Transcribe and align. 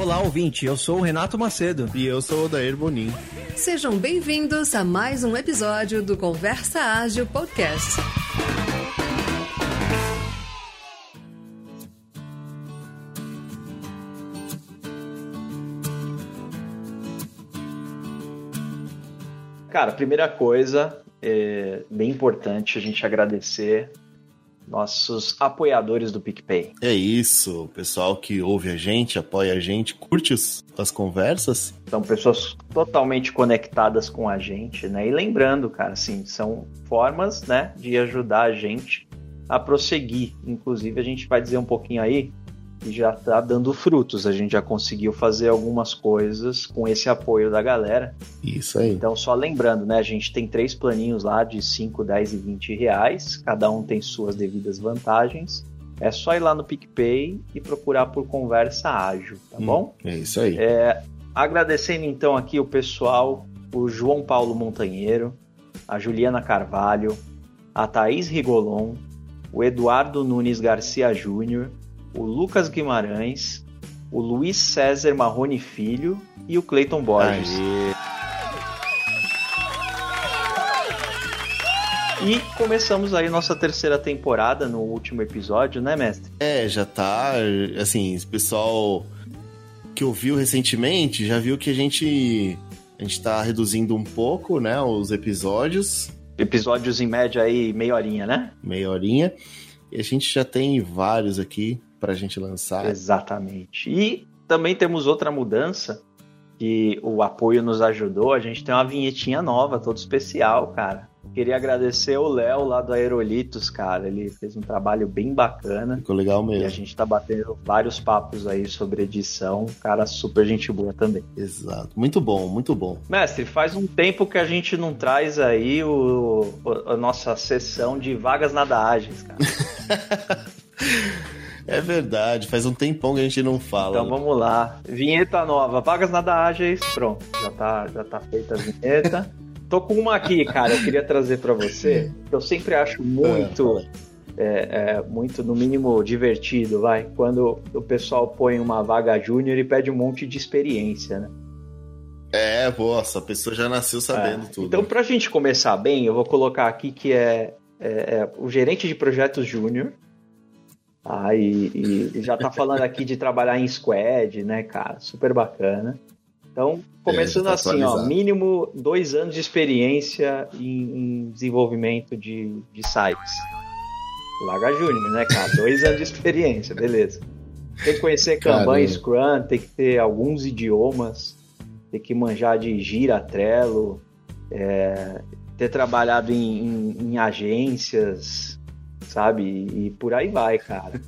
Olá, 0.00 0.18
ouvinte. 0.18 0.64
Eu 0.64 0.78
sou 0.78 0.96
o 0.96 1.02
Renato 1.02 1.38
Macedo. 1.38 1.90
E 1.94 2.06
eu 2.06 2.22
sou 2.22 2.46
o 2.46 2.48
Dair 2.48 2.74
Bonin. 2.74 3.12
Sejam 3.54 3.98
bem-vindos 3.98 4.74
a 4.74 4.82
mais 4.82 5.22
um 5.24 5.36
episódio 5.36 6.02
do 6.02 6.16
Conversa 6.16 6.80
Ágil 6.80 7.26
Podcast. 7.26 8.00
Cara, 19.68 19.92
primeira 19.92 20.26
coisa, 20.26 20.98
é 21.20 21.82
bem 21.90 22.08
importante 22.08 22.78
a 22.78 22.80
gente 22.80 23.04
agradecer 23.04 23.92
nossos 24.70 25.36
apoiadores 25.40 26.12
do 26.12 26.20
PicPay. 26.20 26.72
É 26.80 26.92
isso, 26.92 27.68
pessoal 27.74 28.16
que 28.16 28.40
ouve 28.40 28.70
a 28.70 28.76
gente, 28.76 29.18
apoia 29.18 29.54
a 29.54 29.60
gente, 29.60 29.96
curte 29.96 30.32
as, 30.32 30.64
as 30.78 30.92
conversas. 30.92 31.74
São 31.88 32.00
pessoas 32.00 32.56
totalmente 32.72 33.32
conectadas 33.32 34.08
com 34.08 34.28
a 34.28 34.38
gente, 34.38 34.86
né? 34.88 35.08
E 35.08 35.10
lembrando, 35.10 35.68
cara, 35.68 35.94
assim, 35.94 36.24
são 36.24 36.68
formas, 36.84 37.42
né, 37.42 37.72
de 37.76 37.98
ajudar 37.98 38.42
a 38.42 38.52
gente 38.52 39.08
a 39.48 39.58
prosseguir. 39.58 40.32
Inclusive, 40.46 41.00
a 41.00 41.02
gente 41.02 41.26
vai 41.26 41.42
dizer 41.42 41.58
um 41.58 41.64
pouquinho 41.64 42.00
aí 42.00 42.32
que 42.80 42.90
já 42.90 43.10
está 43.10 43.40
dando 43.40 43.72
frutos. 43.72 44.26
A 44.26 44.32
gente 44.32 44.52
já 44.52 44.62
conseguiu 44.62 45.12
fazer 45.12 45.48
algumas 45.48 45.92
coisas 45.92 46.66
com 46.66 46.88
esse 46.88 47.08
apoio 47.08 47.50
da 47.50 47.60
galera. 47.60 48.14
Isso 48.42 48.78
aí. 48.78 48.92
Então, 48.92 49.14
só 49.14 49.34
lembrando, 49.34 49.84
né? 49.84 49.98
A 49.98 50.02
gente 50.02 50.32
tem 50.32 50.48
três 50.48 50.74
planinhos 50.74 51.22
lá 51.22 51.44
de 51.44 51.60
5, 51.60 52.02
10 52.02 52.32
e 52.32 52.36
20 52.38 52.74
reais. 52.74 53.36
Cada 53.36 53.70
um 53.70 53.82
tem 53.82 54.00
suas 54.00 54.34
devidas 54.34 54.78
vantagens. 54.78 55.64
É 56.00 56.10
só 56.10 56.34
ir 56.34 56.40
lá 56.40 56.54
no 56.54 56.64
PicPay 56.64 57.38
e 57.54 57.60
procurar 57.60 58.06
por 58.06 58.26
Conversa 58.26 58.88
Ágil, 58.88 59.36
tá 59.50 59.58
hum, 59.58 59.66
bom? 59.66 59.94
É 60.02 60.16
isso 60.16 60.40
aí. 60.40 60.56
É, 60.58 61.02
agradecendo 61.34 62.06
então 62.06 62.34
aqui 62.34 62.58
o 62.58 62.64
pessoal, 62.64 63.46
o 63.74 63.86
João 63.86 64.22
Paulo 64.22 64.54
Montanheiro, 64.54 65.34
a 65.86 65.98
Juliana 65.98 66.40
Carvalho, 66.40 67.14
a 67.74 67.86
Thaís 67.86 68.28
Rigolon, 68.28 68.94
o 69.52 69.62
Eduardo 69.62 70.24
Nunes 70.24 70.58
Garcia 70.58 71.12
Júnior, 71.12 71.70
o 72.14 72.24
Lucas 72.24 72.68
Guimarães, 72.68 73.64
o 74.10 74.20
Luiz 74.20 74.56
César 74.56 75.14
Marrone 75.14 75.58
Filho 75.58 76.20
e 76.48 76.58
o 76.58 76.62
Cleiton 76.62 77.02
Borges. 77.02 77.58
Aê. 77.58 78.10
E 82.22 82.38
começamos 82.56 83.14
aí 83.14 83.30
nossa 83.30 83.56
terceira 83.56 83.98
temporada 83.98 84.68
no 84.68 84.80
último 84.80 85.22
episódio, 85.22 85.80
né, 85.80 85.96
mestre? 85.96 86.30
É, 86.38 86.68
já 86.68 86.84
tá. 86.84 87.32
Assim, 87.80 88.14
esse 88.14 88.26
pessoal 88.26 89.06
que 89.94 90.04
ouviu 90.04 90.36
recentemente 90.36 91.26
já 91.26 91.38
viu 91.38 91.56
que 91.56 91.70
a 91.70 91.74
gente. 91.74 92.58
A 92.98 93.02
gente 93.02 93.22
tá 93.22 93.40
reduzindo 93.40 93.96
um 93.96 94.04
pouco, 94.04 94.60
né, 94.60 94.78
os 94.82 95.10
episódios. 95.10 96.10
Episódios 96.36 97.00
em 97.00 97.06
média 97.06 97.42
aí, 97.42 97.72
meia 97.72 97.94
horinha, 97.94 98.26
né? 98.26 98.50
Meia 98.62 98.90
horinha. 98.90 99.32
E 99.90 99.98
a 99.98 100.04
gente 100.04 100.30
já 100.30 100.44
tem 100.44 100.78
vários 100.82 101.38
aqui 101.38 101.80
para 102.00 102.12
a 102.12 102.16
gente 102.16 102.40
lançar. 102.40 102.86
Exatamente. 102.86 103.90
E 103.90 104.26
também 104.48 104.74
temos 104.74 105.06
outra 105.06 105.30
mudança 105.30 106.02
que 106.58 106.98
o 107.02 107.22
apoio 107.22 107.62
nos 107.62 107.80
ajudou. 107.80 108.32
A 108.32 108.40
gente 108.40 108.64
tem 108.64 108.74
uma 108.74 108.84
vinhetinha 108.84 109.40
nova, 109.40 109.78
todo 109.78 109.96
especial, 109.96 110.68
cara. 110.68 111.08
Queria 111.34 111.54
agradecer 111.54 112.16
o 112.16 112.28
Léo 112.28 112.64
lá 112.64 112.82
do 112.82 112.92
Aerolitos, 112.92 113.70
cara. 113.70 114.08
Ele 114.08 114.30
fez 114.30 114.56
um 114.56 114.60
trabalho 114.60 115.06
bem 115.06 115.32
bacana. 115.32 115.98
Ficou 115.98 116.16
legal 116.16 116.42
mesmo. 116.42 116.62
E 116.62 116.66
a 116.66 116.68
gente 116.68 116.96
tá 116.96 117.06
batendo 117.06 117.56
vários 117.64 118.00
papos 118.00 118.46
aí 118.46 118.66
sobre 118.66 119.02
edição. 119.02 119.66
Cara, 119.80 120.06
super 120.06 120.44
gente 120.44 120.72
boa 120.72 120.92
também. 120.92 121.22
Exato. 121.36 121.90
Muito 121.94 122.20
bom, 122.20 122.48
muito 122.48 122.74
bom. 122.74 122.98
Mestre, 123.08 123.44
faz 123.44 123.76
um 123.76 123.86
tempo 123.86 124.26
que 124.26 124.38
a 124.38 124.44
gente 124.44 124.76
não 124.76 124.92
traz 124.92 125.38
aí 125.38 125.84
o, 125.84 126.52
a 126.86 126.96
nossa 126.96 127.36
sessão 127.36 127.98
de 127.98 128.14
vagas 128.14 128.52
nada 128.52 128.78
ágeis, 128.78 129.22
cara. 129.22 129.38
É 131.66 131.80
verdade, 131.80 132.46
faz 132.46 132.66
um 132.66 132.74
tempão 132.74 133.14
que 133.14 133.20
a 133.20 133.24
gente 133.24 133.42
não 133.42 133.58
fala. 133.58 133.98
Então 133.98 134.08
vamos 134.08 134.36
lá. 134.36 134.80
Vinheta 134.88 135.44
nova, 135.44 135.80
vagas 135.80 136.10
nada 136.10 136.34
ágeis, 136.34 136.80
pronto. 136.94 137.24
Já 137.42 137.50
tá, 137.50 137.86
já 137.88 138.04
tá 138.04 138.20
feita 138.20 138.54
a 138.54 138.58
vinheta. 138.58 139.30
Tô 139.70 139.80
com 139.80 139.94
uma 139.94 140.16
aqui, 140.16 140.44
cara, 140.44 140.74
eu 140.74 140.82
queria 140.82 141.02
trazer 141.02 141.38
para 141.38 141.52
você, 141.52 142.10
eu 142.32 142.40
sempre 142.40 142.74
acho 142.74 143.00
muito, 143.00 143.80
é, 144.36 144.96
é, 144.96 145.02
muito, 145.08 145.44
no 145.44 145.54
mínimo, 145.54 146.02
divertido, 146.02 146.80
vai, 146.80 147.06
quando 147.14 147.60
o 147.72 147.80
pessoal 147.80 148.26
põe 148.26 148.58
uma 148.58 148.82
vaga 148.82 149.16
júnior 149.20 149.56
e 149.56 149.62
pede 149.62 149.88
um 149.88 149.94
monte 149.94 150.26
de 150.26 150.36
experiência, 150.36 151.20
né? 151.20 151.30
É, 152.32 152.72
nossa, 152.76 153.20
a 153.20 153.22
pessoa 153.22 153.54
já 153.54 153.68
nasceu 153.68 154.00
sabendo 154.00 154.46
é. 154.46 154.48
tudo. 154.48 154.66
Então, 154.66 154.84
pra 154.84 155.04
gente 155.04 155.30
começar 155.30 155.76
bem, 155.76 156.04
eu 156.04 156.14
vou 156.14 156.24
colocar 156.24 156.66
aqui 156.66 156.90
que 156.90 157.12
é, 157.12 157.54
é, 157.78 157.88
é 157.88 158.32
o 158.38 158.48
gerente 158.48 158.88
de 158.88 158.94
projetos 158.96 159.46
júnior, 159.46 159.92
ah, 161.04 161.34
e, 161.34 162.10
e, 162.14 162.22
já 162.22 162.36
tá 162.36 162.50
falando 162.50 162.82
aqui 162.82 163.04
de 163.04 163.16
trabalhar 163.16 163.58
em 163.58 163.66
squad, 163.66 164.44
né, 164.44 164.62
cara? 164.62 165.00
Super 165.00 165.32
bacana. 165.32 165.98
Então, 166.52 166.80
começando 167.02 167.48
é, 167.48 167.52
assim, 167.52 167.82
ó, 167.82 168.04
mínimo 168.04 168.70
dois 168.74 169.14
anos 169.14 169.34
de 169.34 169.40
experiência 169.40 170.48
em, 170.54 171.26
em 171.26 171.30
desenvolvimento 171.30 172.16
de, 172.16 172.60
de 172.72 172.86
sites. 172.86 173.32
Laga 174.46 174.72
Júnior, 174.72 175.12
né, 175.12 175.24
cara? 175.26 175.50
Dois 175.56 175.84
anos 175.84 175.96
de 175.98 176.02
experiência, 176.02 176.74
beleza. 176.74 177.20
Tem 177.82 177.94
que 177.94 178.00
conhecer 178.00 178.38
Kanban 178.38 178.80
e 178.80 178.88
Scrum, 178.88 179.42
tem 179.48 179.58
que 179.58 179.68
ter 179.68 179.98
alguns 179.98 180.44
idiomas, 180.44 181.36
tem 181.90 182.00
que 182.00 182.14
manjar 182.14 182.58
de 182.58 182.78
Gira, 182.80 183.20
Trello, 183.20 184.02
é, 184.50 185.22
ter 185.56 185.70
trabalhado 185.70 186.30
em, 186.30 186.66
em, 186.66 186.96
em 187.00 187.18
agências, 187.18 188.59
sabe? 189.10 189.42
E, 189.42 189.90
por 189.90 190.14
aí 190.14 190.28
vai, 190.28 190.58
cara. 190.58 191.00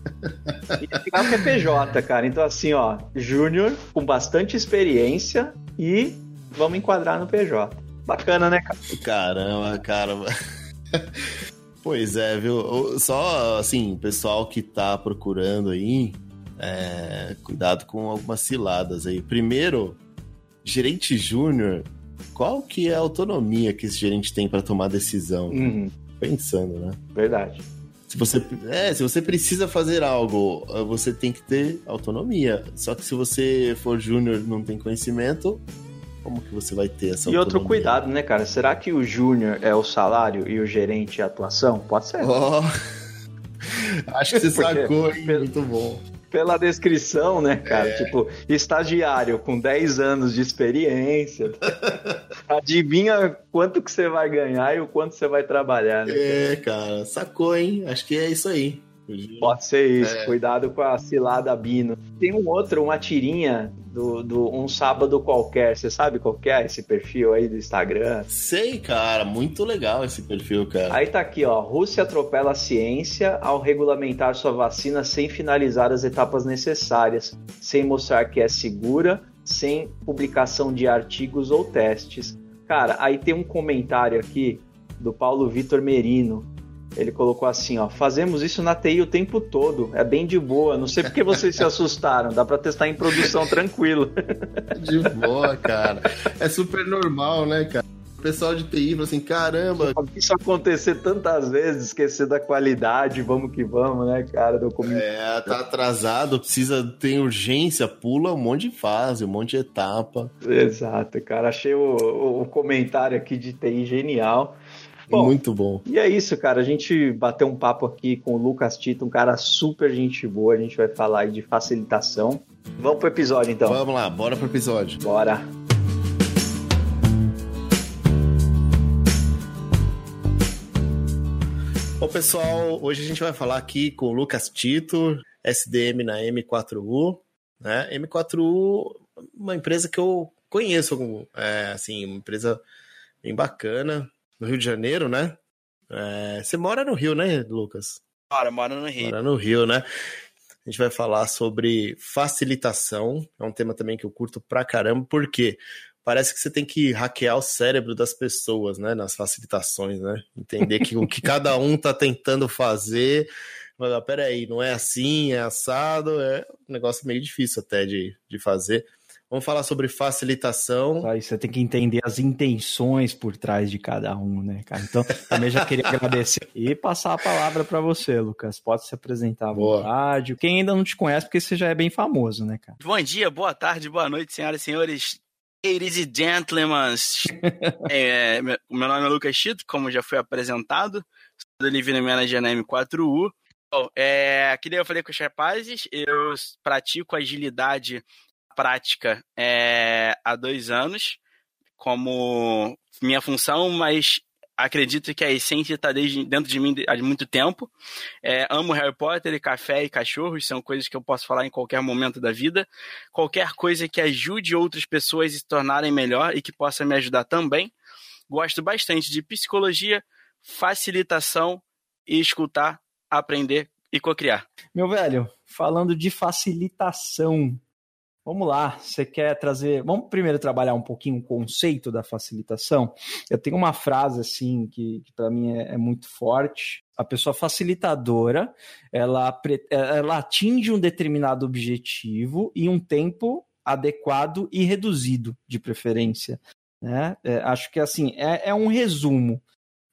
E 0.81 0.87
que 0.87 1.35
é 1.35 1.39
PJ, 1.39 2.03
cara. 2.03 2.27
Então, 2.27 2.45
assim, 2.45 2.73
ó, 2.73 2.99
Júnior 3.15 3.73
com 3.93 4.05
bastante 4.05 4.57
experiência 4.57 5.53
e 5.79 6.13
vamos 6.51 6.79
enquadrar 6.79 7.21
no 7.21 7.27
PJ. 7.27 7.77
Bacana, 8.05 8.51
né, 8.51 8.61
cara? 8.61 8.79
Caramba, 9.03 9.79
caramba. 9.79 10.27
Pois 11.83 12.17
é, 12.17 12.39
viu? 12.39 12.99
Só, 12.99 13.59
assim, 13.59 13.97
pessoal 13.97 14.47
que 14.49 14.63
tá 14.63 14.97
procurando 14.97 15.71
aí, 15.71 16.13
é, 16.59 17.34
cuidado 17.43 17.87
com 17.87 18.09
algumas 18.09 18.41
ciladas 18.41 19.05
aí. 19.07 19.21
Primeiro, 19.21 19.97
gerente 20.65 21.17
júnior, 21.17 21.83
qual 22.34 22.63
que 22.63 22.89
é 22.89 22.95
a 22.95 22.99
autonomia 22.99 23.73
que 23.73 23.87
esse 23.87 23.97
gerente 23.97 24.33
tem 24.33 24.49
para 24.49 24.63
tomar 24.63 24.89
decisão? 24.89 25.49
Uhum. 25.49 25.91
Pensando, 26.21 26.79
né? 26.79 26.93
Verdade. 27.13 27.61
Se 28.12 28.19
você, 28.19 28.43
é, 28.69 28.93
se 28.93 29.03
você 29.03 29.23
precisa 29.23 29.67
fazer 29.67 30.03
algo, 30.03 30.67
você 30.87 31.15
tem 31.15 31.33
que 31.33 31.43
ter 31.43 31.81
autonomia. 31.87 32.62
Só 32.77 32.95
que 32.95 33.03
se 33.03 33.15
você 33.15 33.75
for 33.83 33.99
júnior 33.99 34.37
e 34.37 34.41
não 34.41 34.62
tem 34.62 34.77
conhecimento, 34.77 35.59
como 36.22 36.43
que 36.43 36.55
você 36.55 36.75
vai 36.75 36.91
ter 36.91 37.15
essa 37.15 37.31
E 37.31 37.37
autonomia? 37.37 37.39
outro 37.41 37.61
cuidado, 37.61 38.06
né, 38.09 38.22
cara? 38.22 38.45
Será 38.45 38.77
que 38.77 38.93
o 38.93 39.03
júnior 39.03 39.61
é 39.62 39.75
o 39.75 39.83
salário 39.83 40.47
e 40.47 40.61
o 40.61 40.67
gerente 40.67 41.22
é 41.22 41.25
a 41.25 41.27
atuação? 41.27 41.78
Pode 41.78 42.09
ser. 42.09 42.22
Oh. 42.22 42.61
Acho 44.15 44.34
que 44.34 44.41
você 44.41 44.51
sacou, 44.61 45.11
hein? 45.11 45.25
Muito 45.25 45.62
bom 45.62 45.99
pela 46.32 46.56
descrição, 46.56 47.43
né, 47.43 47.56
cara? 47.56 47.91
É. 47.91 47.93
Tipo, 47.93 48.26
estagiário 48.48 49.38
com 49.38 49.60
10 49.60 50.00
anos 50.00 50.34
de 50.34 50.41
experiência. 50.41 51.53
Adivinha 52.48 53.37
quanto 53.53 53.82
que 53.82 53.93
você 53.93 54.09
vai 54.09 54.31
ganhar 54.31 54.75
e 54.75 54.81
o 54.81 54.87
quanto 54.87 55.15
você 55.15 55.28
vai 55.28 55.42
trabalhar, 55.42 56.06
né? 56.06 56.15
É, 56.16 56.56
cara, 56.56 57.04
sacou, 57.04 57.54
hein? 57.54 57.84
Acho 57.87 58.06
que 58.06 58.16
é 58.16 58.28
isso 58.28 58.48
aí. 58.48 58.81
Pode 59.41 59.65
ser 59.65 59.87
isso, 59.89 60.15
é. 60.15 60.25
cuidado 60.25 60.71
com 60.71 60.81
a 60.81 60.97
cilada 60.97 61.55
Bino. 61.57 61.97
Tem 62.19 62.33
um 62.33 62.49
outro, 62.49 62.83
uma 62.83 62.99
tirinha 62.99 63.72
do, 63.93 64.22
do 64.22 64.54
Um 64.54 64.66
Sábado 64.66 65.21
Qualquer. 65.21 65.77
Você 65.77 65.91
sabe 65.91 66.19
qual 66.19 66.39
é 66.45 66.65
esse 66.65 66.83
perfil 66.83 67.34
aí 67.34 67.49
do 67.49 67.57
Instagram? 67.57 68.25
Sei, 68.27 68.78
cara, 68.78 69.25
muito 69.25 69.65
legal 69.65 70.04
esse 70.04 70.22
perfil, 70.22 70.66
cara. 70.66 70.95
Aí 70.95 71.07
tá 71.07 71.21
aqui, 71.21 71.45
ó. 71.45 71.60
Rússia 71.60 72.03
atropela 72.03 72.53
a 72.53 72.54
ciência 72.54 73.39
ao 73.43 73.60
regulamentar 73.60 74.34
sua 74.34 74.53
vacina 74.53 75.05
sem 75.05 75.28
finalizar 75.28 75.93
as 75.93 76.05
etapas 76.05 76.45
necessárias, 76.47 77.37
sem 77.60 77.84
mostrar 77.84 78.25
que 78.27 78.41
é 78.41 78.48
segura, 78.48 79.22
sem 79.45 79.89
publicação 80.07 80.72
de 80.72 80.87
artigos 80.87 81.51
ou 81.51 81.65
testes. 81.65 82.39
Cara, 82.66 82.97
aí 82.98 83.19
tem 83.19 83.34
um 83.34 83.43
comentário 83.43 84.19
aqui 84.19 84.59
do 84.98 85.13
Paulo 85.13 85.48
Vitor 85.48 85.83
Merino, 85.83 86.52
ele 86.97 87.12
colocou 87.12 87.48
assim, 87.48 87.78
ó, 87.78 87.89
fazemos 87.89 88.42
isso 88.42 88.62
na 88.62 88.74
TI 88.74 89.00
o 89.00 89.06
tempo 89.06 89.41
todo, 89.41 89.91
é 89.94 90.04
bem 90.04 90.27
de 90.27 90.39
boa, 90.39 90.77
não 90.77 90.86
sei 90.86 91.03
porque 91.03 91.22
vocês 91.22 91.56
se 91.56 91.65
assustaram, 91.65 92.33
dá 92.33 92.44
para 92.44 92.59
testar 92.59 92.89
em 92.89 92.94
produção 92.94 93.47
tranquilo. 93.47 94.10
De 94.83 94.98
boa, 95.10 95.56
cara. 95.56 96.03
É 96.41 96.48
super 96.48 96.84
normal, 96.86 97.47
né, 97.47 97.65
cara? 97.65 97.84
pessoal 98.22 98.54
de 98.54 98.65
TI 98.65 98.92
falou 98.92 99.04
assim: 99.04 99.21
caramba. 99.21 99.92
Isso 100.15 100.33
acontecer 100.33 101.03
tantas 101.03 101.50
vezes, 101.50 101.86
esquecer 101.86 102.27
da 102.27 102.39
qualidade, 102.39 103.21
vamos 103.21 103.53
que 103.53 103.65
vamos, 103.65 104.06
né, 104.06 104.24
cara? 104.33 104.59
Do 104.59 104.72
É, 104.92 105.41
tá 105.41 105.60
atrasado, 105.60 106.38
precisa, 106.38 106.84
tem 107.00 107.18
urgência, 107.18 107.88
pula 107.88 108.33
um 108.33 108.38
monte 108.38 108.71
de 108.71 108.77
fase, 108.77 109.24
um 109.24 109.28
monte 109.28 109.50
de 109.50 109.56
etapa. 109.59 110.30
Exato, 110.47 111.21
cara. 111.21 111.48
Achei 111.48 111.74
o, 111.74 112.42
o 112.42 112.47
comentário 112.47 113.16
aqui 113.16 113.36
de 113.36 113.53
TI 113.53 113.84
genial. 113.84 114.56
Bom, 115.09 115.25
Muito 115.25 115.53
bom. 115.54 115.83
E 115.87 115.99
é 115.99 116.09
isso, 116.09 116.37
cara. 116.37 116.60
A 116.60 116.65
gente 116.65 117.13
bateu 117.13 117.47
um 117.49 117.57
papo 117.57 117.87
aqui 117.87 118.16
com 118.16 118.34
o 118.34 118.39
Lucas 118.39 118.77
Tito, 118.77 119.04
um 119.04 119.10
cara 119.10 119.37
super 119.37 119.91
gente 119.91 120.27
boa. 120.27 120.54
A 120.54 120.57
gente 120.57 120.77
vai 120.77 120.89
falar 120.89 121.21
aí 121.21 121.31
de 121.31 121.43
facilitação. 121.43 122.43
Vamos 122.78 122.99
pro 122.99 123.09
episódio, 123.09 123.53
então. 123.53 123.69
Vamos 123.69 123.95
lá, 123.95 124.09
bora 124.09 124.37
pro 124.37 124.47
episódio. 124.47 124.99
Bora. 125.01 125.43
Bom, 131.98 132.09
pessoal, 132.09 132.83
hoje 132.83 133.05
a 133.05 133.07
gente 133.07 133.22
vai 133.22 133.33
falar 133.33 133.57
aqui 133.57 133.91
com 133.91 134.07
o 134.07 134.13
Lucas 134.13 134.48
Tito, 134.48 135.16
SDM 135.45 136.05
na 136.05 136.19
M4U. 136.21 137.19
Né? 137.60 137.97
M4U, 137.97 138.97
uma 139.34 139.55
empresa 139.55 139.89
que 139.89 139.98
eu 139.98 140.33
conheço, 140.51 141.27
é, 141.34 141.72
assim, 141.72 142.05
uma 142.05 142.16
empresa 142.16 142.60
bem 143.22 143.34
bacana, 143.34 144.10
no 144.42 144.48
Rio 144.48 144.59
de 144.59 144.65
Janeiro, 144.65 145.09
né? 145.09 145.39
É, 145.89 146.42
você 146.42 146.56
mora 146.56 146.84
no 146.84 146.94
Rio, 146.94 147.15
né, 147.15 147.44
Lucas? 147.48 148.00
Mora, 148.33 148.50
mora 148.50 148.74
no 148.74 148.89
Rio. 148.89 149.04
Mora 149.04 149.22
no 149.22 149.36
Rio, 149.36 149.66
né? 149.66 149.84
A 150.66 150.68
gente 150.68 150.78
vai 150.78 150.91
falar 150.91 151.28
sobre 151.28 151.94
facilitação, 151.97 153.24
é 153.39 153.44
um 153.44 153.53
tema 153.53 153.72
também 153.72 153.97
que 153.97 154.04
eu 154.04 154.10
curto 154.10 154.41
pra 154.41 154.65
caramba, 154.65 155.06
porque 155.09 155.56
parece 156.03 156.34
que 156.34 156.41
você 156.41 156.50
tem 156.50 156.65
que 156.65 156.91
hackear 156.91 157.36
o 157.36 157.42
cérebro 157.42 157.94
das 157.94 158.12
pessoas, 158.12 158.78
né, 158.78 158.97
nas 158.97 159.15
facilitações, 159.15 160.00
né? 160.00 160.21
Entender 160.36 160.80
que 160.80 160.97
o 160.97 161.06
que 161.06 161.22
cada 161.22 161.56
um 161.56 161.77
tá 161.77 161.95
tentando 161.95 162.48
fazer, 162.48 163.30
mas, 163.78 164.04
peraí, 164.04 164.48
não 164.48 164.60
é 164.60 164.72
assim, 164.72 165.33
é 165.33 165.38
assado, 165.38 166.21
é 166.21 166.45
um 166.68 166.72
negócio 166.72 167.06
meio 167.06 167.21
difícil 167.21 167.62
até 167.65 167.86
de, 167.86 168.16
de 168.28 168.41
fazer. 168.41 168.84
Vamos 169.33 169.47
falar 169.47 169.63
sobre 169.63 169.89
facilitação. 169.89 171.07
Aí 171.07 171.23
você 171.23 171.39
tem 171.39 171.51
que 171.51 171.59
entender 171.59 172.01
as 172.05 172.19
intenções 172.19 173.15
por 173.15 173.34
trás 173.34 173.71
de 173.71 173.79
cada 173.79 174.15
um, 174.15 174.43
né, 174.43 174.63
cara? 174.63 174.83
Então, 174.83 175.03
também 175.27 175.49
já 175.49 175.65
queria 175.65 175.89
agradecer 175.89 176.51
e 176.55 176.75
passar 176.75 177.15
a 177.15 177.19
palavra 177.19 177.65
para 177.65 177.81
você, 177.81 178.21
Lucas. 178.21 178.61
Pode 178.61 178.87
se 178.87 178.95
apresentar 178.95 179.49
à 179.49 179.55
Boa. 179.55 179.79
vontade. 179.79 180.37
Quem 180.37 180.59
ainda 180.59 180.77
não 180.77 180.84
te 180.84 180.95
conhece, 180.95 181.25
porque 181.25 181.41
você 181.41 181.57
já 181.57 181.69
é 181.69 181.75
bem 181.75 181.89
famoso, 181.89 182.45
né, 182.45 182.59
cara? 182.59 182.77
Bom 182.84 183.01
dia, 183.01 183.31
boa 183.31 183.55
tarde, 183.55 183.89
boa 183.89 184.07
noite, 184.07 184.34
senhoras 184.34 184.61
e 184.61 184.65
senhores. 184.65 185.19
Ladies 185.65 185.97
e 185.97 186.13
gentlemen, 186.15 186.95
é, 187.91 188.43
meu 188.43 188.59
nome 188.69 189.07
é 189.07 189.09
Lucas 189.09 189.34
Chito, 189.34 189.65
como 189.67 189.91
já 189.91 190.03
foi 190.03 190.19
apresentado, 190.19 190.97
sou 191.39 191.71
Delivery 191.71 192.03
Manager 192.03 192.43
na 192.43 192.51
M4U. 192.51 193.31
Bom, 193.73 193.89
é, 193.97 194.59
que 194.61 194.69
daí 194.69 194.79
eu 194.79 194.84
falei 194.84 195.03
com 195.03 195.11
os 195.11 195.19
rapazes, 195.19 195.89
eu 195.91 196.34
pratico 196.63 197.17
agilidade 197.17 198.05
prática 198.54 199.25
é, 199.37 200.15
há 200.25 200.37
dois 200.37 200.71
anos 200.71 201.19
como 201.77 202.78
minha 203.03 203.21
função, 203.21 203.69
mas 203.71 204.21
acredito 204.57 205.13
que 205.15 205.25
a 205.25 205.31
essência 205.33 205.75
está 205.75 205.91
dentro 205.91 206.45
de 206.45 206.60
mim 206.60 206.75
há 206.87 206.97
muito 206.99 207.27
tempo. 207.27 207.71
É, 208.22 208.47
amo 208.51 208.72
Harry 208.72 208.95
Potter 208.95 209.34
e 209.34 209.41
café 209.41 209.83
e 209.83 209.91
cachorros, 209.91 210.47
são 210.47 210.63
coisas 210.63 210.89
que 210.89 210.97
eu 210.97 211.03
posso 211.03 211.27
falar 211.27 211.45
em 211.45 211.51
qualquer 211.51 211.81
momento 211.81 212.21
da 212.21 212.31
vida. 212.31 212.69
Qualquer 213.10 213.53
coisa 213.54 213.89
que 213.89 214.01
ajude 214.01 214.55
outras 214.55 214.84
pessoas 214.84 215.34
a 215.34 215.39
se 215.39 215.47
tornarem 215.47 215.91
melhor 215.91 216.37
e 216.37 216.43
que 216.43 216.53
possa 216.53 216.84
me 216.84 216.95
ajudar 216.95 217.25
também. 217.25 217.72
Gosto 218.31 218.63
bastante 218.63 219.10
de 219.10 219.21
psicologia, 219.21 220.05
facilitação 220.41 221.60
e 222.07 222.21
escutar, 222.21 222.81
aprender 223.10 223.69
e 223.93 224.01
cocriar. 224.01 224.47
Meu 224.75 224.89
velho, 224.89 225.28
falando 225.45 225.95
de 225.95 226.10
facilitação, 226.10 227.60
vamos 228.24 228.47
lá. 228.47 228.78
Você 228.78 229.04
quer 229.04 229.39
trazer. 229.39 229.83
Vamos 229.83 230.09
primeiro 230.09 230.39
trabalhar 230.39 230.74
um 230.74 230.83
pouquinho 230.83 231.19
o 231.19 231.22
conceito 231.22 231.91
da 231.91 232.03
facilitação. 232.03 232.95
Eu 233.30 233.39
tenho 233.39 233.57
uma 233.57 233.72
frase 233.72 234.21
assim 234.21 234.66
que, 234.66 235.03
que 235.04 235.13
para 235.13 235.30
mim 235.30 235.57
é, 235.57 235.74
é 235.74 235.77
muito 235.77 236.09
forte. 236.09 236.84
A 236.97 237.04
pessoa 237.04 237.34
facilitadora, 237.34 238.53
ela, 238.92 239.41
ela 239.71 240.19
atinge 240.19 240.71
um 240.71 240.78
determinado 240.78 241.47
objetivo 241.47 242.53
em 242.54 242.69
um 242.69 242.78
tempo 242.78 243.47
adequado 243.65 244.48
e 244.53 244.65
reduzido, 244.65 245.36
de 245.47 245.59
preferência. 245.59 246.41
Né? 246.80 247.16
É, 247.22 247.36
acho 247.36 247.71
que 247.71 247.78
assim 247.78 248.13
é, 248.16 248.48
é 248.48 248.54
um 248.54 248.66
resumo. 248.66 249.41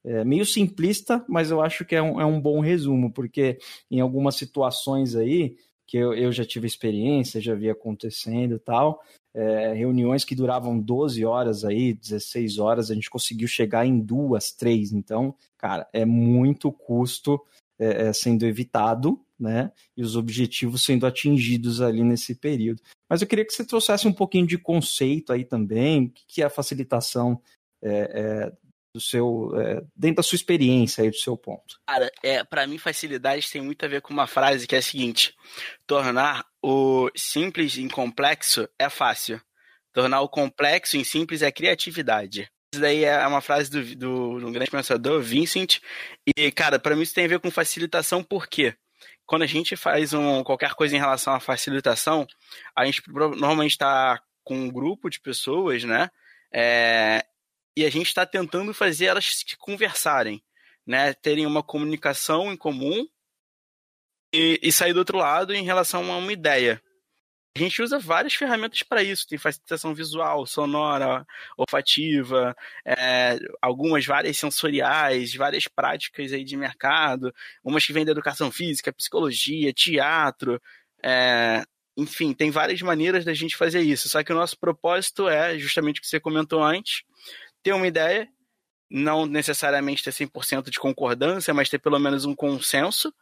É 0.03 0.23
meio 0.23 0.45
simplista, 0.45 1.23
mas 1.27 1.51
eu 1.51 1.61
acho 1.61 1.83
que 1.83 1.95
é 1.95 2.01
um, 2.01 2.21
é 2.21 2.25
um 2.25 2.39
bom 2.39 2.61
resumo, 2.61 3.11
porque 3.11 3.57
em 3.91 3.99
algumas 3.99 4.35
situações 4.35 5.13
aí, 5.13 5.57
que 5.89 5.97
eu, 5.97 6.13
eu 6.13 6.31
já 6.31 6.45
tive 6.45 6.67
experiência, 6.67 7.41
já 7.41 7.55
vi 7.55 7.67
acontecendo 7.67 8.55
e 8.55 8.59
tal, 8.59 9.03
é, 9.33 9.73
reuniões 9.73 10.23
que 10.23 10.35
duravam 10.35 10.79
12 10.79 11.25
horas 11.25 11.65
aí, 11.65 11.95
16 11.95 12.59
horas, 12.59 12.91
a 12.91 12.93
gente 12.93 13.09
conseguiu 13.09 13.47
chegar 13.47 13.87
em 13.87 13.99
duas, 13.99 14.51
três. 14.51 14.91
Então, 14.91 15.33
cara, 15.57 15.89
é 15.91 16.05
muito 16.05 16.71
custo 16.71 17.43
é, 17.79 18.09
é, 18.09 18.13
sendo 18.13 18.45
evitado, 18.45 19.19
né? 19.39 19.71
E 19.97 20.03
os 20.03 20.15
objetivos 20.15 20.85
sendo 20.85 21.07
atingidos 21.07 21.81
ali 21.81 22.03
nesse 22.03 22.35
período. 22.35 22.83
Mas 23.09 23.23
eu 23.23 23.27
queria 23.27 23.45
que 23.45 23.51
você 23.51 23.65
trouxesse 23.65 24.07
um 24.07 24.13
pouquinho 24.13 24.45
de 24.45 24.59
conceito 24.59 25.33
aí 25.33 25.43
também, 25.43 26.05
o 26.05 26.11
que, 26.27 26.43
é 26.43 26.45
a 26.45 26.51
facilitação 26.51 27.41
é, 27.81 27.89
é, 27.91 28.53
do 28.99 29.03
seu 29.03 29.51
é, 29.57 29.81
dentro 29.95 30.17
da 30.17 30.23
sua 30.23 30.35
experiência 30.35 31.03
aí 31.03 31.09
do 31.09 31.15
seu 31.15 31.37
ponto. 31.37 31.79
Cara, 31.87 32.11
é, 32.21 32.43
para 32.43 32.67
mim, 32.67 32.77
facilidade 32.77 33.49
tem 33.49 33.61
muito 33.61 33.83
a 33.83 33.87
ver 33.87 34.01
com 34.01 34.13
uma 34.13 34.27
frase 34.27 34.67
que 34.67 34.75
é 34.75 34.79
a 34.79 34.81
seguinte: 34.81 35.33
tornar 35.87 36.45
o 36.61 37.09
simples 37.15 37.77
em 37.77 37.87
complexo 37.87 38.67
é 38.77 38.89
fácil. 38.89 39.41
Tornar 39.91 40.21
o 40.21 40.29
complexo 40.29 40.97
em 40.97 41.03
simples 41.03 41.41
é 41.41 41.51
criatividade. 41.51 42.51
Isso 42.71 42.81
daí 42.81 43.03
é 43.03 43.25
uma 43.25 43.41
frase 43.41 43.71
do, 43.71 43.83
do, 43.95 44.39
do 44.39 44.51
grande 44.51 44.69
pensador, 44.69 45.21
Vincent. 45.21 45.79
E, 46.37 46.51
cara, 46.51 46.77
para 46.77 46.95
mim 46.95 47.01
isso 47.01 47.15
tem 47.15 47.25
a 47.25 47.29
ver 47.29 47.39
com 47.39 47.49
facilitação, 47.49 48.23
por 48.23 48.47
quê? 48.47 48.75
Quando 49.25 49.41
a 49.41 49.47
gente 49.47 49.75
faz 49.75 50.13
um, 50.13 50.43
qualquer 50.43 50.73
coisa 50.73 50.95
em 50.95 50.99
relação 50.99 51.33
à 51.33 51.39
facilitação, 51.39 52.27
a 52.75 52.85
gente 52.85 53.01
normalmente 53.07 53.71
está 53.71 54.21
com 54.43 54.55
um 54.55 54.69
grupo 54.69 55.09
de 55.09 55.19
pessoas, 55.19 55.83
né? 55.83 56.09
É, 56.51 57.25
e 57.79 57.85
a 57.85 57.89
gente 57.89 58.07
está 58.07 58.25
tentando 58.25 58.73
fazer 58.73 59.05
elas 59.05 59.37
se 59.37 59.57
conversarem, 59.57 60.43
né? 60.85 61.13
Terem 61.13 61.45
uma 61.45 61.63
comunicação 61.63 62.51
em 62.51 62.57
comum 62.57 63.07
e, 64.33 64.59
e 64.61 64.71
sair 64.71 64.91
do 64.91 64.99
outro 64.99 65.17
lado 65.17 65.53
em 65.53 65.63
relação 65.63 66.11
a 66.11 66.17
uma 66.17 66.33
ideia. 66.33 66.81
A 67.55 67.59
gente 67.59 67.81
usa 67.81 67.97
várias 67.97 68.33
ferramentas 68.33 68.83
para 68.83 69.01
isso. 69.01 69.25
Tem 69.27 69.37
facilitação 69.37 69.93
visual, 69.93 70.45
sonora, 70.45 71.25
olfativa, 71.57 72.55
é, 72.85 73.39
algumas 73.61 74.05
várias 74.05 74.37
sensoriais, 74.37 75.33
várias 75.33 75.67
práticas 75.67 76.33
aí 76.33 76.43
de 76.43 76.57
mercado, 76.57 77.33
umas 77.63 77.85
que 77.85 77.93
vêm 77.93 78.05
da 78.05 78.11
educação 78.11 78.51
física, 78.51 78.91
psicologia, 78.91 79.73
teatro, 79.73 80.61
é, 81.01 81.63
enfim, 81.99 82.33
tem 82.33 82.49
várias 82.49 82.81
maneiras 82.81 83.25
da 83.25 83.33
gente 83.33 83.57
fazer 83.57 83.81
isso. 83.81 84.07
Só 84.07 84.23
que 84.23 84.31
o 84.31 84.35
nosso 84.35 84.57
propósito 84.57 85.27
é 85.27 85.57
justamente 85.57 85.99
o 85.99 86.01
que 86.01 86.07
você 86.07 86.19
comentou 86.19 86.63
antes, 86.63 87.03
ter 87.63 87.73
uma 87.73 87.87
ideia, 87.87 88.27
não 88.89 89.25
necessariamente 89.25 90.03
ter 90.03 90.11
100% 90.11 90.69
de 90.69 90.79
concordância, 90.79 91.53
mas 91.53 91.69
ter 91.69 91.79
pelo 91.79 91.99
menos 91.99 92.25
um 92.25 92.35
consenso. 92.35 93.13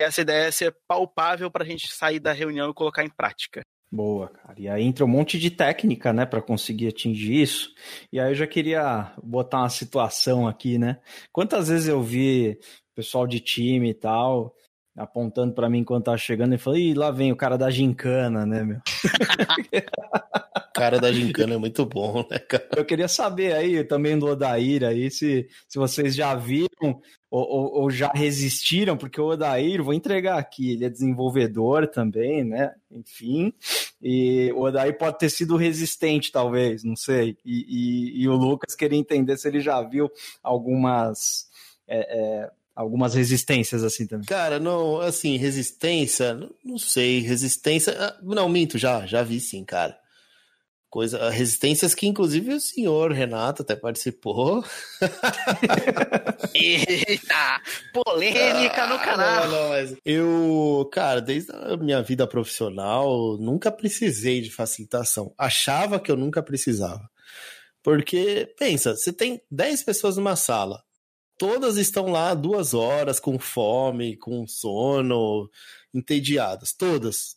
Essa 0.00 0.20
ideia 0.20 0.46
é 0.46 0.50
ser 0.50 0.76
palpável 0.86 1.50
para 1.50 1.64
a 1.64 1.66
gente 1.66 1.92
sair 1.92 2.20
da 2.20 2.32
reunião 2.32 2.70
e 2.70 2.74
colocar 2.74 3.04
em 3.04 3.10
prática. 3.10 3.62
Boa, 3.90 4.28
cara. 4.28 4.54
E 4.58 4.68
aí 4.68 4.84
entra 4.84 5.04
um 5.04 5.08
monte 5.08 5.38
de 5.38 5.50
técnica, 5.50 6.12
né, 6.12 6.26
para 6.26 6.42
conseguir 6.42 6.88
atingir 6.88 7.40
isso. 7.40 7.74
E 8.12 8.20
aí 8.20 8.30
eu 8.30 8.34
já 8.34 8.46
queria 8.46 9.12
botar 9.22 9.60
uma 9.60 9.70
situação 9.70 10.46
aqui, 10.46 10.78
né? 10.78 11.00
Quantas 11.32 11.68
vezes 11.68 11.88
eu 11.88 12.02
vi 12.02 12.58
pessoal 12.94 13.26
de 13.26 13.40
time 13.40 13.90
e 13.90 13.94
tal 13.94 14.54
apontando 14.98 15.54
para 15.54 15.68
mim 15.68 15.78
enquanto 15.78 16.06
tava 16.06 16.18
chegando 16.18 16.54
e 16.54 16.58
falando, 16.58 16.80
ih, 16.80 16.94
lá 16.94 17.10
vem 17.10 17.32
o 17.32 17.36
cara 17.36 17.56
da 17.56 17.70
gincana, 17.70 18.44
né, 18.44 18.62
meu? 18.64 18.80
cara 20.74 21.00
da 21.00 21.12
gincana 21.12 21.54
é 21.54 21.58
muito 21.58 21.84
bom, 21.84 22.24
né, 22.30 22.38
cara? 22.38 22.68
Eu 22.76 22.84
queria 22.84 23.08
saber 23.08 23.52
aí 23.52 23.82
também 23.84 24.18
do 24.18 24.26
Odair 24.26 24.84
aí, 24.84 25.10
se, 25.10 25.48
se 25.66 25.78
vocês 25.78 26.14
já 26.14 26.34
viram 26.34 27.00
ou, 27.30 27.46
ou, 27.46 27.74
ou, 27.82 27.90
já 27.90 28.10
resistiram, 28.14 28.96
porque 28.96 29.20
o 29.20 29.26
Odair, 29.26 29.82
vou 29.82 29.92
entregar 29.92 30.38
aqui, 30.38 30.72
ele 30.72 30.84
é 30.84 30.88
desenvolvedor 30.88 31.86
também, 31.86 32.42
né? 32.42 32.74
Enfim, 32.90 33.52
e 34.00 34.50
o 34.52 34.62
Odair 34.62 34.96
pode 34.96 35.18
ter 35.18 35.28
sido 35.28 35.56
resistente, 35.56 36.32
talvez, 36.32 36.84
não 36.84 36.96
sei. 36.96 37.36
E, 37.44 37.66
e, 37.68 38.22
e 38.22 38.28
o 38.28 38.34
Lucas 38.34 38.74
queria 38.74 38.98
entender 38.98 39.36
se 39.36 39.48
ele 39.48 39.60
já 39.60 39.82
viu 39.82 40.10
algumas. 40.42 41.48
É, 41.86 42.18
é, 42.18 42.50
algumas 42.78 43.14
resistências 43.14 43.82
assim 43.82 44.06
também. 44.06 44.24
Cara, 44.24 44.60
não, 44.60 45.00
assim, 45.00 45.36
resistência, 45.36 46.38
não 46.64 46.78
sei, 46.78 47.18
resistência, 47.18 48.16
não, 48.22 48.48
minto, 48.48 48.78
já, 48.78 49.04
já 49.04 49.24
vi 49.24 49.40
sim, 49.40 49.64
cara. 49.64 49.98
Coisa, 50.88 51.28
resistências 51.28 51.92
que, 51.94 52.06
inclusive, 52.06 52.54
o 52.54 52.60
senhor 52.60 53.12
Renato 53.12 53.62
até 53.62 53.74
participou. 53.76 54.64
Eita! 56.54 57.60
Polêmica 57.92 58.86
no 58.86 58.98
canal! 59.00 59.48
Não, 59.48 59.62
não, 59.62 59.68
mas 59.70 59.96
eu, 60.02 60.88
cara, 60.90 61.20
desde 61.20 61.52
a 61.52 61.76
minha 61.76 62.00
vida 62.00 62.26
profissional, 62.26 63.36
nunca 63.38 63.70
precisei 63.72 64.40
de 64.40 64.50
facilitação. 64.50 65.34
Achava 65.36 66.00
que 66.00 66.10
eu 66.10 66.16
nunca 66.16 66.42
precisava. 66.42 67.10
Porque, 67.82 68.54
pensa, 68.56 68.96
você 68.96 69.12
tem 69.12 69.42
10 69.50 69.82
pessoas 69.82 70.16
numa 70.16 70.36
sala. 70.36 70.82
Todas 71.38 71.76
estão 71.76 72.08
lá 72.08 72.34
duas 72.34 72.74
horas, 72.74 73.20
com 73.20 73.38
fome, 73.38 74.16
com 74.16 74.46
sono, 74.46 75.48
entediadas. 75.94 76.72
Todas. 76.72 77.36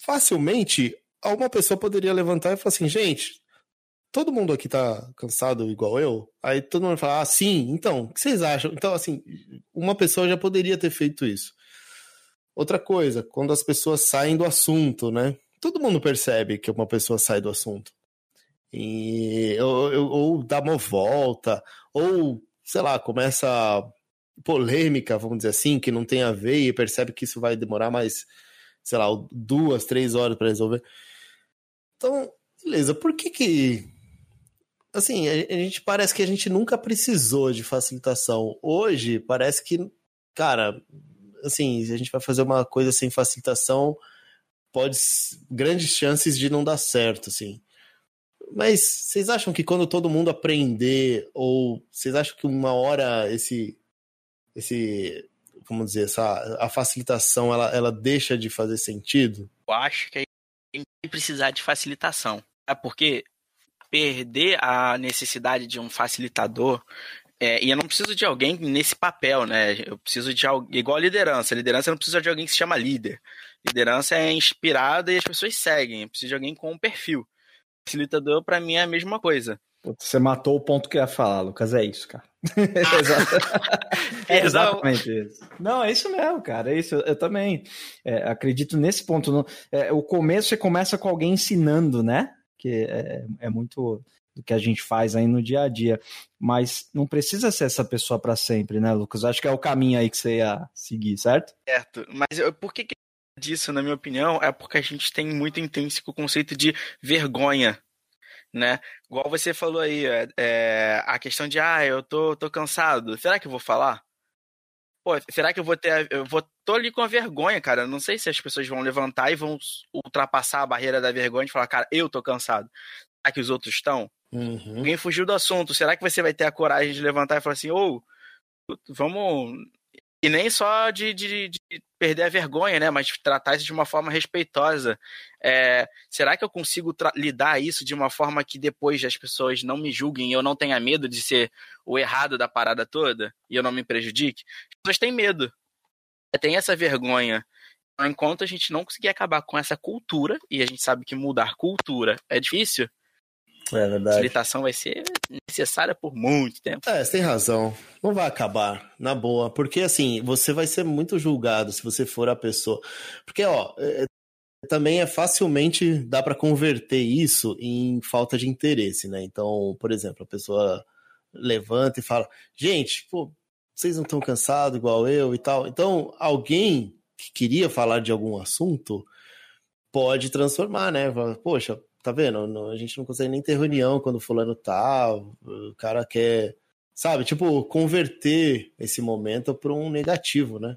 Facilmente, 0.00 0.96
alguma 1.22 1.50
pessoa 1.50 1.78
poderia 1.78 2.12
levantar 2.12 2.52
e 2.52 2.56
falar 2.56 2.74
assim, 2.74 2.88
gente, 2.88 3.42
todo 4.10 4.32
mundo 4.32 4.52
aqui 4.52 4.68
tá 4.68 5.10
cansado 5.16 5.70
igual 5.70 6.00
eu? 6.00 6.28
Aí 6.42 6.62
todo 6.62 6.86
mundo 6.86 6.96
fala, 6.96 7.20
ah, 7.20 7.24
sim, 7.24 7.68
então, 7.70 8.04
o 8.04 8.14
que 8.14 8.20
vocês 8.20 8.42
acham? 8.42 8.72
Então, 8.72 8.94
assim, 8.94 9.22
uma 9.74 9.94
pessoa 9.94 10.28
já 10.28 10.36
poderia 10.36 10.78
ter 10.78 10.90
feito 10.90 11.26
isso. 11.26 11.52
Outra 12.54 12.78
coisa, 12.78 13.22
quando 13.22 13.52
as 13.52 13.62
pessoas 13.62 14.02
saem 14.02 14.36
do 14.36 14.44
assunto, 14.44 15.10
né? 15.10 15.36
Todo 15.60 15.80
mundo 15.80 16.00
percebe 16.00 16.58
que 16.58 16.70
uma 16.70 16.86
pessoa 16.86 17.18
sai 17.18 17.40
do 17.40 17.50
assunto. 17.50 17.92
E, 18.72 19.58
ou, 19.60 20.10
ou 20.10 20.42
dá 20.44 20.60
uma 20.60 20.76
volta, 20.76 21.62
ou, 21.92 22.40
sei 22.64 22.80
lá, 22.80 22.98
começa 22.98 23.46
polêmica, 24.42 25.18
vamos 25.18 25.38
dizer 25.38 25.50
assim, 25.50 25.78
que 25.78 25.92
não 25.92 26.04
tem 26.04 26.22
a 26.22 26.32
ver 26.32 26.58
e 26.58 26.72
percebe 26.72 27.12
que 27.12 27.24
isso 27.24 27.40
vai 27.40 27.54
demorar 27.54 27.90
mais, 27.90 28.26
sei 28.82 28.98
lá, 28.98 29.06
duas, 29.30 29.84
três 29.84 30.14
horas 30.14 30.36
para 30.36 30.48
resolver. 30.48 30.82
Então, 31.96 32.30
beleza, 32.64 32.94
por 32.94 33.14
que 33.14 33.30
que. 33.30 33.92
Assim, 34.92 35.28
a, 35.28 35.34
gente 35.54 35.80
parece 35.82 36.14
que 36.14 36.22
a 36.22 36.26
gente 36.26 36.48
nunca 36.48 36.78
precisou 36.78 37.52
de 37.52 37.64
facilitação. 37.64 38.56
Hoje, 38.62 39.18
parece 39.18 39.62
que, 39.62 39.90
cara, 40.34 40.80
assim, 41.44 41.82
a 41.92 41.96
gente 41.96 42.12
vai 42.12 42.20
fazer 42.20 42.42
uma 42.42 42.64
coisa 42.64 42.92
sem 42.92 43.10
facilitação, 43.10 43.96
pode. 44.72 44.98
grandes 45.50 45.90
chances 45.90 46.38
de 46.38 46.48
não 46.48 46.62
dar 46.64 46.78
certo, 46.78 47.28
assim. 47.28 47.60
Mas 48.52 48.80
vocês 48.80 49.28
acham 49.28 49.52
que 49.52 49.64
quando 49.64 49.86
todo 49.86 50.10
mundo 50.10 50.30
aprender, 50.30 51.28
ou 51.34 51.84
vocês 51.90 52.14
acham 52.14 52.36
que 52.36 52.46
uma 52.46 52.72
hora 52.72 53.30
esse. 53.32 53.78
esse 54.54 55.28
vamos 55.68 55.86
dizer, 55.86 56.04
essa, 56.04 56.58
a 56.60 56.68
facilitação 56.68 57.52
ela, 57.52 57.74
ela 57.74 57.90
deixa 57.90 58.36
de 58.36 58.50
fazer 58.50 58.76
sentido? 58.76 59.48
Eu 59.66 59.74
acho 59.74 60.10
que 60.10 60.24
precisar 61.08 61.50
de 61.50 61.62
facilitação. 61.62 62.42
É 62.66 62.74
porque 62.74 63.24
perder 63.90 64.58
a 64.62 64.98
necessidade 64.98 65.66
de 65.66 65.78
um 65.78 65.88
facilitador 65.88 66.82
é, 67.40 67.62
e 67.62 67.70
eu 67.70 67.76
não 67.76 67.86
preciso 67.86 68.14
de 68.14 68.24
alguém 68.24 68.56
nesse 68.56 68.94
papel, 68.94 69.44
né? 69.44 69.74
Eu 69.84 69.98
preciso 69.98 70.32
de 70.32 70.46
alguém, 70.46 70.78
igual 70.78 70.96
a 70.96 71.00
liderança. 71.00 71.54
A 71.54 71.56
liderança 71.56 71.90
não 71.90 71.96
precisa 71.98 72.20
de 72.20 72.28
alguém 72.28 72.46
que 72.46 72.52
se 72.52 72.56
chama 72.56 72.76
líder. 72.76 73.20
Liderança 73.66 74.14
é 74.16 74.32
inspirada 74.32 75.12
e 75.12 75.18
as 75.18 75.24
pessoas 75.24 75.54
seguem. 75.56 76.02
Eu 76.02 76.08
preciso 76.08 76.28
de 76.28 76.34
alguém 76.34 76.54
com 76.54 76.72
um 76.72 76.78
perfil. 76.78 77.26
Facilitador, 77.86 78.42
para 78.42 78.60
mim, 78.60 78.74
é 78.74 78.82
a 78.82 78.86
mesma 78.86 79.20
coisa. 79.20 79.58
Você 79.98 80.18
matou 80.18 80.56
o 80.56 80.60
ponto 80.60 80.88
que 80.88 80.96
eu 80.96 81.02
ia 81.02 81.06
falar, 81.06 81.42
Lucas. 81.42 81.74
É 81.74 81.84
isso, 81.84 82.08
cara. 82.08 82.24
é 84.28 84.44
exatamente 84.44 85.10
isso. 85.10 85.46
Não, 85.60 85.84
é 85.84 85.92
isso 85.92 86.10
mesmo, 86.10 86.40
cara. 86.40 86.72
É 86.72 86.78
isso. 86.78 86.94
Eu, 86.94 87.16
também 87.16 87.64
é, 88.04 88.28
acredito 88.28 88.78
nesse 88.78 89.04
ponto. 89.04 89.46
É, 89.70 89.92
o 89.92 90.02
começo 90.02 90.48
você 90.48 90.56
começa 90.56 90.96
com 90.96 91.08
alguém 91.08 91.34
ensinando, 91.34 92.02
né? 92.02 92.32
Que 92.56 92.86
é, 92.88 93.26
é 93.40 93.50
muito 93.50 94.02
do 94.34 94.42
que 94.42 94.54
a 94.54 94.58
gente 94.58 94.82
faz 94.82 95.14
aí 95.14 95.26
no 95.26 95.42
dia 95.42 95.62
a 95.62 95.68
dia. 95.68 96.00
Mas 96.40 96.88
não 96.94 97.06
precisa 97.06 97.50
ser 97.50 97.64
essa 97.64 97.84
pessoa 97.84 98.18
para 98.18 98.34
sempre, 98.36 98.80
né, 98.80 98.92
Lucas? 98.94 99.22
Acho 99.24 99.40
que 99.40 99.48
é 99.48 99.52
o 99.52 99.58
caminho 99.58 99.98
aí 99.98 100.08
que 100.08 100.16
você 100.16 100.38
ia 100.38 100.66
seguir, 100.74 101.18
certo? 101.18 101.54
Certo. 101.68 102.06
Mas 102.08 102.38
eu, 102.38 102.52
por 102.52 102.72
que, 102.72 102.84
que 102.84 102.94
disso, 103.38 103.72
na 103.72 103.82
minha 103.82 103.94
opinião, 103.94 104.40
é 104.42 104.52
porque 104.52 104.78
a 104.78 104.82
gente 104.82 105.12
tem 105.12 105.26
muito 105.26 105.60
intrínseco 105.60 106.10
o 106.10 106.14
conceito 106.14 106.56
de 106.56 106.74
vergonha 107.02 107.82
né? 108.54 108.78
Igual 109.10 109.28
você 109.28 109.52
falou 109.52 109.80
aí, 109.82 110.06
é, 110.06 110.28
é, 110.38 111.02
a 111.06 111.18
questão 111.18 111.48
de, 111.48 111.58
ah, 111.58 111.84
eu 111.84 112.02
tô, 112.02 112.36
tô 112.36 112.48
cansado, 112.48 113.18
será 113.18 113.38
que 113.38 113.48
eu 113.48 113.50
vou 113.50 113.58
falar? 113.58 114.02
Pô, 115.04 115.12
será 115.30 115.52
que 115.52 115.60
eu 115.60 115.64
vou 115.64 115.76
ter, 115.76 116.06
eu 116.10 116.24
vou, 116.24 116.42
tô 116.64 116.74
ali 116.74 116.90
com 116.90 117.02
a 117.02 117.06
vergonha, 117.08 117.60
cara, 117.60 117.86
não 117.86 117.98
sei 118.00 118.16
se 118.16 118.30
as 118.30 118.40
pessoas 118.40 118.66
vão 118.68 118.80
levantar 118.80 119.30
e 119.30 119.34
vão 119.36 119.58
ultrapassar 119.92 120.62
a 120.62 120.66
barreira 120.66 121.00
da 121.00 121.12
vergonha 121.12 121.46
e 121.46 121.50
falar, 121.50 121.66
cara, 121.66 121.86
eu 121.90 122.08
tô 122.08 122.22
cansado. 122.22 122.70
Será 123.20 123.34
que 123.34 123.40
os 123.40 123.50
outros 123.50 123.74
estão? 123.74 124.10
Uhum. 124.32 124.78
Alguém 124.78 124.96
fugiu 124.96 125.26
do 125.26 125.32
assunto, 125.32 125.74
será 125.74 125.96
que 125.96 126.02
você 126.02 126.22
vai 126.22 126.32
ter 126.32 126.44
a 126.44 126.52
coragem 126.52 126.92
de 126.92 127.02
levantar 127.02 127.38
e 127.38 127.40
falar 127.40 127.54
assim, 127.54 127.70
ou, 127.70 128.02
oh, 128.70 128.76
vamos 128.88 129.52
e 130.24 130.28
nem 130.30 130.48
só 130.48 130.90
de, 130.90 131.12
de, 131.12 131.50
de, 131.50 131.82
perder 132.04 132.24
a 132.24 132.28
vergonha, 132.28 132.78
né? 132.78 132.90
Mas 132.90 133.16
tratar 133.22 133.56
isso 133.56 133.64
de 133.64 133.72
uma 133.72 133.86
forma 133.86 134.12
respeitosa. 134.12 134.98
É, 135.42 135.88
será 136.10 136.36
que 136.36 136.44
eu 136.44 136.50
consigo 136.50 136.94
lidar 137.16 137.58
isso 137.62 137.82
de 137.82 137.94
uma 137.94 138.10
forma 138.10 138.44
que 138.44 138.58
depois 138.58 139.02
as 139.02 139.16
pessoas 139.16 139.62
não 139.62 139.78
me 139.78 139.90
julguem 139.90 140.28
e 140.28 140.32
eu 140.34 140.42
não 140.42 140.54
tenha 140.54 140.78
medo 140.78 141.08
de 141.08 141.22
ser 141.22 141.50
o 141.86 141.98
errado 141.98 142.36
da 142.36 142.46
parada 142.46 142.84
toda 142.84 143.34
e 143.48 143.56
eu 143.56 143.62
não 143.62 143.72
me 143.72 143.82
prejudique? 143.82 144.44
As 144.46 144.82
pessoas 144.82 144.98
têm 144.98 145.12
medo. 145.12 145.50
Tem 146.38 146.56
essa 146.56 146.76
vergonha. 146.76 147.42
Enquanto 147.98 148.44
a 148.44 148.46
gente 148.46 148.70
não 148.70 148.84
conseguir 148.84 149.08
acabar 149.08 149.40
com 149.40 149.56
essa 149.56 149.76
cultura, 149.76 150.38
e 150.50 150.62
a 150.62 150.66
gente 150.66 150.82
sabe 150.82 151.06
que 151.06 151.14
mudar 151.14 151.54
cultura 151.54 152.16
é 152.28 152.38
difícil, 152.38 152.86
é 153.72 153.88
verdade. 153.88 154.16
Facilitação 154.16 154.62
vai 154.62 154.72
ser 154.72 155.02
necessária 155.48 155.94
por 155.94 156.14
muito 156.14 156.60
tempo. 156.60 156.88
É, 156.88 157.04
você 157.04 157.12
tem 157.12 157.20
razão. 157.20 157.74
Não 158.02 158.12
vai 158.12 158.26
acabar, 158.26 158.92
na 158.98 159.14
boa. 159.14 159.50
Porque, 159.50 159.80
assim, 159.80 160.20
você 160.22 160.52
vai 160.52 160.66
ser 160.66 160.84
muito 160.84 161.18
julgado 161.18 161.72
se 161.72 161.82
você 161.82 162.04
for 162.04 162.28
a 162.28 162.36
pessoa. 162.36 162.80
Porque, 163.24 163.44
ó, 163.44 163.74
é, 163.78 164.06
também 164.68 165.00
é 165.00 165.06
facilmente 165.06 165.98
dá 165.98 166.22
para 166.22 166.34
converter 166.34 167.00
isso 167.00 167.56
em 167.60 168.00
falta 168.02 168.36
de 168.36 168.48
interesse, 168.48 169.08
né? 169.08 169.22
Então, 169.22 169.76
por 169.78 169.92
exemplo, 169.92 170.22
a 170.22 170.26
pessoa 170.26 170.84
levanta 171.32 172.00
e 172.00 172.02
fala: 172.02 172.28
gente, 172.56 173.06
pô, 173.10 173.32
vocês 173.74 173.96
não 173.96 174.02
estão 174.02 174.20
cansados 174.20 174.78
igual 174.78 175.08
eu 175.08 175.34
e 175.34 175.38
tal. 175.38 175.66
Então, 175.66 176.14
alguém 176.18 176.96
que 177.16 177.32
queria 177.32 177.68
falar 177.68 178.00
de 178.00 178.12
algum 178.12 178.40
assunto 178.40 179.04
pode 179.92 180.30
transformar, 180.30 180.90
né? 180.90 181.12
Poxa, 181.42 181.80
tá 182.04 182.12
vendo? 182.12 182.68
a 182.68 182.76
gente 182.76 182.98
não 182.98 183.04
consegue 183.06 183.30
nem 183.30 183.40
ter 183.40 183.56
reunião 183.56 183.98
quando 183.98 184.20
fulano 184.20 184.54
tá, 184.54 185.10
o 185.14 185.74
cara 185.78 186.04
quer, 186.04 186.54
sabe, 186.94 187.24
tipo, 187.24 187.64
converter 187.64 188.70
esse 188.78 189.00
momento 189.00 189.54
para 189.54 189.72
um 189.72 189.88
negativo, 189.88 190.58
né? 190.58 190.76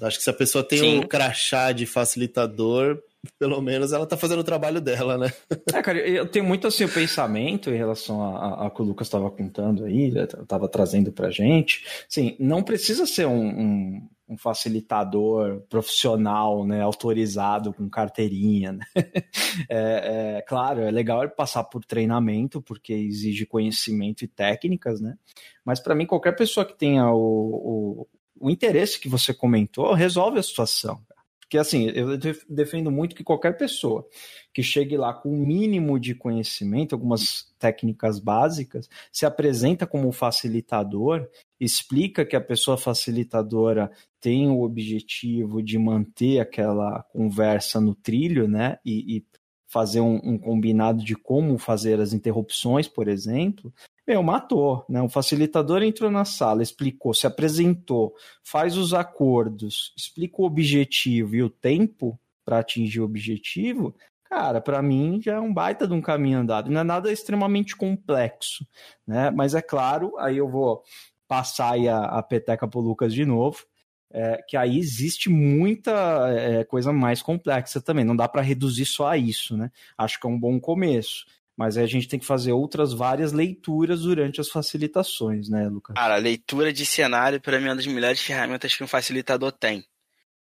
Acho 0.00 0.18
que 0.18 0.24
se 0.24 0.30
a 0.30 0.32
pessoa 0.32 0.62
tem 0.62 0.78
Sim. 0.78 0.98
um 1.00 1.02
crachá 1.02 1.72
de 1.72 1.84
facilitador, 1.84 3.02
pelo 3.38 3.60
menos 3.60 3.92
ela 3.92 4.06
tá 4.06 4.16
fazendo 4.16 4.38
o 4.38 4.44
trabalho 4.44 4.80
dela, 4.80 5.18
né? 5.18 5.32
É, 5.74 5.82
cara, 5.82 5.98
eu 5.98 6.26
tenho 6.28 6.44
muito 6.44 6.68
assim 6.68 6.84
o 6.84 6.88
pensamento 6.88 7.68
em 7.70 7.76
relação 7.76 8.22
a, 8.22 8.66
a, 8.66 8.70
que 8.70 8.80
o 8.80 8.84
Lucas 8.84 9.08
estava 9.08 9.28
contando 9.30 9.84
aí, 9.84 10.14
estava 10.16 10.68
trazendo 10.68 11.10
pra 11.10 11.30
gente. 11.30 11.84
Sim, 12.08 12.36
não 12.38 12.62
precisa 12.62 13.04
ser 13.04 13.26
um, 13.26 13.46
um, 13.46 14.08
um 14.28 14.36
facilitador 14.36 15.60
profissional, 15.68 16.66
né, 16.66 16.82
autorizado 16.82 17.72
com 17.72 17.88
carteirinha. 17.88 18.72
Né? 18.72 18.84
É, 19.70 20.36
é, 20.36 20.42
claro, 20.42 20.82
é 20.82 20.90
legal 20.90 21.26
passar 21.30 21.64
por 21.64 21.82
treinamento 21.82 22.60
porque 22.60 22.92
exige 22.92 23.46
conhecimento 23.46 24.22
e 24.22 24.28
técnicas, 24.28 25.00
né? 25.00 25.16
Mas 25.64 25.80
para 25.80 25.94
mim 25.94 26.04
qualquer 26.04 26.36
pessoa 26.36 26.66
que 26.66 26.76
tenha 26.76 27.10
o, 27.10 27.16
o, 27.16 28.08
o 28.38 28.50
interesse 28.50 29.00
que 29.00 29.08
você 29.08 29.32
comentou 29.32 29.94
resolve 29.94 30.38
a 30.38 30.42
situação. 30.42 31.00
Porque 31.46 31.58
assim, 31.58 31.88
eu 31.90 32.18
defendo 32.48 32.90
muito 32.90 33.14
que 33.14 33.22
qualquer 33.22 33.56
pessoa 33.56 34.04
que 34.52 34.64
chegue 34.64 34.96
lá 34.96 35.14
com 35.14 35.28
o 35.28 35.32
um 35.32 35.46
mínimo 35.46 35.98
de 35.98 36.12
conhecimento, 36.12 36.92
algumas 36.92 37.54
técnicas 37.56 38.18
básicas, 38.18 38.88
se 39.12 39.24
apresenta 39.24 39.86
como 39.86 40.10
facilitador, 40.10 41.28
explica 41.60 42.26
que 42.26 42.34
a 42.34 42.40
pessoa 42.40 42.76
facilitadora 42.76 43.92
tem 44.20 44.50
o 44.50 44.62
objetivo 44.62 45.62
de 45.62 45.78
manter 45.78 46.40
aquela 46.40 47.04
conversa 47.12 47.80
no 47.80 47.94
trilho, 47.94 48.48
né? 48.48 48.78
E, 48.84 49.18
e 49.18 49.24
fazer 49.68 50.00
um, 50.00 50.16
um, 50.24 50.38
combinado 50.38 51.04
de 51.04 51.14
como 51.14 51.58
fazer 51.58 52.00
as 52.00 52.12
interrupções, 52.12 52.88
por 52.88 53.06
exemplo, 53.06 53.72
meu, 54.06 54.22
matou, 54.22 54.84
né? 54.88 55.02
O 55.02 55.08
facilitador 55.08 55.82
entrou 55.82 56.10
na 56.10 56.24
sala, 56.24 56.62
explicou, 56.62 57.12
se 57.12 57.26
apresentou, 57.26 58.14
faz 58.42 58.76
os 58.76 58.94
acordos, 58.94 59.92
explica 59.96 60.40
o 60.40 60.44
objetivo 60.44 61.34
e 61.34 61.42
o 61.42 61.50
tempo 61.50 62.18
para 62.44 62.60
atingir 62.60 63.00
o 63.00 63.04
objetivo, 63.04 63.94
cara, 64.24 64.60
para 64.60 64.80
mim 64.80 65.20
já 65.22 65.34
é 65.34 65.40
um 65.40 65.52
baita 65.52 65.86
de 65.86 65.92
um 65.94 66.00
caminho 66.00 66.38
andado. 66.38 66.70
Não 66.70 66.80
é 66.80 66.84
nada 66.84 67.10
extremamente 67.10 67.74
complexo, 67.76 68.64
né? 69.06 69.30
Mas 69.30 69.54
é 69.54 69.62
claro, 69.62 70.16
aí 70.18 70.36
eu 70.36 70.48
vou 70.48 70.82
passar 71.26 71.72
aí 71.72 71.88
a, 71.88 71.98
a 72.04 72.22
peteca 72.22 72.68
pro 72.68 72.80
Lucas 72.80 73.12
de 73.12 73.24
novo. 73.24 73.64
é, 74.10 74.42
que 74.48 74.56
aí 74.56 74.78
existe 74.78 75.28
muita 75.28 75.92
é, 76.30 76.64
coisa 76.64 76.92
mais 76.92 77.20
complexa 77.22 77.80
também. 77.80 78.04
Não 78.04 78.16
dá 78.16 78.28
para 78.28 78.42
reduzir 78.42 78.86
só 78.86 79.08
a 79.08 79.16
isso, 79.16 79.56
né? 79.56 79.70
Acho 79.98 80.20
que 80.20 80.26
é 80.26 80.30
um 80.30 80.38
bom 80.38 80.58
começo. 80.60 81.26
Mas 81.56 81.78
a 81.78 81.86
gente 81.86 82.06
tem 82.06 82.18
que 82.18 82.26
fazer 82.26 82.52
outras 82.52 82.92
várias 82.92 83.32
leituras 83.32 84.02
durante 84.02 84.40
as 84.40 84.48
facilitações, 84.48 85.48
né, 85.48 85.68
Lucas? 85.68 85.94
Cara, 85.94 86.16
leitura 86.16 86.72
de 86.72 86.84
cenário 86.84 87.40
para 87.40 87.58
mim 87.58 87.66
é 87.66 87.68
uma 87.70 87.76
das 87.76 87.86
melhores 87.86 88.20
ferramentas 88.20 88.74
que 88.74 88.84
um 88.84 88.88
facilitador 88.88 89.52
tem. 89.52 89.84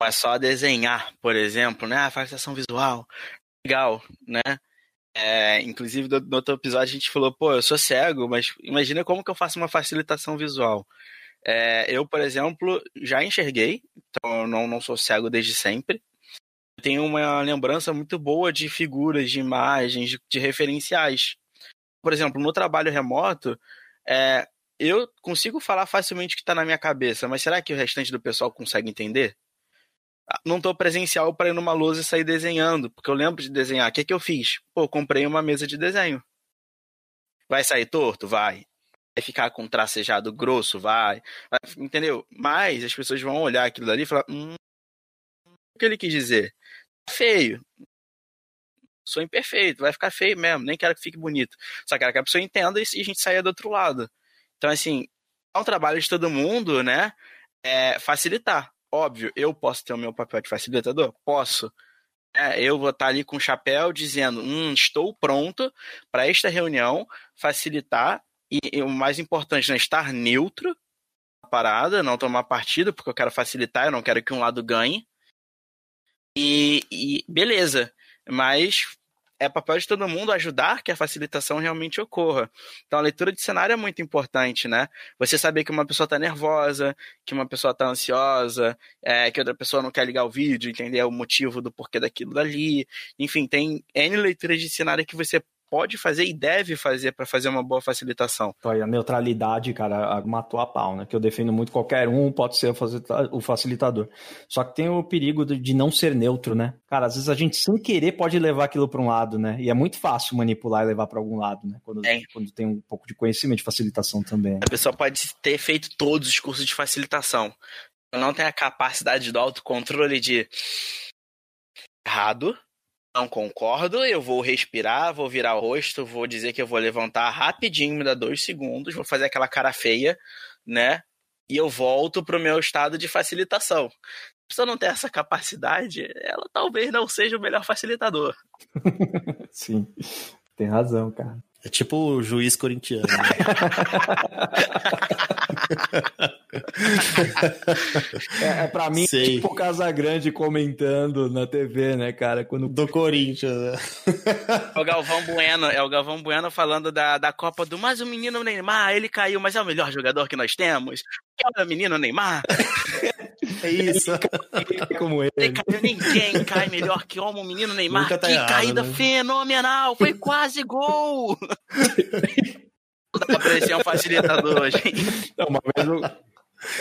É 0.02 0.10
só 0.10 0.36
desenhar, 0.36 1.14
por 1.22 1.36
exemplo, 1.36 1.86
né? 1.88 1.96
A 1.96 2.10
facilitação 2.10 2.54
visual, 2.54 3.06
legal, 3.64 4.02
né? 4.26 4.42
É, 5.14 5.62
inclusive, 5.62 6.08
no, 6.08 6.20
no 6.20 6.36
outro 6.36 6.54
episódio 6.54 6.90
a 6.90 6.98
gente 6.98 7.10
falou, 7.10 7.32
pô, 7.32 7.54
eu 7.54 7.62
sou 7.62 7.78
cego, 7.78 8.28
mas 8.28 8.52
imagina 8.62 9.02
como 9.02 9.24
que 9.24 9.30
eu 9.30 9.34
faço 9.34 9.58
uma 9.58 9.68
facilitação 9.68 10.36
visual. 10.36 10.86
É, 11.44 11.86
eu, 11.90 12.06
por 12.06 12.20
exemplo, 12.20 12.82
já 13.00 13.24
enxerguei, 13.24 13.80
então 13.96 14.42
eu 14.42 14.46
não, 14.46 14.66
não 14.66 14.80
sou 14.80 14.96
cego 14.96 15.30
desde 15.30 15.54
sempre. 15.54 16.02
Tenho 16.82 17.04
uma 17.04 17.40
lembrança 17.40 17.92
muito 17.92 18.18
boa 18.18 18.52
de 18.52 18.68
figuras, 18.68 19.30
de 19.30 19.40
imagens, 19.40 20.10
de, 20.10 20.20
de 20.30 20.38
referenciais. 20.38 21.36
Por 22.02 22.12
exemplo, 22.12 22.40
no 22.40 22.52
trabalho 22.52 22.92
remoto, 22.92 23.58
é, 24.06 24.46
eu 24.78 25.08
consigo 25.22 25.58
falar 25.58 25.86
facilmente 25.86 26.34
o 26.34 26.36
que 26.36 26.42
está 26.42 26.54
na 26.54 26.64
minha 26.64 26.78
cabeça, 26.78 27.26
mas 27.26 27.42
será 27.42 27.62
que 27.62 27.72
o 27.72 27.76
restante 27.76 28.12
do 28.12 28.20
pessoal 28.20 28.52
consegue 28.52 28.90
entender? 28.90 29.36
não 30.44 30.60
tô 30.60 30.74
presencial 30.74 31.34
para 31.34 31.50
ir 31.50 31.52
numa 31.52 31.72
lousa 31.72 32.00
e 32.00 32.04
sair 32.04 32.24
desenhando, 32.24 32.90
porque 32.90 33.10
eu 33.10 33.14
lembro 33.14 33.42
de 33.42 33.50
desenhar. 33.50 33.88
O 33.88 33.92
que, 33.92 34.04
que 34.04 34.12
eu 34.12 34.20
fiz? 34.20 34.60
Pô, 34.74 34.88
comprei 34.88 35.26
uma 35.26 35.42
mesa 35.42 35.66
de 35.66 35.76
desenho. 35.76 36.22
Vai 37.48 37.62
sair 37.62 37.86
torto? 37.86 38.26
Vai. 38.26 38.66
Vai 39.16 39.22
ficar 39.22 39.50
com 39.50 39.68
tracejado 39.68 40.32
grosso? 40.32 40.80
Vai. 40.80 41.22
Vai. 41.50 41.60
Entendeu? 41.78 42.26
Mas 42.30 42.84
as 42.84 42.94
pessoas 42.94 43.22
vão 43.22 43.40
olhar 43.40 43.64
aquilo 43.64 43.86
dali 43.86 44.02
e 44.02 44.06
falar: 44.06 44.24
hum, 44.28 44.54
o 45.46 45.78
que 45.78 45.84
ele 45.84 45.96
quis 45.96 46.12
dizer? 46.12 46.52
Feio. 47.10 47.64
Sou 49.04 49.22
imperfeito, 49.22 49.82
vai 49.82 49.92
ficar 49.92 50.10
feio 50.10 50.36
mesmo, 50.36 50.64
nem 50.64 50.76
quero 50.76 50.94
que 50.94 51.00
fique 51.00 51.16
bonito. 51.16 51.56
Só 51.86 51.96
quero 51.98 52.12
que 52.12 52.18
a 52.18 52.24
pessoa 52.24 52.42
entenda 52.42 52.80
e 52.80 52.82
a 52.82 53.04
gente 53.04 53.20
saia 53.20 53.42
do 53.42 53.48
outro 53.48 53.70
lado. 53.70 54.10
Então, 54.56 54.68
assim, 54.70 55.06
é 55.54 55.58
um 55.58 55.64
trabalho 55.64 56.00
de 56.00 56.08
todo 56.08 56.28
mundo, 56.30 56.82
né? 56.82 57.12
É 57.62 57.98
facilitar 58.00 58.72
Óbvio, 58.96 59.32
eu 59.36 59.52
posso 59.52 59.84
ter 59.84 59.92
o 59.92 59.98
meu 59.98 60.12
papel 60.12 60.40
de 60.40 60.48
facilitador? 60.48 61.12
Posso. 61.24 61.72
É, 62.34 62.62
eu 62.62 62.78
vou 62.78 62.90
estar 62.90 63.08
ali 63.08 63.24
com 63.24 63.36
o 63.36 63.40
chapéu 63.40 63.92
dizendo: 63.92 64.40
hum, 64.40 64.72
estou 64.72 65.14
pronto 65.14 65.72
para 66.10 66.26
esta 66.26 66.48
reunião 66.48 67.06
facilitar 67.34 68.22
e, 68.50 68.58
e, 68.72 68.82
o 68.82 68.88
mais 68.88 69.18
importante, 69.18 69.70
né, 69.70 69.76
estar 69.76 70.12
neutro 70.12 70.76
na 71.42 71.50
parada, 71.50 72.02
não 72.02 72.18
tomar 72.18 72.44
partido, 72.44 72.92
porque 72.94 73.10
eu 73.10 73.14
quero 73.14 73.30
facilitar, 73.30 73.86
eu 73.86 73.92
não 73.92 74.02
quero 74.02 74.22
que 74.22 74.32
um 74.32 74.40
lado 74.40 74.62
ganhe. 74.64 75.06
E, 76.36 76.82
e 76.92 77.24
beleza, 77.26 77.90
mas 78.28 78.84
é 79.38 79.48
papel 79.48 79.78
de 79.78 79.86
todo 79.86 80.08
mundo 80.08 80.32
ajudar 80.32 80.82
que 80.82 80.90
a 80.90 80.96
facilitação 80.96 81.58
realmente 81.58 82.00
ocorra. 82.00 82.50
Então, 82.86 82.98
a 82.98 83.02
leitura 83.02 83.32
de 83.32 83.40
cenário 83.40 83.72
é 83.72 83.76
muito 83.76 84.00
importante, 84.02 84.66
né? 84.68 84.88
Você 85.18 85.38
saber 85.38 85.64
que 85.64 85.70
uma 85.70 85.86
pessoa 85.86 86.04
está 86.04 86.18
nervosa, 86.18 86.96
que 87.24 87.34
uma 87.34 87.46
pessoa 87.46 87.72
está 87.72 87.86
ansiosa, 87.86 88.78
é, 89.02 89.30
que 89.30 89.40
outra 89.40 89.54
pessoa 89.54 89.82
não 89.82 89.90
quer 89.90 90.06
ligar 90.06 90.24
o 90.24 90.30
vídeo, 90.30 90.70
entender 90.70 91.02
o 91.04 91.10
motivo 91.10 91.60
do 91.60 91.70
porquê 91.70 92.00
daquilo 92.00 92.34
dali. 92.34 92.86
Enfim, 93.18 93.46
tem 93.46 93.84
N 93.94 94.16
leituras 94.16 94.60
de 94.60 94.68
cenário 94.70 95.04
que 95.06 95.16
você 95.16 95.42
pode 95.70 95.98
fazer 95.98 96.24
e 96.24 96.32
deve 96.32 96.76
fazer 96.76 97.12
para 97.12 97.26
fazer 97.26 97.48
uma 97.48 97.62
boa 97.62 97.80
facilitação. 97.80 98.54
A 98.62 98.86
neutralidade, 98.86 99.72
cara, 99.72 100.22
matou 100.24 100.60
a 100.60 100.66
pau, 100.66 100.96
né? 100.96 101.06
Que 101.06 101.14
eu 101.14 101.20
defendo 101.20 101.52
muito 101.52 101.72
qualquer 101.72 102.08
um 102.08 102.30
pode 102.32 102.56
ser 102.56 102.74
o 103.32 103.40
facilitador. 103.40 104.08
Só 104.48 104.64
que 104.64 104.74
tem 104.74 104.88
o 104.88 105.02
perigo 105.02 105.44
de 105.44 105.74
não 105.74 105.90
ser 105.90 106.14
neutro, 106.14 106.54
né? 106.54 106.74
Cara, 106.86 107.06
às 107.06 107.14
vezes 107.14 107.28
a 107.28 107.34
gente 107.34 107.56
sem 107.56 107.76
querer 107.76 108.12
pode 108.12 108.38
levar 108.38 108.64
aquilo 108.64 108.88
para 108.88 109.00
um 109.00 109.08
lado, 109.08 109.38
né? 109.38 109.56
E 109.60 109.70
é 109.70 109.74
muito 109.74 109.98
fácil 109.98 110.36
manipular 110.36 110.84
e 110.84 110.88
levar 110.88 111.06
para 111.06 111.18
algum 111.18 111.36
lado, 111.38 111.66
né? 111.66 111.78
Quando, 111.82 112.04
é. 112.06 112.22
quando 112.32 112.50
tem 112.52 112.66
um 112.66 112.80
pouco 112.88 113.06
de 113.06 113.14
conhecimento 113.14 113.58
de 113.58 113.64
facilitação 113.64 114.22
também. 114.22 114.56
A 114.56 114.70
pessoa 114.70 114.94
pode 114.94 115.34
ter 115.42 115.58
feito 115.58 115.90
todos 115.96 116.28
os 116.28 116.40
cursos 116.40 116.64
de 116.64 116.74
facilitação. 116.74 117.52
Não 118.14 118.32
tem 118.32 118.46
a 118.46 118.52
capacidade 118.52 119.30
do 119.32 119.38
autocontrole 119.38 120.20
de 120.20 120.48
errado, 122.06 122.56
não 123.16 123.26
concordo, 123.26 124.04
eu 124.04 124.20
vou 124.20 124.42
respirar, 124.42 125.14
vou 125.14 125.26
virar 125.26 125.54
o 125.54 125.60
rosto, 125.60 126.04
vou 126.04 126.26
dizer 126.26 126.52
que 126.52 126.60
eu 126.60 126.66
vou 126.66 126.78
levantar 126.78 127.30
rapidinho, 127.30 127.94
me 127.96 128.04
dá 128.04 128.12
dois 128.12 128.44
segundos, 128.44 128.94
vou 128.94 129.04
fazer 129.04 129.24
aquela 129.24 129.48
cara 129.48 129.72
feia, 129.72 130.18
né? 130.66 131.02
E 131.48 131.56
eu 131.56 131.66
volto 131.66 132.22
pro 132.22 132.38
meu 132.38 132.58
estado 132.58 132.98
de 132.98 133.08
facilitação. 133.08 133.88
Se 133.88 134.48
pessoa 134.48 134.66
não 134.66 134.76
tem 134.76 134.90
essa 134.90 135.08
capacidade, 135.08 136.06
ela 136.20 136.46
talvez 136.52 136.92
não 136.92 137.08
seja 137.08 137.38
o 137.38 137.40
melhor 137.40 137.64
facilitador. 137.64 138.36
Sim, 139.50 139.86
tem 140.54 140.66
razão, 140.66 141.10
cara. 141.10 141.42
É 141.64 141.68
tipo 141.68 141.96
o 141.96 142.22
juiz 142.22 142.54
corintiano. 142.54 143.06
Né? 143.06 143.28
é, 148.40 148.64
é 148.64 148.66
pra 148.68 148.88
mim, 148.90 149.06
Sei. 149.06 149.36
tipo 149.36 149.48
o 149.48 149.54
Casagrande 149.54 150.30
comentando 150.30 151.28
na 151.30 151.46
TV, 151.46 151.96
né, 151.96 152.12
cara? 152.12 152.44
Quando... 152.44 152.68
Do 152.68 152.86
Corinthians, 152.86 153.56
né? 153.56 153.78
É 154.74 154.80
o 154.80 154.84
Galvão 154.84 155.22
Bueno, 155.24 155.66
é 155.66 155.82
o 155.82 155.88
Galvão 155.88 156.22
Bueno 156.22 156.50
falando 156.50 156.92
da, 156.92 157.18
da 157.18 157.32
Copa 157.32 157.64
do 157.66 157.78
Mas 157.78 158.00
o 158.00 158.06
menino 158.06 158.44
Neymar, 158.44 158.94
ele 158.94 159.08
caiu, 159.08 159.40
mas 159.40 159.56
é 159.56 159.62
o 159.62 159.66
melhor 159.66 159.90
jogador 159.90 160.28
que 160.28 160.36
nós 160.36 160.54
temos. 160.54 161.02
O 161.58 161.64
menino 161.66 161.98
Neymar. 161.98 162.42
É 163.62 163.70
isso. 163.70 164.12
como 164.98 165.22
ele. 165.22 165.52
Caiu, 165.52 165.80
ninguém 165.82 166.44
cai 166.44 166.68
melhor 166.68 167.04
que 167.06 167.20
o 167.20 167.44
menino 167.44 167.74
Neymar. 167.74 168.08
Tá 168.08 168.18
que 168.18 168.32
errado, 168.32 168.48
caída 168.48 168.82
né? 168.82 168.92
fenomenal! 168.92 169.96
Foi 169.96 170.14
quase 170.14 170.62
gol! 170.62 171.36
Dá 173.18 173.26
pra 173.26 173.38
parecer 173.38 173.76
um 173.76 173.80
facilitador, 173.80 174.70
gente. 174.70 175.34
Não, 175.38 175.46
uma 175.46 175.60
vez 175.74 175.88
eu, 175.88 176.00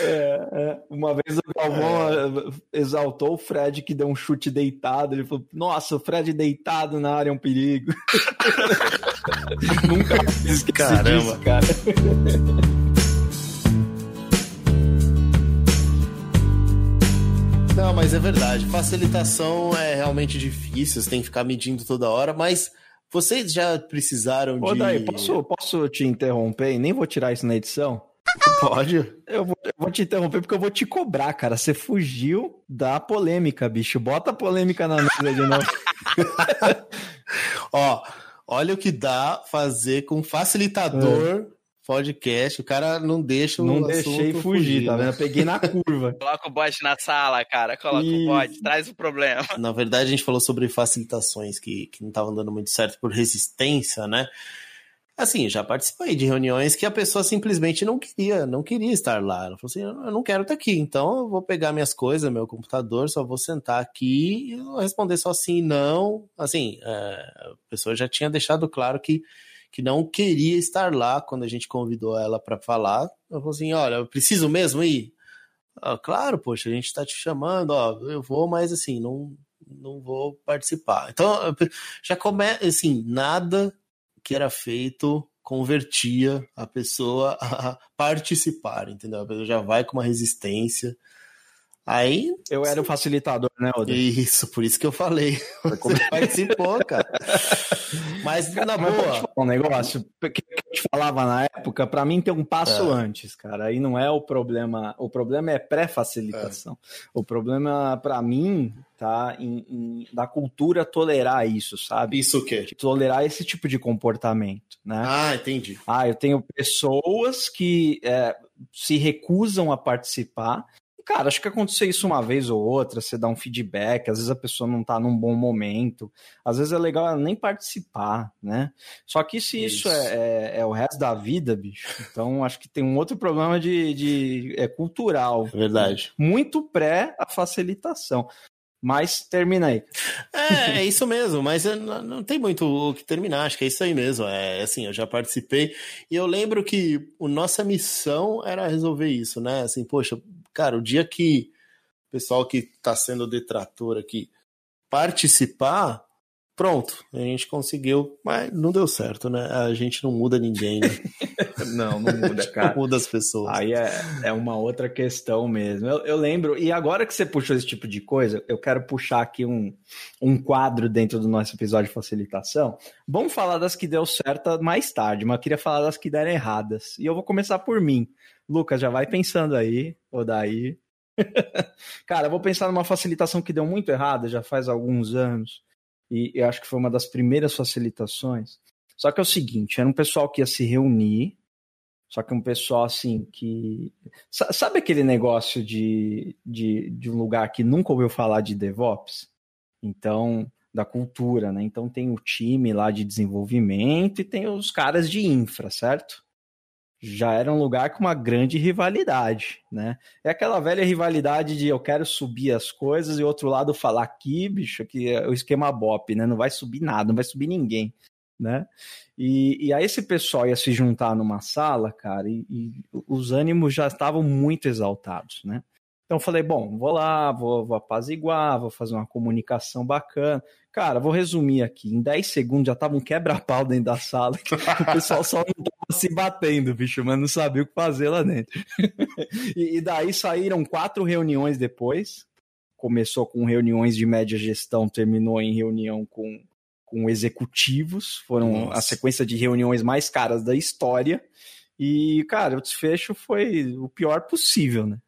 é, 0.00 0.48
é, 0.52 0.78
uma 0.90 1.14
vez 1.14 1.38
o 1.38 1.42
Galvão 1.54 2.52
é. 2.72 2.78
exaltou 2.78 3.34
o 3.34 3.38
Fred 3.38 3.82
que 3.82 3.94
deu 3.94 4.08
um 4.08 4.16
chute 4.16 4.50
deitado. 4.50 5.14
Ele 5.14 5.24
falou: 5.24 5.46
Nossa, 5.52 5.96
o 5.96 6.00
Fred 6.00 6.32
deitado 6.32 6.98
na 6.98 7.14
área 7.14 7.30
é 7.30 7.32
um 7.32 7.38
perigo. 7.38 7.92
Nunca 9.86 10.16
esqueci 10.44 10.72
Caramba. 10.72 11.20
disso, 11.20 11.40
cara. 11.40 12.85
Não, 17.76 17.92
mas 17.92 18.14
é 18.14 18.18
verdade. 18.18 18.64
Facilitação 18.66 19.76
é 19.76 19.94
realmente 19.94 20.38
difícil, 20.38 21.02
você 21.02 21.10
tem 21.10 21.20
que 21.20 21.26
ficar 21.26 21.44
medindo 21.44 21.84
toda 21.84 22.08
hora, 22.08 22.32
mas 22.32 22.72
vocês 23.12 23.52
já 23.52 23.78
precisaram 23.78 24.58
Ô, 24.62 24.72
de. 24.72 24.78
Daí, 24.78 25.00
posso, 25.04 25.44
posso 25.44 25.86
te 25.90 26.02
interromper 26.06 26.72
e 26.72 26.78
nem 26.78 26.94
vou 26.94 27.06
tirar 27.06 27.34
isso 27.34 27.46
na 27.46 27.54
edição? 27.54 28.00
Pode. 28.60 29.14
Eu 29.26 29.44
vou, 29.44 29.56
eu 29.62 29.72
vou, 29.76 29.90
te 29.90 30.02
interromper 30.02 30.40
porque 30.40 30.54
eu 30.54 30.58
vou 30.58 30.70
te 30.70 30.86
cobrar, 30.86 31.34
cara. 31.34 31.58
Você 31.58 31.74
fugiu 31.74 32.64
da 32.66 32.98
polêmica, 32.98 33.68
bicho. 33.68 34.00
Bota 34.00 34.30
a 34.30 34.34
polêmica 34.34 34.88
na 34.88 34.96
mesa 34.96 35.34
de 35.34 35.42
novo. 35.42 35.66
Ó, 37.70 38.02
olha 38.46 38.72
o 38.72 38.78
que 38.78 38.90
dá 38.90 39.42
fazer 39.50 40.06
com 40.06 40.22
facilitador. 40.22 41.46
É 41.52 41.55
podcast, 41.86 42.60
o 42.60 42.64
cara 42.64 42.98
não 42.98 43.22
deixa 43.22 43.62
o 43.62 43.64
Não 43.64 43.80
deixei 43.80 44.32
fugir, 44.32 44.42
fugir, 44.42 44.86
tá 44.86 44.96
vendo? 44.96 45.08
Eu 45.08 45.16
peguei 45.16 45.44
na 45.44 45.60
curva. 45.60 46.12
Coloca 46.18 46.48
o 46.48 46.50
bot 46.50 46.82
na 46.82 46.96
sala, 46.98 47.44
cara. 47.44 47.76
Coloca 47.76 48.04
Isso. 48.04 48.24
o 48.24 48.26
bot, 48.26 48.60
traz 48.60 48.88
o 48.88 48.94
problema. 48.94 49.46
Na 49.56 49.70
verdade, 49.70 50.04
a 50.04 50.10
gente 50.10 50.24
falou 50.24 50.40
sobre 50.40 50.68
facilitações 50.68 51.58
que, 51.58 51.86
que 51.86 52.02
não 52.02 52.08
estavam 52.08 52.34
dando 52.34 52.50
muito 52.50 52.70
certo 52.70 52.98
por 53.00 53.12
resistência, 53.12 54.06
né? 54.08 54.26
Assim, 55.16 55.48
já 55.48 55.64
participei 55.64 56.14
de 56.14 56.26
reuniões 56.26 56.76
que 56.76 56.84
a 56.84 56.90
pessoa 56.90 57.24
simplesmente 57.24 57.86
não 57.86 57.98
queria, 57.98 58.44
não 58.44 58.62
queria 58.62 58.92
estar 58.92 59.22
lá. 59.22 59.46
Ela 59.46 59.56
falou 59.56 59.70
assim: 59.70 59.80
eu 59.80 60.10
não 60.12 60.22
quero 60.22 60.42
estar 60.42 60.52
aqui, 60.52 60.78
então 60.78 61.20
eu 61.20 61.28
vou 61.28 61.40
pegar 61.40 61.72
minhas 61.72 61.94
coisas, 61.94 62.30
meu 62.30 62.46
computador, 62.46 63.08
só 63.08 63.24
vou 63.24 63.38
sentar 63.38 63.80
aqui 63.80 64.52
e 64.52 64.56
vou 64.56 64.78
responder 64.78 65.16
só 65.16 65.32
sim, 65.32 65.62
não. 65.62 66.28
Assim, 66.36 66.78
é, 66.82 66.90
a 66.92 67.54
pessoa 67.70 67.96
já 67.96 68.06
tinha 68.06 68.28
deixado 68.28 68.68
claro 68.68 69.00
que 69.00 69.22
que 69.72 69.82
não 69.82 70.06
queria 70.06 70.56
estar 70.56 70.94
lá 70.94 71.20
quando 71.20 71.44
a 71.44 71.48
gente 71.48 71.68
convidou 71.68 72.18
ela 72.18 72.38
para 72.38 72.58
falar. 72.58 73.08
Ela 73.30 73.40
falou 73.40 73.50
assim: 73.50 73.72
olha, 73.72 73.96
eu 73.96 74.06
preciso 74.06 74.48
mesmo 74.48 74.82
ir? 74.82 75.12
Ah, 75.82 75.98
claro, 75.98 76.38
poxa, 76.38 76.68
a 76.68 76.72
gente 76.72 76.86
está 76.86 77.04
te 77.04 77.14
chamando, 77.14 77.70
ó, 77.70 77.98
eu 78.10 78.22
vou, 78.22 78.48
mas 78.48 78.72
assim, 78.72 78.98
não, 79.00 79.36
não 79.66 80.00
vou 80.00 80.34
participar. 80.44 81.10
Então, 81.10 81.36
já 82.02 82.16
começa, 82.16 82.66
assim, 82.66 83.04
nada 83.06 83.74
que 84.24 84.34
era 84.34 84.48
feito 84.50 85.28
convertia 85.46 86.44
a 86.56 86.66
pessoa 86.66 87.38
a 87.40 87.78
participar, 87.96 88.88
entendeu? 88.88 89.20
A 89.20 89.26
pessoa 89.26 89.46
já 89.46 89.60
vai 89.60 89.84
com 89.84 89.96
uma 89.96 90.02
resistência. 90.02 90.96
Aí. 91.86 92.34
Eu 92.50 92.66
era 92.66 92.80
o 92.80 92.84
facilitador, 92.84 93.48
né, 93.60 93.70
Oda? 93.76 93.92
Isso, 93.92 94.48
por 94.50 94.64
isso 94.64 94.76
que 94.78 94.84
eu 94.86 94.90
falei. 94.90 95.38
Você 95.62 96.08
participou, 96.10 96.84
cara. 96.84 97.08
Mas 98.24 98.52
na 98.54 98.76
Mas 98.76 98.94
boa. 98.94 99.30
um 99.36 99.44
negócio 99.44 100.02
que 100.20 100.42
eu 100.50 100.72
te 100.72 100.82
falava 100.90 101.24
na 101.24 101.44
época, 101.44 101.86
pra 101.86 102.04
mim 102.04 102.20
tem 102.20 102.34
um 102.34 102.44
passo 102.44 102.82
É. 102.90 102.92
antes, 102.92 103.36
cara. 103.36 103.66
Aí 103.66 103.78
não 103.78 103.96
é 103.96 104.10
o 104.10 104.20
problema. 104.20 104.96
O 104.98 105.08
problema 105.08 105.52
é 105.52 105.58
pré-facilitação. 105.60 106.76
O 107.14 107.22
problema, 107.22 107.96
pra 108.02 108.20
mim, 108.20 108.74
tá 108.98 109.36
em, 109.38 109.58
em- 109.68 110.08
da 110.12 110.26
cultura 110.26 110.84
tolerar 110.84 111.48
isso, 111.48 111.78
sabe? 111.78 112.18
Isso 112.18 112.38
o 112.38 112.44
quê? 112.44 112.66
Tolerar 112.76 113.24
esse 113.24 113.44
tipo 113.44 113.68
de 113.68 113.78
comportamento, 113.78 114.76
né? 114.84 115.02
Ah, 115.06 115.34
entendi. 115.36 115.78
Ah, 115.86 116.08
eu 116.08 116.16
tenho 116.16 116.42
pessoas 116.54 117.48
que 117.48 118.00
é, 118.02 118.34
se 118.72 118.96
recusam 118.96 119.70
a 119.70 119.76
participar. 119.76 120.64
Cara, 121.06 121.28
acho 121.28 121.40
que 121.40 121.46
aconteceu 121.46 121.88
isso 121.88 122.04
uma 122.04 122.20
vez 122.20 122.50
ou 122.50 122.60
outra, 122.60 123.00
você 123.00 123.16
dá 123.16 123.28
um 123.28 123.36
feedback, 123.36 124.10
às 124.10 124.18
vezes 124.18 124.28
a 124.28 124.34
pessoa 124.34 124.68
não 124.68 124.82
tá 124.82 124.98
num 124.98 125.16
bom 125.16 125.36
momento, 125.36 126.12
às 126.44 126.58
vezes 126.58 126.72
é 126.72 126.78
legal 126.78 127.06
ela 127.06 127.16
nem 127.16 127.36
participar, 127.36 128.32
né? 128.42 128.72
Só 129.06 129.22
que 129.22 129.40
se 129.40 129.64
isso, 129.64 129.86
Isso. 129.86 129.88
É, 129.88 130.56
é- 130.56 130.60
é 130.60 130.66
o 130.66 130.72
resto 130.72 130.98
da 130.98 131.14
vida, 131.14 131.54
bicho, 131.54 131.94
então 132.10 132.42
acho 132.44 132.58
que 132.58 132.68
tem 132.68 132.82
um 132.82 132.96
outro 132.96 133.16
problema 133.16 133.60
de, 133.60 133.94
de 133.94 134.54
é 134.58 134.66
cultural, 134.66 135.46
É 135.46 135.56
verdade. 135.56 136.12
muito 136.18 136.60
pré 136.64 137.14
a 137.20 137.26
facilitação. 137.30 138.28
Mas 138.82 139.20
termina 139.20 139.68
aí. 139.68 139.82
É, 140.32 140.78
é 140.78 140.84
isso 140.84 141.06
mesmo, 141.06 141.42
mas 141.42 141.64
é, 141.66 141.74
não 141.76 142.02
não 142.02 142.22
tem 142.22 142.38
muito 142.38 142.64
o 142.66 142.94
que 142.94 143.02
terminar, 143.04 143.46
acho 143.46 143.56
que 143.58 143.64
é 143.64 143.68
isso 143.68 143.82
aí 143.82 143.94
mesmo. 143.94 144.26
É 144.26 144.62
assim, 144.62 144.86
eu 144.86 144.92
já 144.92 145.06
participei 145.06 145.72
e 146.10 146.14
eu 146.14 146.26
lembro 146.26 146.62
que 146.62 147.08
a 147.20 147.28
nossa 147.28 147.64
missão 147.64 148.44
era 148.46 148.68
resolver 148.68 149.08
isso, 149.08 149.40
né? 149.40 149.62
Assim, 149.62 149.84
poxa, 149.84 150.20
cara, 150.56 150.78
o 150.78 150.82
dia 150.82 151.04
que 151.04 151.50
o 152.08 152.12
pessoal 152.12 152.46
que 152.46 152.62
tá 152.80 152.96
sendo 152.96 153.28
detrator 153.28 153.98
aqui 153.98 154.30
participar, 154.88 156.02
pronto, 156.56 157.04
a 157.12 157.18
gente 157.18 157.46
conseguiu, 157.46 158.18
mas 158.24 158.50
não 158.50 158.72
deu 158.72 158.86
certo, 158.86 159.28
né? 159.28 159.44
A 159.50 159.74
gente 159.74 160.02
não 160.02 160.10
muda 160.10 160.38
ninguém, 160.38 160.80
né? 160.80 160.88
Não, 161.74 161.98
não 161.98 162.12
muda, 162.28 162.52
não 162.54 162.74
muda 162.76 162.96
as 162.96 163.06
pessoas. 163.06 163.58
Aí 163.58 163.72
é, 163.72 163.90
é 164.24 164.32
uma 164.32 164.56
outra 164.56 164.90
questão 164.90 165.48
mesmo. 165.48 165.88
Eu, 165.88 166.04
eu 166.04 166.16
lembro, 166.16 166.56
e 166.56 166.70
agora 166.70 167.06
que 167.06 167.14
você 167.14 167.24
puxou 167.24 167.56
esse 167.56 167.66
tipo 167.66 167.88
de 167.88 168.00
coisa, 168.00 168.44
eu 168.46 168.58
quero 168.58 168.86
puxar 168.86 169.22
aqui 169.22 169.46
um, 169.46 169.74
um 170.20 170.40
quadro 170.40 170.86
dentro 170.86 171.18
do 171.18 171.26
nosso 171.26 171.56
episódio 171.56 171.88
de 171.88 171.94
facilitação. 171.94 172.76
Vamos 173.08 173.32
falar 173.32 173.56
das 173.56 173.74
que 173.74 173.88
deu 173.88 174.04
certo 174.04 174.62
mais 174.62 174.92
tarde, 174.92 175.24
mas 175.24 175.36
eu 175.36 175.40
queria 175.40 175.58
falar 175.58 175.80
das 175.80 175.96
que 175.96 176.10
deram 176.10 176.30
erradas. 176.30 176.96
E 176.98 177.06
eu 177.06 177.14
vou 177.14 177.22
começar 177.22 177.58
por 177.58 177.80
mim. 177.80 178.06
Lucas, 178.48 178.80
já 178.80 178.88
vai 178.90 179.06
pensando 179.06 179.56
aí, 179.56 179.96
ou 180.10 180.24
daí. 180.24 180.78
Cara, 182.06 182.26
eu 182.26 182.30
vou 182.30 182.40
pensar 182.40 182.66
numa 182.68 182.84
facilitação 182.84 183.42
que 183.42 183.52
deu 183.52 183.66
muito 183.66 183.90
errada, 183.90 184.28
já 184.28 184.42
faz 184.42 184.68
alguns 184.68 185.14
anos. 185.14 185.62
E 186.10 186.32
eu 186.34 186.48
acho 186.48 186.60
que 186.60 186.66
foi 186.66 186.78
uma 186.78 186.90
das 186.90 187.06
primeiras 187.06 187.54
facilitações. 187.54 188.58
Só 188.96 189.10
que 189.12 189.20
é 189.20 189.22
o 189.22 189.26
seguinte, 189.26 189.80
era 189.80 189.88
um 189.88 189.92
pessoal 189.92 190.28
que 190.30 190.40
ia 190.40 190.46
se 190.46 190.64
reunir, 190.64 191.36
só 192.08 192.22
que 192.22 192.32
um 192.34 192.40
pessoal 192.40 192.84
assim 192.84 193.24
que. 193.32 193.92
Sa- 194.30 194.52
Sabe 194.52 194.78
aquele 194.78 195.02
negócio 195.04 195.64
de, 195.64 196.36
de, 196.44 196.90
de 196.90 197.10
um 197.10 197.16
lugar 197.16 197.50
que 197.52 197.64
nunca 197.64 197.92
ouviu 197.92 198.08
falar 198.08 198.40
de 198.42 198.54
DevOps? 198.54 199.28
Então, 199.82 200.50
da 200.74 200.84
cultura, 200.84 201.52
né? 201.52 201.62
Então 201.62 201.88
tem 201.88 202.10
o 202.10 202.16
time 202.20 202.72
lá 202.72 202.90
de 202.90 203.04
desenvolvimento 203.04 204.20
e 204.20 204.24
tem 204.24 204.48
os 204.48 204.70
caras 204.70 205.10
de 205.10 205.26
infra, 205.26 205.70
certo? 205.70 206.24
Já 207.08 207.32
era 207.34 207.52
um 207.52 207.58
lugar 207.58 207.90
com 207.90 208.00
uma 208.00 208.14
grande 208.14 208.58
rivalidade, 208.58 209.60
né? 209.70 209.96
É 210.24 210.30
aquela 210.30 210.58
velha 210.58 210.84
rivalidade 210.84 211.56
de 211.56 211.68
eu 211.68 211.78
quero 211.78 212.04
subir 212.04 212.52
as 212.52 212.72
coisas 212.72 213.18
e 213.18 213.24
outro 213.24 213.48
lado 213.48 213.72
falar 213.72 214.02
aqui, 214.02 214.48
bicho, 214.48 214.84
que 214.84 215.10
é 215.10 215.26
o 215.28 215.32
esquema 215.32 215.70
BOP, 215.70 216.14
né? 216.14 216.26
Não 216.26 216.36
vai 216.36 216.50
subir 216.50 216.80
nada, 216.80 217.08
não 217.08 217.14
vai 217.14 217.24
subir 217.24 217.46
ninguém, 217.46 217.94
né? 218.38 218.66
E, 219.16 219.66
e 219.66 219.72
aí 219.72 219.84
esse 219.84 220.02
pessoal 220.02 220.46
ia 220.48 220.56
se 220.56 220.72
juntar 220.72 221.14
numa 221.14 221.40
sala, 221.40 221.92
cara, 221.92 222.28
e, 222.28 222.44
e 222.50 222.72
os 223.06 223.30
ânimos 223.30 223.72
já 223.72 223.86
estavam 223.86 224.22
muito 224.22 224.66
exaltados, 224.66 225.42
né? 225.44 225.62
Então 226.06 226.20
falei, 226.20 226.42
bom, 226.42 226.78
vou 226.78 226.92
lá, 226.92 227.32
vou, 227.32 227.66
vou 227.66 227.76
apaziguar, 227.76 228.60
vou 228.60 228.70
fazer 228.70 228.94
uma 228.94 229.06
comunicação 229.06 229.84
bacana. 229.84 230.42
Cara, 230.76 231.00
vou 231.00 231.10
resumir 231.10 231.62
aqui. 231.62 231.88
Em 231.88 232.02
10 232.02 232.26
segundos 232.26 232.66
já 232.66 232.74
tava 232.74 232.94
um 232.94 233.00
quebra-pau 233.00 233.64
dentro 233.64 233.84
da 233.84 233.96
sala. 233.96 234.36
que 234.36 234.54
o 234.84 234.92
pessoal 234.92 235.24
só 235.24 235.38
não 235.38 235.64
tava 235.64 235.98
se 235.98 236.14
batendo, 236.14 236.74
bicho, 236.74 237.02
mas 237.02 237.18
não 237.18 237.26
sabia 237.26 237.62
o 237.62 237.66
que 237.66 237.72
fazer 237.72 238.10
lá 238.10 238.22
dentro. 238.22 238.62
e, 239.56 239.78
e 239.78 239.80
daí 239.80 240.12
saíram 240.12 240.62
quatro 240.66 241.02
reuniões 241.02 241.56
depois. 241.56 242.26
Começou 242.76 243.26
com 243.26 243.46
reuniões 243.46 243.96
de 243.96 244.04
média 244.04 244.36
gestão, 244.36 244.86
terminou 244.86 245.40
em 245.40 245.54
reunião 245.54 246.04
com, 246.04 246.44
com 246.84 247.08
executivos. 247.08 248.18
Foram 248.26 248.66
Nossa. 248.66 248.78
a 248.78 248.82
sequência 248.82 249.24
de 249.24 249.34
reuniões 249.34 249.82
mais 249.82 250.10
caras 250.10 250.44
da 250.44 250.54
história. 250.54 251.24
E, 251.78 252.22
cara, 252.28 252.58
o 252.58 252.60
desfecho 252.60 253.14
foi 253.14 253.74
o 253.78 253.88
pior 253.88 254.26
possível, 254.26 254.86
né? 254.86 254.98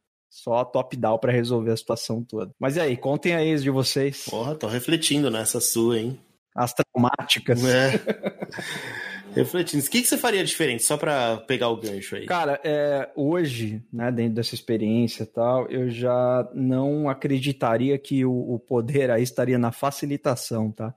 Só 0.43 0.65
top-down 0.65 1.19
para 1.19 1.33
resolver 1.33 1.73
a 1.73 1.77
situação 1.77 2.23
toda. 2.23 2.53
Mas 2.59 2.77
e 2.77 2.81
aí, 2.81 2.97
contem 2.97 3.35
aí 3.35 3.57
de 3.59 3.71
vocês. 3.71 4.27
Porra, 4.31 4.55
tô 4.55 4.69
refletindo 4.69 5.31
nessa 5.31 5.61
sua, 5.61 5.99
hein? 5.99 6.21
As 6.55 6.73
traumáticas. 6.73 7.65
É. 7.65 7.91
Refletindo. 9.35 9.85
O 9.85 9.91
que, 9.91 10.01
que 10.01 10.09
você 10.09 10.17
faria 10.17 10.45
diferente, 10.45 10.83
só 10.83 10.97
pra 10.97 11.37
pegar 11.39 11.69
o 11.69 11.77
gancho 11.77 12.17
aí? 12.17 12.27
Cara, 12.27 12.61
é, 12.65 13.09
hoje, 13.15 13.83
né, 13.93 14.11
dentro 14.11 14.35
dessa 14.35 14.55
experiência 14.55 15.25
e 15.25 15.27
tal, 15.27 15.69
eu 15.71 15.91
já 15.91 16.49
não 16.55 17.09
acreditaria 17.09 17.99
que 17.99 18.25
o, 18.25 18.55
o 18.55 18.59
poder 18.59 19.11
aí 19.11 19.23
estaria 19.23 19.59
na 19.59 19.71
facilitação, 19.71 20.71
tá? 20.71 20.95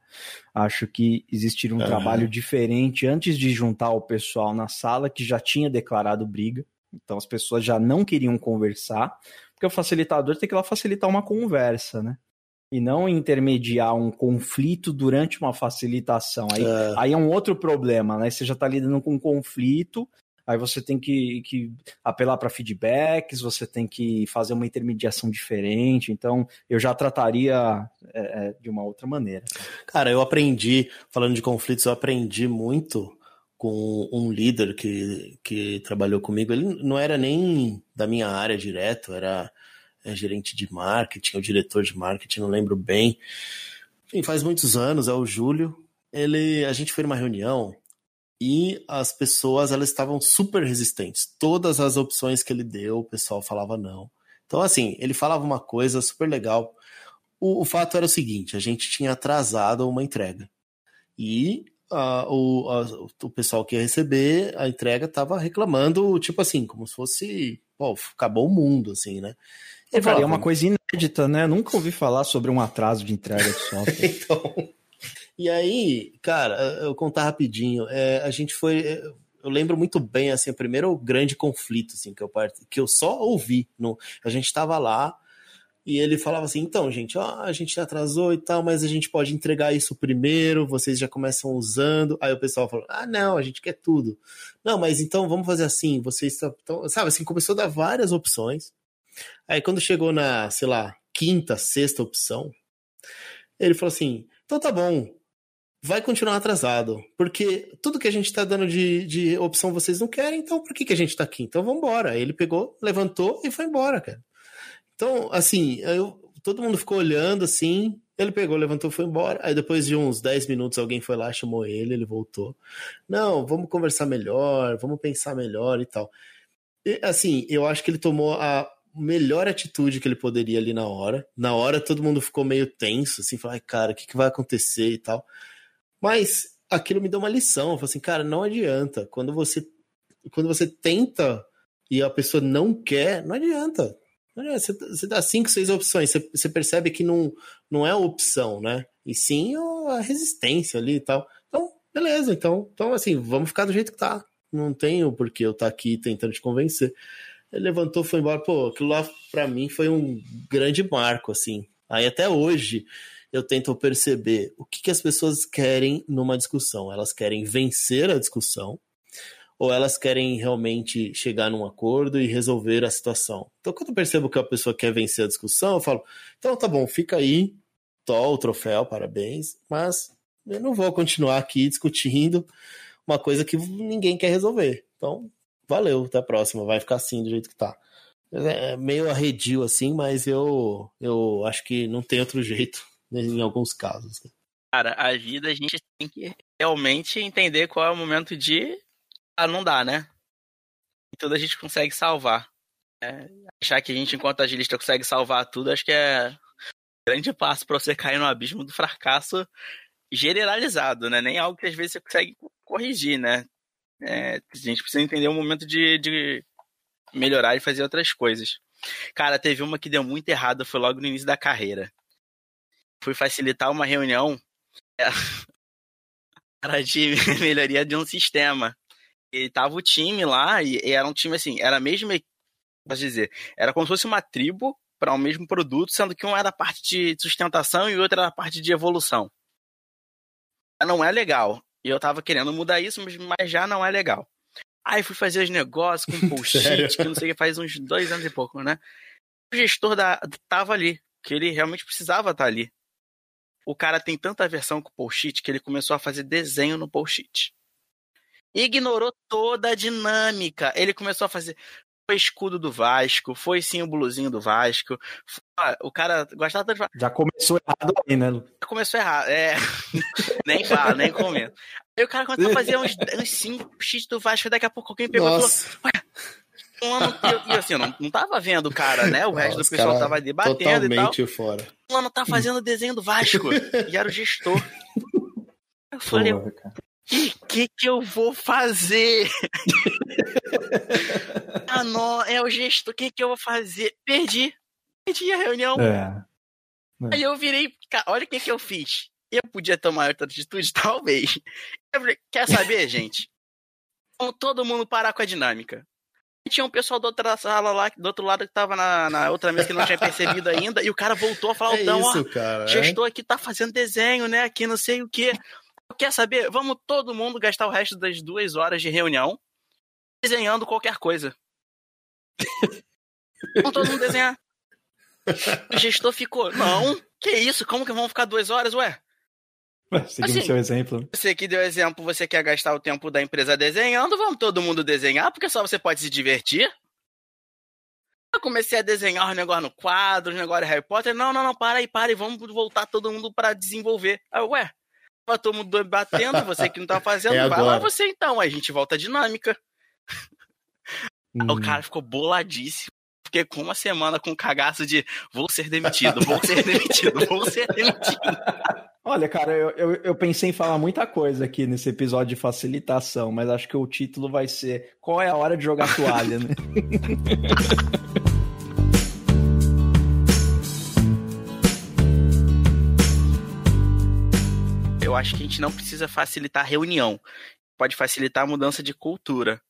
Acho 0.54 0.88
que 0.88 1.26
existiria 1.32 1.76
um 1.76 1.82
Aham. 1.82 1.88
trabalho 1.88 2.28
diferente 2.28 3.06
antes 3.06 3.38
de 3.38 3.52
juntar 3.52 3.90
o 3.92 4.02
pessoal 4.02 4.54
na 4.54 4.68
sala 4.68 5.10
que 5.10 5.24
já 5.24 5.40
tinha 5.40 5.70
declarado 5.70 6.26
briga. 6.26 6.66
Então 6.94 7.18
as 7.18 7.26
pessoas 7.26 7.64
já 7.64 7.80
não 7.80 8.04
queriam 8.04 8.38
conversar, 8.38 9.18
porque 9.54 9.66
o 9.66 9.70
facilitador 9.70 10.36
tem 10.36 10.48
que 10.48 10.56
lá 10.56 10.64
facilitar 10.64 11.10
uma 11.10 11.24
conversa, 11.24 12.02
né? 12.02 12.18
E 12.74 12.80
não 12.80 13.08
intermediar 13.08 13.94
um 13.96 14.10
conflito 14.10 14.94
durante 14.94 15.42
uma 15.42 15.54
facilitação. 15.54 16.48
Aí 16.52 16.64
É. 16.64 16.94
Aí 16.98 17.14
é 17.14 17.18
um 17.18 17.30
outro 17.30 17.56
problema, 17.56 18.18
né? 18.18 18.30
Você 18.30 18.46
já 18.46 18.54
está 18.54 18.68
lidando 18.68 19.02
com 19.02 19.16
um 19.16 19.20
conflito, 19.20 20.08
aí 20.46 20.58
você 20.58 20.82
tem 20.82 21.00
que, 21.00 21.42
que 21.46 21.74
apelar 22.04 22.38
para 22.38 22.50
feedbacks, 22.50 23.42
você 23.42 23.68
tem 23.68 23.88
que 23.88 24.26
fazer 24.28 24.54
uma 24.54 24.66
intermediação 24.66 25.30
diferente. 25.30 26.12
Então, 26.12 26.48
eu 26.70 26.80
já 26.80 26.94
trataria 26.94 27.90
é, 28.14 28.48
é, 28.48 28.56
de 28.60 28.70
uma 28.70 28.84
outra 28.84 29.06
maneira. 29.06 29.44
Cara, 29.88 30.10
eu 30.10 30.22
aprendi, 30.22 30.90
falando 31.10 31.36
de 31.36 31.42
conflitos, 31.42 31.86
eu 31.86 31.92
aprendi 31.92 32.48
muito 32.48 33.18
com 33.62 34.10
um 34.12 34.32
líder 34.32 34.74
que, 34.74 35.38
que 35.44 35.82
trabalhou 35.82 36.20
comigo. 36.20 36.52
Ele 36.52 36.66
não 36.84 36.98
era 36.98 37.16
nem 37.16 37.80
da 37.96 38.08
minha 38.08 38.28
área 38.28 38.58
direto, 38.58 39.14
era 39.14 39.52
é, 40.04 40.16
gerente 40.16 40.56
de 40.56 40.74
marketing, 40.74 41.36
ou 41.36 41.44
diretor 41.44 41.84
de 41.84 41.96
marketing, 41.96 42.40
não 42.40 42.48
lembro 42.48 42.76
bem. 42.76 43.20
Enfim, 44.08 44.24
faz 44.24 44.42
muitos 44.42 44.76
anos, 44.76 45.08
é 45.08 45.14
o 45.14 45.28
Júlio. 45.28 45.78
Ele, 46.12 46.66
a 46.66 46.74
gente 46.74 46.92
foi 46.92 47.04
numa 47.04 47.16
reunião 47.16 47.76
e 48.42 48.84
as 48.88 49.14
pessoas 49.14 49.72
elas 49.72 49.90
estavam 49.90 50.20
super 50.20 50.64
resistentes. 50.64 51.32
Todas 51.38 51.80
as 51.80 51.98
opções 51.98 52.42
que 52.42 52.52
ele 52.52 52.64
deu, 52.64 52.98
o 52.98 53.06
pessoal 53.06 53.44
falava 53.44 53.78
não. 53.78 54.10
Então, 54.48 54.60
assim, 54.60 54.96
ele 54.98 55.14
falava 55.14 55.46
uma 55.46 55.60
coisa 55.60 56.02
super 56.02 56.28
legal. 56.28 56.76
O, 57.40 57.62
o 57.62 57.66
fato 57.66 57.96
era 57.96 58.08
o 58.08 58.10
seguinte: 58.10 58.58
a 58.58 58.60
gente 58.60 58.90
tinha 58.90 59.12
atrasado 59.12 59.88
uma 59.88 60.04
entrega. 60.04 60.50
E 61.16 61.66
ah, 61.92 62.26
o, 62.30 62.70
a- 62.70 63.08
o 63.24 63.30
pessoal 63.30 63.64
que 63.66 63.76
ia 63.76 63.82
receber 63.82 64.54
a 64.58 64.68
entrega 64.68 65.06
estava 65.06 65.38
reclamando, 65.40 66.18
tipo 66.20 66.42
assim, 66.42 66.66
como 66.66 66.88
se 66.88 66.94
fosse, 66.96 67.62
pô, 67.78 67.96
acabou 68.16 68.48
o 68.48 68.54
mundo, 68.54 68.92
assim, 68.92 69.22
né? 69.22 69.36
Cara, 69.92 70.00
é 70.00 70.02
falava, 70.02 70.26
uma 70.26 70.40
coisa 70.40 70.66
inédita, 70.68 71.28
né? 71.28 71.46
Nunca 71.48 71.76
ouvi 71.76 71.92
falar 71.92 72.24
sobre 72.24 72.50
um 72.50 72.62
atraso 72.62 73.04
de 73.04 73.14
entrega 73.14 73.44
de 73.44 73.54
software. 73.60 73.96
então. 74.06 74.70
E 75.38 75.50
aí, 75.50 76.14
cara, 76.22 76.56
eu 76.82 76.96
contar 76.96 77.24
rapidinho. 77.24 77.88
É, 77.90 78.22
a 78.24 78.32
gente 78.32 78.54
foi. 78.54 78.80
é, 78.80 79.02
Eu 79.44 79.50
lembro 79.50 79.76
muito 79.76 80.00
bem, 80.00 80.32
assim, 80.32 80.50
o 80.52 80.56
primeiro 80.56 80.96
grande 80.98 81.36
conflito, 81.36 81.96
assim, 81.96 82.14
que 82.14 82.22
eu, 82.24 82.30
part... 82.30 82.54
que 82.70 82.80
eu 82.80 82.88
só 82.88 83.20
ouvi. 83.20 83.68
No... 83.78 83.98
A 84.24 84.30
gente 84.30 84.54
tava 84.54 84.78
lá 84.78 85.14
e 85.86 85.98
ele 85.98 86.18
falava 86.18 86.46
assim: 86.46 86.60
então, 86.60 86.92
gente, 86.92 87.18
ó, 87.18 87.42
a 87.42 87.52
gente 87.52 87.80
atrasou 87.80 88.34
e 88.34 88.38
tal, 88.38 88.62
mas 88.62 88.84
a 88.84 88.88
gente 88.88 89.10
pode 89.10 89.34
entregar 89.34 89.74
isso 89.74 89.96
primeiro, 89.96 90.68
vocês 90.68 91.00
já 91.00 91.08
começam 91.08 91.52
usando. 91.52 92.18
Aí 92.22 92.32
o 92.32 92.40
pessoal 92.40 92.70
falou: 92.70 92.86
ah, 92.88 93.08
não, 93.08 93.38
a 93.38 93.42
gente 93.42 93.62
quer 93.62 93.74
tudo. 93.74 94.18
Não, 94.64 94.78
mas 94.78 95.00
então 95.00 95.28
vamos 95.28 95.46
fazer 95.46 95.64
assim, 95.64 96.02
vocês 96.02 96.34
estão. 96.34 96.88
Sabe, 96.88 97.08
assim, 97.08 97.24
começou 97.24 97.54
a 97.54 97.58
dar 97.58 97.68
várias 97.68 98.12
opções. 98.12 98.72
Aí 99.48 99.62
quando 99.62 99.82
chegou 99.82 100.12
na, 100.12 100.50
sei 100.52 100.68
lá, 100.68 100.96
quinta, 101.14 101.58
sexta 101.58 102.04
opção, 102.04 102.52
ele 103.60 103.74
falou 103.74 103.92
assim: 103.92 104.28
então 104.46 104.60
tá 104.60 104.72
bom, 104.72 105.10
vai 105.84 106.02
continuar 106.02 106.36
atrasado, 106.36 107.04
porque 107.18 107.72
tudo 107.82 107.98
que 108.00 108.08
a 108.08 108.12
gente 108.12 108.32
tá 108.32 108.46
dando 108.46 108.68
de, 108.68 109.06
de 109.06 109.38
opção 109.40 109.74
vocês 109.74 110.00
não 110.00 110.08
querem, 110.08 110.40
então 110.40 110.62
por 110.64 110.76
que, 110.76 110.86
que 110.86 110.94
a 110.94 110.98
gente 110.98 111.16
tá 111.16 111.24
aqui? 111.24 111.44
Então 111.44 111.64
vamos 111.64 111.80
embora. 111.80 112.18
Ele 112.18 112.34
pegou, 112.34 112.78
levantou 112.82 113.42
e 113.44 113.50
foi 113.50 113.66
embora, 113.66 114.00
cara. 114.00 114.24
Então, 115.02 115.30
assim, 115.32 115.80
eu, 115.80 116.32
todo 116.44 116.62
mundo 116.62 116.78
ficou 116.78 117.00
olhando 117.00 117.44
assim. 117.44 118.00
Ele 118.20 118.32
pegou, 118.32 118.56
levantou, 118.56 118.92
foi 118.92 119.06
embora. 119.06 119.40
Aí 119.42 119.56
depois 119.56 119.88
de 119.88 119.96
uns 119.96 120.22
10 120.22 120.46
minutos, 120.46 120.78
alguém 120.78 121.02
foi 121.02 121.16
lá, 121.16 121.34
chamou 121.34 121.66
ele, 121.66 121.96
ele 121.96 122.06
voltou. 122.06 122.56
Não, 123.10 123.44
vamos 123.44 123.68
conversar 123.68 124.06
melhor, 124.06 124.78
vamos 124.78 125.00
pensar 125.00 125.36
melhor 125.36 125.82
e 125.82 125.88
tal. 125.88 126.12
E, 126.86 127.00
assim, 127.02 127.48
eu 127.50 127.66
acho 127.66 127.84
que 127.84 127.90
ele 127.90 127.98
tomou 127.98 128.36
a 128.36 128.72
melhor 128.94 129.48
atitude 129.48 130.00
que 130.00 130.08
ele 130.08 130.16
poderia 130.16 130.60
ali 130.60 130.72
na 130.72 130.88
hora. 130.88 131.28
Na 131.36 131.56
hora 131.56 131.82
todo 131.82 132.04
mundo 132.04 132.22
ficou 132.22 132.44
meio 132.44 132.68
tenso, 132.68 133.22
assim, 133.22 133.40
falou, 133.40 133.54
ai, 133.54 133.60
cara, 133.60 133.94
o 133.94 133.96
que, 133.96 134.06
que 134.06 134.16
vai 134.16 134.28
acontecer 134.28 134.92
e 134.92 135.00
tal. 135.00 135.26
Mas 136.00 136.60
aquilo 136.70 137.02
me 137.02 137.10
deu 137.10 137.18
uma 137.18 137.28
lição. 137.30 137.72
Eu 137.72 137.78
falei 137.78 137.90
assim, 137.90 138.00
cara, 138.00 138.24
não 138.24 138.44
adianta. 138.44 139.08
Quando 139.08 139.34
você, 139.34 139.68
quando 140.32 140.46
você 140.46 140.68
tenta 140.68 141.44
e 141.90 142.04
a 142.04 142.10
pessoa 142.10 142.40
não 142.40 142.72
quer, 142.72 143.26
não 143.26 143.36
adianta. 143.36 143.98
Você, 144.36 145.08
dá 145.08 145.22
cinco, 145.22 145.50
seis 145.50 145.70
opções, 145.70 146.14
você, 146.34 146.48
percebe 146.48 146.90
que 146.90 147.04
não, 147.04 147.34
não 147.70 147.86
é 147.86 147.94
opção, 147.94 148.62
né? 148.62 148.86
E 149.06 149.14
sim 149.14 149.56
a 149.90 150.00
resistência 150.00 150.80
ali 150.80 150.96
e 150.96 151.00
tal. 151.00 151.28
Então, 151.50 151.70
beleza, 151.94 152.34
então, 152.34 152.70
então 152.74 152.94
assim, 152.94 153.18
vamos 153.18 153.50
ficar 153.50 153.66
do 153.66 153.74
jeito 153.74 153.92
que 153.92 153.98
tá. 153.98 154.24
Não 154.52 154.74
tenho 154.74 155.12
por 155.12 155.30
que 155.30 155.44
eu 155.44 155.52
estar 155.52 155.66
tá 155.66 155.70
aqui 155.70 155.98
tentando 155.98 156.34
te 156.34 156.42
convencer. 156.42 156.94
Ele 157.52 157.66
levantou, 157.66 158.04
foi 158.04 158.20
embora. 158.20 158.40
Pô, 158.40 158.68
aquilo 158.68 158.90
lá 158.90 159.08
pra 159.32 159.48
mim 159.48 159.68
foi 159.68 159.90
um 159.90 160.22
grande 160.50 160.88
marco, 160.90 161.32
assim. 161.32 161.66
Aí 161.90 162.06
até 162.06 162.30
hoje 162.30 162.86
eu 163.32 163.44
tento 163.44 163.76
perceber 163.76 164.54
o 164.58 164.66
que, 164.66 164.82
que 164.82 164.92
as 164.92 165.02
pessoas 165.02 165.46
querem 165.46 166.04
numa 166.08 166.38
discussão. 166.38 166.92
Elas 166.92 167.12
querem 167.14 167.44
vencer 167.44 168.10
a 168.10 168.20
discussão 168.20 168.80
ou 169.62 169.72
elas 169.72 169.96
querem 169.96 170.38
realmente 170.38 171.14
chegar 171.14 171.52
num 171.52 171.64
acordo 171.64 172.20
e 172.20 172.26
resolver 172.26 172.84
a 172.84 172.90
situação. 172.90 173.46
Então, 173.60 173.72
quando 173.72 173.90
eu 173.90 173.94
percebo 173.94 174.28
que 174.28 174.40
a 174.40 174.44
pessoa 174.44 174.76
quer 174.76 174.92
vencer 174.92 175.24
a 175.24 175.28
discussão, 175.28 175.76
eu 175.76 175.80
falo: 175.80 176.04
então 176.40 176.56
tá 176.56 176.68
bom, 176.68 176.88
fica 176.88 177.18
aí, 177.18 177.54
tó 178.04 178.34
o 178.34 178.40
troféu, 178.40 178.88
parabéns, 178.88 179.60
mas 179.70 180.12
eu 180.48 180.60
não 180.60 180.74
vou 180.74 180.92
continuar 180.92 181.38
aqui 181.38 181.70
discutindo 181.70 182.44
uma 183.06 183.20
coisa 183.20 183.46
que 183.46 183.56
ninguém 183.56 184.18
quer 184.18 184.30
resolver. 184.30 184.84
Então, 184.98 185.30
valeu, 185.68 186.06
até 186.06 186.18
a 186.18 186.24
próxima, 186.24 186.66
vai 186.66 186.80
ficar 186.80 186.96
assim 186.96 187.22
do 187.22 187.30
jeito 187.30 187.48
que 187.48 187.56
tá. 187.56 187.78
É 188.32 188.76
meio 188.76 189.12
arredio 189.12 189.62
assim, 189.62 189.94
mas 189.94 190.26
eu, 190.26 190.90
eu 191.00 191.46
acho 191.46 191.64
que 191.64 191.88
não 191.88 192.02
tem 192.02 192.20
outro 192.20 192.42
jeito 192.42 192.84
né, 193.12 193.22
em 193.22 193.42
alguns 193.42 193.74
casos. 193.74 194.24
Cara, 194.74 194.94
a 194.94 195.16
vida 195.16 195.50
a 195.50 195.54
gente 195.54 195.78
tem 196.00 196.10
que 196.10 196.34
realmente 196.60 197.20
entender 197.20 197.68
qual 197.68 197.86
é 197.86 197.92
o 197.92 197.96
momento 197.96 198.36
de 198.36 198.80
ah, 199.38 199.48
não 199.48 199.64
dá, 199.64 199.84
né? 199.84 200.08
Tudo 201.18 201.36
a 201.36 201.38
gente 201.38 201.58
consegue 201.58 201.94
salvar. 201.94 202.50
É, 203.04 203.28
achar 203.62 203.82
que 203.82 203.92
a 203.92 203.96
gente, 203.96 204.16
enquanto 204.16 204.42
agilista, 204.42 204.78
consegue 204.78 205.04
salvar 205.04 205.50
tudo, 205.50 205.72
acho 205.72 205.84
que 205.84 205.92
é 205.92 206.30
um 206.30 206.38
grande 207.10 207.34
passo 207.34 207.66
para 207.66 207.80
você 207.80 207.96
cair 207.96 208.20
no 208.20 208.26
abismo 208.26 208.64
do 208.64 208.72
fracasso 208.72 209.48
generalizado, 210.12 211.10
né? 211.10 211.22
Nem 211.22 211.40
algo 211.40 211.58
que 211.58 211.66
às 211.66 211.74
vezes 211.74 211.94
você 211.94 212.02
consegue 212.02 212.38
corrigir, 212.64 213.18
né? 213.18 213.46
É, 214.02 214.38
a 214.38 214.58
gente 214.58 214.82
precisa 214.82 215.04
entender 215.04 215.28
o 215.28 215.34
momento 215.34 215.66
de, 215.66 215.98
de 216.00 216.44
melhorar 217.14 217.56
e 217.56 217.60
fazer 217.60 217.84
outras 217.84 218.14
coisas. 218.14 218.60
Cara, 219.16 219.40
teve 219.40 219.62
uma 219.64 219.80
que 219.80 219.90
deu 219.90 220.04
muito 220.04 220.28
errado, 220.30 220.66
foi 220.66 220.80
logo 220.80 221.00
no 221.00 221.08
início 221.08 221.28
da 221.28 221.38
carreira. 221.38 221.92
Fui 223.04 223.14
facilitar 223.14 223.72
uma 223.72 223.86
reunião 223.86 224.40
é, 225.00 225.06
era 226.64 226.84
de 226.84 227.16
melhoria 227.40 227.86
de 227.86 227.96
um 227.96 228.06
sistema. 228.06 228.76
E 229.32 229.50
tava 229.50 229.76
o 229.76 229.82
time 229.82 230.26
lá, 230.26 230.62
e, 230.62 230.80
e 230.84 230.92
era 230.92 231.08
um 231.08 231.14
time 231.14 231.36
assim, 231.36 231.62
era 231.62 231.78
a 231.78 231.80
mesma, 231.80 232.14
posso 232.86 233.02
dizer, 233.02 233.32
era 233.58 233.74
como 233.74 233.86
se 233.86 233.90
fosse 233.90 234.06
uma 234.06 234.22
tribo 234.22 234.78
para 235.00 235.14
o 235.14 235.16
um 235.16 235.18
mesmo 235.18 235.48
produto, 235.48 235.92
sendo 235.92 236.16
que 236.16 236.26
um 236.26 236.36
era 236.36 236.50
a 236.50 236.54
parte 236.54 236.82
de 236.84 237.22
sustentação 237.22 237.90
e 237.90 237.96
o 237.96 238.02
outro 238.02 238.20
era 238.20 238.28
a 238.28 238.32
parte 238.32 238.60
de 238.62 238.72
evolução. 238.72 239.32
Não 240.86 241.04
é 241.04 241.12
legal. 241.12 241.64
E 241.84 241.90
eu 241.90 242.00
tava 242.00 242.22
querendo 242.22 242.54
mudar 242.54 242.80
isso, 242.80 243.02
mas 243.02 243.50
já 243.50 243.66
não 243.66 243.84
é 243.84 243.90
legal. 243.90 244.30
Aí 244.86 245.02
fui 245.02 245.16
fazer 245.16 245.44
os 245.44 245.50
negócios 245.50 246.06
com 246.06 246.30
post-it, 246.30 246.98
que 246.98 247.04
não 247.04 247.16
sei 247.16 247.30
o 247.30 247.34
que, 247.34 247.38
faz 247.38 247.58
uns 247.58 247.80
dois 247.80 248.12
anos 248.12 248.26
e 248.26 248.30
pouco, 248.30 248.62
né? 248.62 248.78
O 249.54 249.58
gestor 249.58 249.96
da, 249.96 250.20
tava 250.48 250.74
ali, 250.74 251.02
que 251.24 251.34
ele 251.34 251.50
realmente 251.50 251.86
precisava 251.86 252.32
estar 252.32 252.44
tá 252.44 252.48
ali. 252.48 252.72
O 253.66 253.76
cara 253.76 254.00
tem 254.00 254.18
tanta 254.18 254.44
aversão 254.44 254.82
com 254.82 254.90
o 254.90 254.94
post-it 254.94 255.42
que 255.42 255.50
ele 255.50 255.60
começou 255.60 255.96
a 255.96 256.00
fazer 256.00 256.24
desenho 256.24 256.78
no 256.78 256.90
post-it 256.90 257.54
ignorou 258.54 259.14
toda 259.28 259.70
a 259.70 259.76
dinâmica. 259.76 260.74
Ele 260.76 260.94
começou 260.94 261.26
a 261.26 261.30
fazer. 261.30 261.56
Foi 262.10 262.16
escudo 262.16 262.60
do 262.60 262.72
Vasco, 262.72 263.34
foi 263.34 263.62
símbolozinho 263.62 264.30
do 264.30 264.42
Vasco. 264.42 264.98
O 265.82 265.92
cara 265.92 266.28
gostava 266.36 266.66
tanto 266.66 266.84
de 266.84 267.00
Já 267.00 267.10
começou 267.10 267.58
errado 267.66 267.94
aí, 268.08 268.18
né, 268.18 268.30
Lu? 268.30 268.46
Já 268.62 268.68
começou 268.68 269.00
errado, 269.00 269.30
é. 269.30 269.56
nem 270.46 270.66
fala, 270.66 270.96
nem 270.96 271.12
comenta. 271.12 271.54
Aí 271.98 272.04
o 272.04 272.08
cara 272.08 272.26
começou 272.26 272.52
a 272.52 272.54
fazer 272.54 272.78
uns, 272.78 272.96
uns 273.18 273.30
cinco 273.30 273.70
x 273.80 274.08
do 274.08 274.20
Vasco, 274.20 274.50
daqui 274.50 274.66
a 274.66 274.70
pouco 274.70 274.92
alguém 274.92 275.08
pegou 275.08 275.30
Nossa. 275.30 275.68
e 275.68 275.70
falou: 275.70 275.92
Ué, 275.94 276.02
e 277.48 277.54
assim, 277.54 277.74
eu 277.74 277.80
não, 277.80 277.96
não 278.00 278.10
tava 278.10 278.40
vendo 278.40 278.68
o 278.68 278.74
cara, 278.74 279.06
né? 279.06 279.28
O 279.28 279.34
resto 279.34 279.58
Nossa, 279.60 279.70
do 279.70 279.78
pessoal 279.78 280.00
tava 280.00 280.20
debatendo 280.20 280.58
totalmente 280.58 281.22
e 281.22 281.26
tal. 281.26 281.36
fora. 281.36 281.68
O 281.90 281.94
mano 281.94 282.10
tá 282.10 282.26
fazendo 282.26 282.58
o 282.58 282.62
desenho 282.62 282.96
do 282.96 283.04
Vasco. 283.04 283.50
e 283.88 283.96
era 283.96 284.08
o 284.08 284.12
gestor. 284.12 284.60
Eu 285.92 286.00
falei, 286.00 286.34
Porra, 286.34 286.52
o 287.12 287.46
que 287.46 287.68
que 287.78 287.90
eu 287.90 288.02
vou 288.02 288.34
fazer? 288.34 289.30
ah, 291.68 291.84
não, 291.84 292.24
é 292.24 292.42
o 292.42 292.50
gesto, 292.50 292.92
o 292.92 292.94
que 292.94 293.12
que 293.12 293.24
eu 293.24 293.30
vou 293.30 293.38
fazer? 293.38 293.96
Perdi. 294.06 294.54
Perdi 295.06 295.32
a 295.32 295.38
reunião. 295.38 295.78
É. 295.80 296.26
É. 297.10 297.16
Aí 297.16 297.22
eu 297.22 297.36
virei, 297.36 297.74
olha 298.08 298.24
o 298.24 298.28
que 298.28 298.40
que 298.40 298.52
eu 298.52 298.60
fiz. 298.60 299.10
Eu 299.32 299.42
podia 299.52 299.78
tomar 299.78 300.10
outra 300.10 300.26
atitude? 300.26 300.72
Talvez. 300.74 301.40
Falei, 301.94 302.18
quer 302.30 302.48
saber, 302.48 302.88
gente? 302.88 303.30
Vamos 304.20 304.36
todo 304.40 304.66
mundo 304.66 304.86
parar 304.86 305.14
com 305.14 305.22
a 305.22 305.26
dinâmica. 305.26 305.86
E 306.46 306.50
tinha 306.50 306.66
um 306.66 306.70
pessoal 306.70 307.00
da 307.00 307.08
outra 307.08 307.38
sala 307.38 307.72
lá, 307.72 307.92
do 307.96 308.06
outro 308.06 308.26
lado 308.26 308.48
que 308.48 308.54
tava 308.54 308.76
na, 308.76 309.10
na 309.10 309.30
outra 309.30 309.52
mesa 309.52 309.68
que 309.68 309.74
não 309.74 309.86
tinha 309.86 309.98
percebido 309.98 310.50
ainda, 310.50 310.84
e 310.84 310.90
o 310.90 310.96
cara 310.96 311.14
voltou 311.14 311.52
a 311.52 311.56
falar, 311.56 311.78
é 311.78 311.84
então, 311.84 312.00
isso, 312.00 312.22
ó, 312.22 312.24
cara, 312.24 312.66
gestor 312.66 313.06
é? 313.06 313.10
aqui 313.10 313.22
tá 313.22 313.38
fazendo 313.38 313.72
desenho, 313.72 314.28
né, 314.28 314.42
aqui 314.42 314.66
não 314.66 314.76
sei 314.76 315.04
o 315.04 315.08
que. 315.08 315.32
Quer 315.98 316.12
saber? 316.12 316.50
Vamos 316.50 316.78
todo 316.86 317.14
mundo 317.14 317.40
gastar 317.40 317.68
o 317.68 317.72
resto 317.72 317.98
das 317.98 318.22
duas 318.22 318.56
horas 318.56 318.82
de 318.82 318.90
reunião 318.90 319.40
desenhando 320.22 320.66
qualquer 320.66 320.98
coisa. 320.98 321.36
Vamos 323.56 323.72
todo 323.72 323.90
mundo 323.90 324.00
desenhar. 324.00 324.40
O 325.74 325.78
gestor 325.78 326.12
ficou, 326.12 326.52
não, 326.52 327.00
que 327.20 327.32
isso? 327.32 327.66
Como 327.66 327.86
que 327.86 327.94
vão 327.94 328.08
ficar 328.08 328.26
duas 328.26 328.50
horas, 328.50 328.74
ué? 328.74 329.00
Seguindo 330.08 330.38
assim, 330.38 330.42
seu 330.42 330.58
exemplo. 330.58 331.10
Você 331.14 331.36
que 331.36 331.48
deu 331.48 331.62
exemplo, 331.62 332.04
você 332.04 332.28
quer 332.28 332.42
gastar 332.44 332.74
o 332.74 332.80
tempo 332.80 333.12
da 333.12 333.22
empresa 333.22 333.58
desenhando, 333.58 334.18
vamos 334.18 334.38
todo 334.38 334.62
mundo 334.62 334.84
desenhar, 334.84 335.32
porque 335.32 335.50
só 335.50 335.62
você 335.62 335.78
pode 335.78 336.00
se 336.00 336.10
divertir. 336.10 336.72
Eu 338.34 338.40
comecei 338.40 338.80
a 338.80 338.84
desenhar 338.84 339.30
os 339.30 339.36
negócios 339.36 339.64
no 339.64 339.72
quadro, 339.72 340.32
os 340.32 340.40
negócios 340.40 340.66
de 340.66 340.74
Harry 340.74 340.88
Potter. 340.88 341.14
Não, 341.14 341.34
não, 341.34 341.44
não, 341.44 341.54
para 341.54 341.80
aí, 341.80 341.88
para 341.88 342.12
aí, 342.12 342.16
vamos 342.16 342.38
voltar 342.54 342.86
todo 342.86 343.12
mundo 343.12 343.34
para 343.34 343.54
desenvolver. 343.54 344.22
Aí, 344.32 344.42
ué, 344.44 344.72
Tava 345.32 345.38
todo 345.38 345.56
mundo 345.56 345.84
batendo, 345.86 346.44
você 346.44 346.68
que 346.68 346.80
não 346.80 346.88
tá 346.88 347.00
fazendo, 347.02 347.36
é 347.36 347.48
vai 347.48 347.62
lá 347.62 347.80
você 347.80 348.06
então. 348.08 348.40
Aí 348.40 348.50
a 348.50 348.52
gente 348.52 348.72
volta 348.72 348.96
à 348.96 348.98
dinâmica. 348.98 349.58
Hum. 351.34 351.50
O 351.50 351.62
cara 351.62 351.82
ficou 351.82 352.02
boladíssimo. 352.02 352.92
Fiquei 353.26 353.46
com 353.46 353.62
uma 353.62 353.74
semana 353.74 354.20
com 354.20 354.36
cagaço 354.36 354.86
de 354.86 355.06
vou 355.34 355.50
ser 355.50 355.70
demitido, 355.70 356.20
vou 356.26 356.44
ser 356.44 356.64
demitido, 356.66 357.26
vou 357.28 357.46
ser 357.46 357.66
demitido. 357.68 358.20
Olha, 359.06 359.30
cara, 359.30 359.54
eu, 359.54 359.70
eu, 359.72 359.94
eu, 360.04 360.16
pensei 360.16 360.50
em 360.50 360.54
falar 360.54 360.78
muita 360.78 361.08
coisa 361.08 361.46
aqui 361.46 361.66
nesse 361.66 361.88
episódio 361.88 362.36
de 362.36 362.42
facilitação, 362.42 363.32
mas 363.32 363.50
acho 363.50 363.70
que 363.70 363.78
o 363.78 363.88
título 363.88 364.30
vai 364.30 364.50
ser 364.50 364.96
Qual 365.00 365.22
é 365.22 365.30
a 365.30 365.36
hora 365.36 365.56
de 365.56 365.64
jogar 365.64 365.96
toalha, 365.96 366.40
né? 366.40 366.50
eu 375.12 375.16
acho 375.16 375.36
que 375.36 375.44
a 375.44 375.46
gente 375.46 375.62
não 375.62 375.72
precisa 375.72 376.08
facilitar 376.08 376.66
reunião. 376.66 377.20
Pode 377.78 377.96
facilitar 377.96 378.44
a 378.44 378.48
mudança 378.48 378.82
de 378.82 378.94
cultura. 378.94 379.62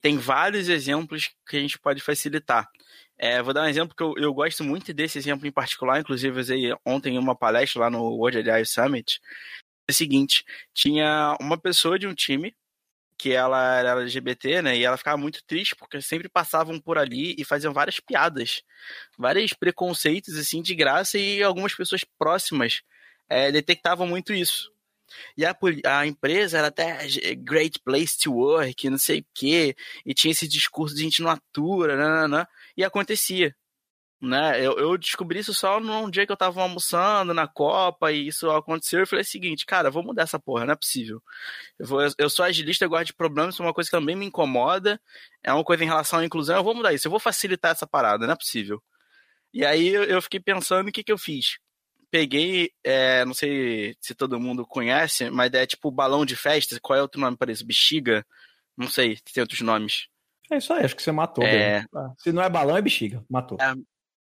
Tem 0.00 0.18
vários 0.18 0.68
exemplos 0.68 1.30
que 1.48 1.56
a 1.56 1.60
gente 1.60 1.78
pode 1.78 2.00
facilitar. 2.00 2.68
É, 3.16 3.40
vou 3.40 3.54
dar 3.54 3.62
um 3.62 3.68
exemplo 3.68 3.94
que 3.96 4.02
eu, 4.02 4.14
eu, 4.16 4.34
gosto 4.34 4.64
muito 4.64 4.92
desse 4.92 5.16
exemplo 5.16 5.46
em 5.46 5.52
particular, 5.52 6.00
inclusive 6.00 6.40
usei 6.40 6.74
ontem 6.84 7.16
uma 7.16 7.36
palestra 7.36 7.82
lá 7.82 7.90
no 7.90 8.02
World 8.02 8.38
Agile 8.38 8.66
Summit. 8.66 9.20
É 9.88 9.92
o 9.92 9.94
seguinte, 9.94 10.44
tinha 10.74 11.36
uma 11.40 11.56
pessoa 11.56 11.98
de 11.98 12.08
um 12.08 12.14
time 12.14 12.52
que 13.16 13.32
ela 13.32 13.76
era 13.78 14.00
LGBT, 14.02 14.62
né? 14.62 14.76
E 14.76 14.84
ela 14.84 14.96
ficava 14.96 15.16
muito 15.16 15.44
triste 15.46 15.76
porque 15.76 16.02
sempre 16.02 16.28
passavam 16.28 16.80
por 16.80 16.98
ali 16.98 17.36
e 17.38 17.44
faziam 17.44 17.72
várias 17.72 18.00
piadas, 18.00 18.62
vários 19.16 19.52
preconceitos 19.52 20.36
assim 20.36 20.60
de 20.60 20.74
graça 20.74 21.16
e 21.16 21.42
algumas 21.42 21.74
pessoas 21.74 22.04
próximas 22.18 22.82
é, 23.28 23.50
detectavam 23.52 24.06
muito 24.06 24.32
isso. 24.32 24.74
E 25.36 25.44
a, 25.44 25.56
a, 25.86 26.06
empresa 26.06 26.58
era 26.58 26.68
até 26.68 27.06
great 27.36 27.80
place 27.80 28.18
to 28.18 28.32
work, 28.32 28.88
não 28.90 28.98
sei 28.98 29.20
o 29.20 29.26
quê, 29.34 29.76
e 30.04 30.14
tinha 30.14 30.32
esse 30.32 30.48
discurso 30.48 30.94
de 30.94 31.02
gente 31.02 31.22
não 31.22 31.30
atura, 31.30 31.96
nananã, 31.96 32.46
e 32.76 32.84
acontecia. 32.84 33.54
né? 34.20 34.64
Eu, 34.64 34.78
eu, 34.78 34.98
descobri 34.98 35.40
isso 35.40 35.54
só 35.54 35.80
num 35.80 36.10
dia 36.10 36.26
que 36.26 36.32
eu 36.32 36.36
tava 36.36 36.62
almoçando 36.62 37.34
na 37.34 37.46
Copa 37.48 38.12
e 38.12 38.28
isso 38.28 38.50
aconteceu. 38.50 39.00
Eu 39.00 39.06
falei 39.06 39.22
o 39.22 39.26
seguinte, 39.26 39.66
cara, 39.66 39.90
vou 39.90 40.02
mudar 40.02 40.22
essa 40.24 40.38
porra, 40.38 40.64
não 40.66 40.72
é 40.72 40.76
possível. 40.76 41.22
Eu, 41.78 41.86
vou, 41.86 42.00
eu 42.18 42.30
sou 42.30 42.44
agilista, 42.44 42.84
eu 42.84 42.88
gosto 42.90 43.06
de 43.06 43.14
problemas, 43.14 43.54
isso 43.54 43.62
é 43.62 43.66
uma 43.66 43.74
coisa 43.74 43.90
que 43.90 43.96
também 43.96 44.16
me 44.16 44.26
incomoda. 44.26 45.00
É 45.42 45.52
uma 45.52 45.64
coisa 45.64 45.84
em 45.84 45.86
relação 45.86 46.20
à 46.20 46.24
inclusão, 46.24 46.56
eu 46.56 46.64
vou 46.64 46.74
mudar 46.74 46.92
isso, 46.94 47.06
eu 47.06 47.10
vou 47.10 47.20
facilitar 47.20 47.72
essa 47.72 47.86
parada, 47.86 48.26
não 48.26 48.34
é 48.34 48.36
possível. 48.36 48.82
E 49.52 49.64
aí 49.64 49.88
eu, 49.88 50.04
eu 50.04 50.22
fiquei 50.22 50.40
pensando 50.40 50.88
o 50.88 50.92
que, 50.92 51.04
que 51.04 51.12
eu 51.12 51.18
fiz. 51.18 51.58
Peguei, 52.14 52.70
é, 52.84 53.24
não 53.24 53.34
sei 53.34 53.96
se 54.00 54.14
todo 54.14 54.38
mundo 54.38 54.64
conhece, 54.64 55.28
mas 55.30 55.52
é 55.52 55.66
tipo 55.66 55.90
balão 55.90 56.24
de 56.24 56.36
festa. 56.36 56.78
Qual 56.80 56.96
é 56.96 57.02
outro 57.02 57.20
nome 57.20 57.36
para 57.36 57.50
isso? 57.50 57.66
Bexiga? 57.66 58.24
Não 58.76 58.88
sei, 58.88 59.18
tem 59.32 59.40
outros 59.40 59.60
nomes. 59.62 60.06
É 60.48 60.58
isso 60.58 60.72
aí, 60.72 60.84
acho 60.84 60.94
que 60.94 61.02
você 61.02 61.10
matou. 61.10 61.42
É... 61.42 61.84
Se 62.18 62.30
não 62.30 62.40
é 62.40 62.48
balão, 62.48 62.76
é 62.76 62.80
bexiga. 62.80 63.24
Matou. 63.28 63.58
É, 63.60 63.74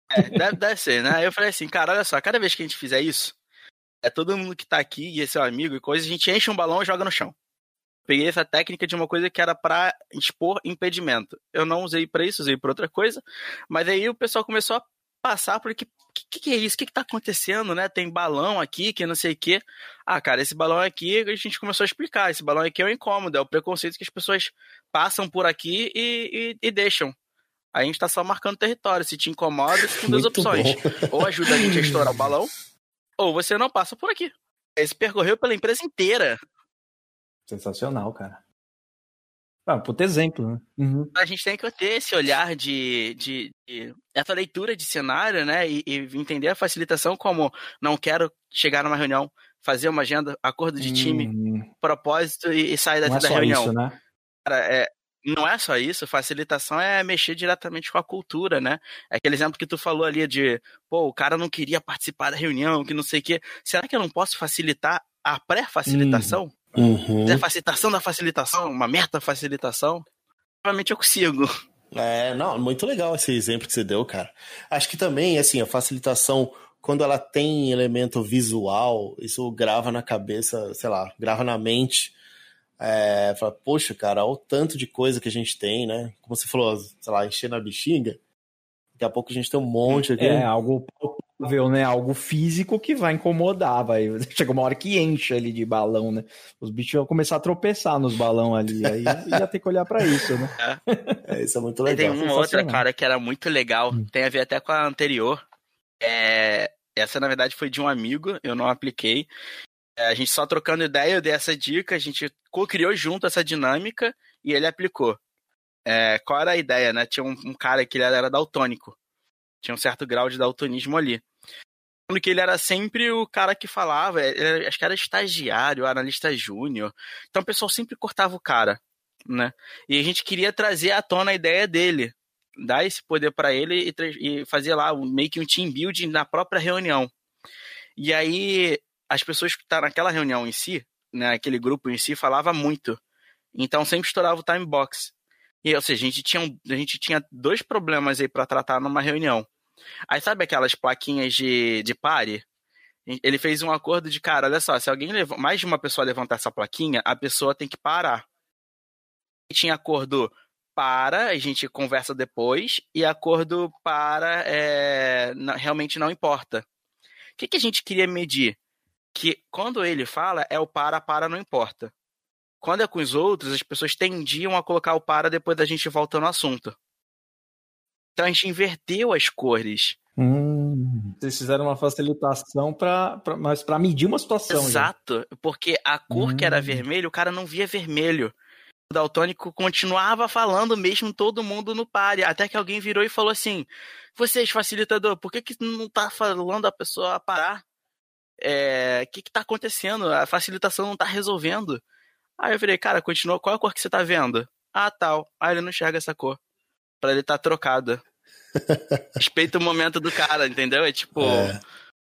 é, 0.10 0.22
deve, 0.24 0.56
deve 0.58 0.82
ser, 0.82 1.04
né? 1.04 1.18
Aí 1.18 1.26
eu 1.26 1.32
falei 1.32 1.52
assim, 1.52 1.68
cara, 1.68 1.92
olha 1.92 2.04
só, 2.04 2.20
cada 2.20 2.40
vez 2.40 2.56
que 2.56 2.63
a 2.63 2.66
gente 2.66 2.76
fizer 2.76 3.00
isso, 3.00 3.36
é 4.02 4.10
todo 4.10 4.36
mundo 4.36 4.56
que 4.56 4.66
tá 4.66 4.80
aqui 4.80 5.16
e 5.16 5.22
é 5.22 5.28
seu 5.28 5.44
amigo 5.44 5.76
e 5.76 5.80
coisa, 5.80 6.04
a 6.04 6.10
gente 6.10 6.32
enche 6.32 6.50
um 6.50 6.56
balão 6.56 6.82
e 6.82 6.86
joga 6.86 7.06
no 7.06 7.12
chão. 7.12 7.32
Peguei 8.08 8.28
essa 8.28 8.44
técnica 8.44 8.88
de 8.88 8.96
uma 8.96 9.08
coisa 9.08 9.30
que 9.30 9.40
era 9.40 9.54
para 9.54 9.96
expor 10.12 10.60
impedimento. 10.66 11.40
Eu 11.54 11.63
não 11.63 11.84
usei 11.84 12.08
para 12.08 12.26
isso, 12.26 12.42
usei 12.42 12.58
para 12.58 12.72
outra 12.72 12.90
coisa, 12.90 13.22
mas 13.70 13.88
aí 13.88 14.10
o 14.10 14.16
pessoal 14.16 14.44
começou 14.44 14.78
a 14.78 14.84
passar 15.22 15.60
por 15.60 15.76
que, 16.18 16.26
que, 16.30 16.40
que 16.40 16.54
é 16.54 16.56
isso? 16.56 16.76
O 16.76 16.78
que, 16.78 16.86
que 16.86 16.94
tá 16.94 17.02
acontecendo, 17.02 17.76
né? 17.76 17.88
Tem 17.88 18.10
balão 18.10 18.60
aqui, 18.60 18.92
que 18.94 19.06
não 19.06 19.16
sei 19.16 19.34
o 19.34 19.38
quê. 19.38 19.62
Ah, 20.06 20.20
cara, 20.20 20.42
esse 20.42 20.56
balão 20.56 20.80
aqui, 20.80 21.20
a 21.20 21.36
gente 21.36 21.60
começou 21.60 21.84
a 21.84 21.86
explicar. 21.86 22.32
Esse 22.32 22.44
balão 22.44 22.64
aqui 22.64 22.82
é 22.82 22.86
o 22.86 22.90
incômodo, 22.90 23.38
é 23.38 23.42
o 23.42 23.46
preconceito 23.46 23.98
que 23.98 24.04
as 24.04 24.10
pessoas 24.10 24.52
passam 24.92 25.30
por 25.30 25.46
aqui 25.46 25.92
e, 25.96 26.58
e, 26.62 26.68
e 26.68 26.72
deixam. 26.72 27.14
A 27.74 27.84
gente 27.84 28.00
tá 28.00 28.08
só 28.08 28.24
marcando 28.24 28.58
território. 28.58 29.06
Se 29.06 29.18
te 29.18 29.30
incomoda, 29.30 29.88
tem 29.88 30.10
duas 30.10 30.26
opções. 30.26 30.76
Bom. 30.76 31.08
Ou 31.18 31.26
ajuda 31.26 31.54
a 31.54 31.58
gente 31.58 31.78
a 31.78 31.82
estourar 31.82 32.14
o 32.14 32.18
balão, 32.18 32.48
ou 33.18 33.34
você 33.34 33.58
não 33.58 33.70
passa 33.70 33.96
por 33.96 34.12
aqui. 34.12 34.32
Esse 34.76 34.94
percorreu 34.94 35.36
pela 35.36 35.56
empresa 35.56 35.84
inteira. 35.84 36.40
Sensacional, 37.48 38.14
cara. 38.14 38.44
Ah, 39.68 39.78
puto 39.78 40.02
exemplo, 40.02 40.48
né? 40.48 40.58
Uhum. 40.78 41.12
A 41.18 41.26
gente 41.26 41.44
tem 41.44 41.58
que 41.58 41.70
ter 41.72 41.98
esse 41.98 42.16
olhar 42.16 42.56
de, 42.56 43.14
de, 43.16 43.52
de 43.68 43.94
essa 44.16 44.34
leitura 44.34 44.78
de 44.78 44.86
cenário, 44.86 45.46
né? 45.46 45.70
E, 45.70 45.84
e, 45.86 45.98
entender 46.18 46.48
a 46.48 46.56
facilitação 46.56 47.18
como 47.18 47.52
não 47.82 47.98
quero 47.98 48.32
chegar 48.50 48.82
numa 48.82 48.96
reunião, 48.96 49.30
fazer 49.62 49.90
uma 49.90 50.04
agenda, 50.04 50.40
acordo 50.42 50.80
de 50.80 50.94
time, 50.94 51.28
hum. 51.28 51.74
propósito 51.82 52.50
e, 52.54 52.74
e 52.74 52.78
sair 52.78 53.02
da, 53.02 53.08
é 53.08 53.20
da 53.20 53.28
reunião. 53.28 53.64
Isso, 53.66 53.74
né? 53.74 54.02
Cara, 54.46 54.74
é, 54.74 54.88
não 55.26 55.46
é 55.46 55.58
só 55.58 55.78
isso, 55.78 56.08
facilitação 56.08 56.80
é 56.80 57.04
mexer 57.04 57.36
diretamente 57.36 57.92
com 57.92 57.98
a 57.98 58.04
cultura, 58.04 58.62
né? 58.62 58.80
É 59.12 59.18
aquele 59.18 59.36
exemplo 59.36 59.60
que 59.60 59.68
tu 59.68 59.78
falou 59.78 60.06
ali 60.06 60.26
de, 60.26 60.62
pô, 60.90 61.10
o 61.10 61.14
cara 61.14 61.38
não 61.38 61.50
queria 61.50 61.82
participar 61.82 62.32
da 62.32 62.38
reunião, 62.38 62.86
que 62.86 62.94
não 62.94 63.04
sei 63.04 63.20
o 63.20 63.24
quê. 63.24 63.42
Será 63.66 63.86
que 63.86 63.94
eu 63.94 64.00
não 64.00 64.10
posso 64.10 64.38
facilitar 64.38 65.04
a 65.22 65.38
pré-facilitação? 65.38 66.50
Uhum. 66.78 67.32
A 67.32 67.38
facilitação 67.38 67.92
da 67.92 68.00
facilitação, 68.00 68.70
uma 68.70 68.88
meta-facilitação? 68.88 70.04
Provavelmente 70.62 70.92
eu 70.92 70.98
consigo. 70.98 71.50
É, 71.96 72.36
não, 72.36 72.60
muito 72.60 72.86
legal 72.86 73.16
esse 73.16 73.32
exemplo 73.34 73.68
que 73.68 73.74
você 73.74 73.84
deu, 73.84 74.06
cara. 74.06 74.30
Acho 74.70 74.90
que 74.90 74.98
também, 74.98 75.40
assim, 75.40 75.62
a 75.62 75.66
facilitação, 75.66 76.52
quando 76.82 77.04
ela 77.04 77.18
tem 77.18 77.72
elemento 77.72 78.22
visual, 78.22 79.16
isso 79.20 79.50
grava 79.52 79.92
na 79.92 80.04
cabeça, 80.04 80.74
sei 80.74 80.90
lá, 80.90 81.12
grava 81.18 81.44
na 81.44 81.58
mente 81.58 82.16
é, 82.80 83.34
fala, 83.40 83.52
poxa, 83.52 83.96
cara, 83.96 84.24
olha 84.24 84.34
o 84.34 84.38
tanto 84.38 84.78
de 84.78 84.86
coisa 84.86 85.20
que 85.20 85.28
a 85.28 85.32
gente 85.32 85.58
tem, 85.58 85.88
né? 85.88 86.13
Como 86.22 86.36
você 86.36 86.48
falou, 86.48 86.78
sei 86.78 87.12
lá, 87.12 87.26
encher 87.26 87.50
na 87.50 87.60
bexiga. 87.60 88.20
Daqui 88.94 89.06
a 89.06 89.10
pouco 89.10 89.32
a 89.32 89.34
gente 89.34 89.50
tem 89.50 89.60
um 89.60 89.66
monte 89.66 90.13
aqui. 90.13 90.26
É, 90.26 90.44
algo 90.44 90.86
palpável, 91.38 91.69
né? 91.69 91.84
Algo 91.84 92.13
físico 92.13 92.80
que 92.80 92.95
vai 92.95 93.13
incomodar, 93.13 93.86
vai. 93.86 94.08
Chega 94.36 94.52
uma 94.52 94.62
hora 94.63 94.76
que 94.76 94.97
enche 94.97 95.34
ali 95.34 95.52
de 95.52 95.65
balão, 95.65 96.12
né? 96.12 96.23
Os 96.60 96.69
bichos 96.69 96.93
vão 96.93 97.06
começar 97.06 97.36
a 97.36 97.39
tropeçar 97.39 98.00
nos 98.00 98.15
balão 98.15 98.56
ali, 98.56 98.86
aí 98.86 99.04
ia 99.30 99.47
ter 99.47 99.60
que 99.60 99.67
olhar 99.67 99.86
para 99.86 100.04
isso, 100.06 100.38
né? 100.38 100.50
É. 100.88 101.36
é. 101.36 101.43
isso 101.43 101.58
é 101.58 101.62
muito 101.62 101.84
legal. 101.84 101.97
Tem 101.97 102.10
uma 102.10 102.34
outra, 102.34 102.65
cara, 102.65 102.91
que 102.91 103.06
era 103.06 103.19
muito 103.19 103.50
legal, 103.50 103.93
hum. 103.93 104.06
tem 104.12 104.23
a 104.23 104.30
ver 104.30 104.41
até 104.41 104.60
com 104.60 104.71
a 104.71 104.86
anterior. 104.86 105.45
É... 106.02 106.71
Essa, 106.95 107.19
na 107.19 107.28
verdade, 107.28 107.56
foi 107.56 107.69
de 107.69 107.80
um 107.80 107.88
amigo, 107.88 108.39
eu 108.41 108.56
não 108.56 108.67
apliquei. 108.67 109.28
É, 109.95 110.08
a 110.08 110.15
gente 110.15 110.32
só 110.32 110.47
trocando 110.47 110.84
ideia, 110.84 111.13
eu 111.13 111.21
dei 111.21 111.32
essa 111.32 111.56
dica, 111.56 111.95
a 111.95 112.00
gente 112.00 112.32
co-criou 112.50 112.95
junto 112.95 113.28
essa 113.28 113.43
dinâmica 113.43 114.15
e 114.43 114.54
ele 114.54 114.65
aplicou. 114.65 115.15
É, 115.86 116.19
qual 116.19 116.41
era 116.41 116.52
a 116.52 116.58
ideia, 116.58 116.91
né? 116.91 117.06
Tinha 117.06 117.23
um, 117.23 117.36
um, 117.45 117.54
cara 117.54 117.86
que 117.86 117.97
ele 117.97 118.04
era 118.04 118.30
daltônico. 118.30 118.97
Tinha 119.62 119.76
um 119.76 119.78
certo 119.78 120.06
grau 120.06 120.30
de 120.30 120.38
daltonismo 120.38 120.98
ali. 120.98 121.22
Sendo 122.10 122.22
que 122.22 122.30
ele 122.30 122.39
era 122.39 122.58
sempre 122.58 123.12
o 123.12 123.28
cara 123.28 123.54
que 123.54 123.67
falava, 123.67 124.22
ele, 124.24 124.65
acho 124.65 124.78
que 124.78 124.86
era 124.86 124.93
estagiário, 124.93 125.86
analista 125.86 126.36
júnior. 126.36 126.93
Então 127.30 127.41
o 127.41 127.46
pessoal 127.46 127.70
sempre 127.70 127.98
cortava 127.98 128.36
o 128.36 128.39
cara, 128.39 128.80
né? 129.28 129.52
E 129.89 130.00
a 130.00 130.04
gente 130.04 130.24
queria 130.24 130.54
trazer 130.54 130.91
à 130.91 131.02
tona 131.02 131.32
a 131.32 131.36
ideia 131.36 131.67
dele, 131.67 132.13
dar 132.65 132.86
esse 132.86 133.04
poder 133.04 133.32
para 133.32 133.54
ele 133.54 133.89
e, 133.89 134.39
e 134.41 134.46
fazer 134.46 134.74
lá 134.74 134.96
meio 134.96 135.30
que 135.30 135.39
um 135.39 135.46
team 135.46 135.72
building 135.72 136.08
na 136.08 136.24
própria 136.24 136.62
reunião. 136.62 137.12
E 137.98 138.13
aí 138.13 138.80
as 139.10 139.24
pessoas 139.24 139.56
que 139.56 139.63
estavam 139.63 139.88
naquela 139.88 140.12
reunião 140.12 140.48
em 140.48 140.52
si, 140.52 140.86
né, 141.13 141.34
aquele 141.34 141.60
grupo 141.60 141.89
em 141.89 141.98
si, 141.98 142.15
falava 142.15 142.54
muito. 142.54 143.00
Então 143.54 143.84
sempre 143.84 144.08
estourava 144.08 144.39
o 144.39 144.43
time 144.43 144.65
box. 144.65 145.12
E, 145.63 145.76
ou 145.76 145.82
seja, 145.82 146.06
a 146.06 146.10
gente 146.10 146.24
tinha, 146.24 146.41
a 146.43 146.76
gente 146.76 147.00
tinha 147.00 147.26
dois 147.32 147.62
problemas 147.62 148.20
aí 148.20 148.28
para 148.28 148.46
tratar 148.46 148.80
numa 148.80 149.02
reunião. 149.02 149.46
Aí 150.08 150.22
sabe 150.22 150.43
aquelas 150.43 150.76
plaquinhas 150.76 151.34
de, 151.34 151.84
de 151.84 151.93
pare? 151.93 152.43
Ele 153.24 153.38
fez 153.38 153.62
um 153.62 153.72
acordo 153.72 154.10
de, 154.10 154.20
cara, 154.20 154.48
olha 154.48 154.60
só, 154.60 154.78
se 154.80 154.89
alguém 154.89 155.10
mais 155.38 155.60
de 155.60 155.65
uma 155.65 155.80
pessoa 155.80 156.06
levantar 156.06 156.36
essa 156.36 156.52
plaquinha, 156.52 157.02
a 157.06 157.15
pessoa 157.15 157.56
tem 157.56 157.67
que 157.67 157.78
parar. 157.78 158.26
E 159.50 159.54
tinha 159.54 159.74
acordo 159.74 160.32
para, 160.76 161.28
a 161.28 161.38
gente 161.38 161.67
conversa 161.70 162.13
depois, 162.13 162.82
e 162.93 163.06
acordo 163.06 163.72
para, 163.84 164.43
é, 164.46 165.34
realmente 165.58 165.98
não 165.98 166.12
importa. 166.12 166.60
O 166.60 167.38
que, 167.38 167.48
que 167.48 167.58
a 167.58 167.60
gente 167.60 167.84
queria 167.84 168.08
medir? 168.08 168.58
que 169.17 169.43
quando 169.50 169.84
ele 169.84 170.06
fala 170.06 170.46
é 170.48 170.60
o 170.60 170.67
para, 170.67 171.02
para, 171.02 171.28
não 171.28 171.39
importa. 171.39 171.91
Quando 172.68 172.82
é 172.82 172.88
com 172.88 173.00
os 173.00 173.16
outros, 173.16 173.54
as 173.54 173.64
pessoas 173.64 173.96
tendiam 173.96 174.54
a 174.54 174.62
colocar 174.62 174.94
o 174.94 175.00
para 175.00 175.30
depois 175.30 175.56
da 175.56 175.64
gente 175.64 175.88
voltando 175.88 176.24
ao 176.24 176.32
assunto. 176.32 176.76
Então 178.12 178.26
a 178.26 178.28
gente 178.28 178.46
inverteu 178.46 179.14
as 179.14 179.30
cores. 179.30 179.96
Hum, 180.18 181.16
vocês 181.18 181.38
fizeram 181.38 181.64
uma 181.64 181.78
facilitação 181.78 182.74
para 182.74 183.22
mas 183.38 183.64
para 183.64 183.80
medir 183.80 184.06
uma 184.06 184.20
situação. 184.20 184.62
Exato, 184.62 185.20
já. 185.20 185.38
porque 185.42 185.80
a 185.82 185.98
cor 185.98 186.34
hum. 186.34 186.36
que 186.36 186.44
era 186.44 186.60
hum. 186.60 186.62
vermelho, 186.62 187.08
o 187.08 187.12
cara 187.12 187.32
não 187.32 187.46
via 187.46 187.66
vermelho. 187.66 188.34
O 188.92 188.94
daltônico 188.94 189.54
continuava 189.54 190.28
falando 190.28 190.76
mesmo 190.76 191.14
todo 191.14 191.42
mundo 191.42 191.74
no 191.74 191.86
pare, 191.86 192.26
até 192.26 192.50
que 192.50 192.58
alguém 192.58 192.82
virou 192.82 193.02
e 193.02 193.08
falou 193.08 193.32
assim: 193.32 193.66
"Vocês 194.14 194.50
facilitador, 194.50 195.16
por 195.16 195.32
que 195.32 195.42
que 195.42 195.56
não 195.62 195.88
tá 195.88 196.10
falando 196.10 196.66
a 196.66 196.72
pessoa 196.74 197.18
parar?" 197.18 197.64
é, 198.42 199.04
o 199.08 199.12
que 199.12 199.22
que 199.22 199.32
tá 199.32 199.40
acontecendo? 199.40 200.12
A 200.12 200.26
facilitação 200.26 200.88
não 200.88 200.98
tá 200.98 201.06
resolvendo. 201.06 201.82
Aí 202.39 202.54
eu 202.54 202.60
falei, 202.60 202.78
cara, 202.78 203.02
continua, 203.02 203.39
qual 203.39 203.54
é 203.54 203.56
a 203.56 203.60
cor 203.60 203.73
que 203.73 203.82
você 203.82 203.89
tá 203.89 204.04
vendo? 204.04 204.47
Ah, 204.73 204.91
tal. 204.91 205.28
Aí 205.39 205.54
ele 205.54 205.62
não 205.62 205.69
enxerga 205.69 205.97
essa 205.97 206.13
cor. 206.13 206.38
Pra 207.02 207.12
ele 207.12 207.23
tá 207.23 207.38
trocada. 207.38 208.02
Respeita 209.15 209.58
o 209.58 209.62
momento 209.62 210.00
do 210.00 210.12
cara, 210.12 210.47
entendeu? 210.47 210.84
É 210.84 210.91
tipo, 210.91 211.21
é. 211.21 211.60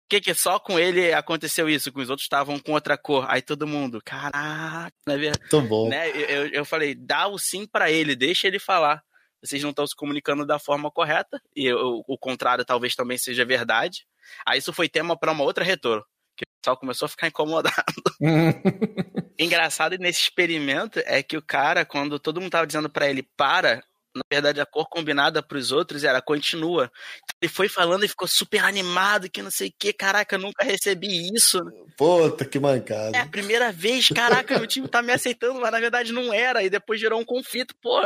que 0.09 0.21
que 0.21 0.35
só 0.35 0.59
com 0.59 0.79
ele 0.79 1.13
aconteceu 1.13 1.69
isso? 1.69 1.91
Com 1.91 2.01
os 2.01 2.11
outros 2.11 2.25
estavam 2.25 2.59
com 2.59 2.73
outra 2.73 2.99
cor. 2.99 3.25
Aí 3.29 3.41
todo 3.41 3.67
mundo, 3.67 4.01
caraca, 4.05 4.93
né? 5.07 5.17
Muito 5.17 5.63
bom. 5.63 5.89
Né? 5.89 6.11
Eu, 6.11 6.49
eu 6.49 6.65
falei, 6.65 6.95
dá 6.95 7.27
o 7.29 7.39
sim 7.39 7.67
para 7.67 7.91
ele, 7.91 8.15
deixa 8.15 8.47
ele 8.47 8.59
falar. 8.59 9.03
Vocês 9.43 9.63
não 9.63 9.71
estão 9.71 9.87
se 9.87 9.95
comunicando 9.95 10.45
da 10.45 10.59
forma 10.59 10.91
correta, 10.91 11.41
e 11.55 11.67
eu, 11.67 12.03
o 12.09 12.19
contrário 12.19 12.65
talvez 12.65 12.95
também 12.95 13.17
seja 13.17 13.45
verdade. 13.45 14.07
Aí 14.47 14.59
isso 14.59 14.73
foi 14.73 14.89
tema 14.89 15.17
para 15.17 15.33
uma 15.33 15.45
outra 15.45 15.65
retorno 15.65 16.05
que 16.37 16.45
o 16.45 16.61
pessoal 16.61 16.77
começou 16.77 17.07
a 17.07 17.09
ficar 17.09 17.29
incomodado. 17.29 17.75
Engraçado 19.39 19.97
nesse 19.99 20.21
experimento 20.23 21.01
é 21.05 21.23
que 21.23 21.37
o 21.37 21.43
cara, 21.43 21.85
quando 21.85 22.19
todo 22.19 22.41
mundo 22.41 22.51
tava 22.51 22.67
dizendo 22.67 22.89
para 22.89 23.09
ele 23.09 23.23
para, 23.23 23.83
na 24.15 24.23
verdade 24.31 24.61
a 24.61 24.67
cor 24.67 24.89
combinada 24.89 25.43
para 25.43 25.59
os 25.59 25.71
outros 25.71 26.05
era 26.05 26.23
continua. 26.23 26.91
Ele 27.41 27.51
foi 27.51 27.69
falando 27.69 28.05
e 28.05 28.09
ficou 28.09 28.27
super 28.27 28.65
animado, 28.65 29.31
que 29.31 29.43
não 29.43 29.51
sei 29.51 29.69
o 29.69 29.75
que, 29.79 29.93
caraca, 29.93 30.37
eu 30.37 30.41
nunca 30.41 30.65
recebi 30.65 31.31
isso. 31.35 31.61
Puta, 31.97 32.45
que 32.45 32.59
mancada. 32.59 33.17
É 33.17 33.21
a 33.21 33.27
primeira 33.27 33.71
vez, 33.71 34.09
caraca, 34.09 34.59
meu 34.59 34.67
time 34.67 34.89
tá 34.89 35.03
me 35.03 35.13
aceitando, 35.13 35.61
mas 35.61 35.71
na 35.71 35.81
verdade 35.81 36.13
não 36.13 36.33
era, 36.33 36.63
e 36.63 36.71
depois 36.71 37.01
gerou 37.01 37.21
um 37.21 37.25
conflito, 37.25 37.75
pô. 37.83 38.01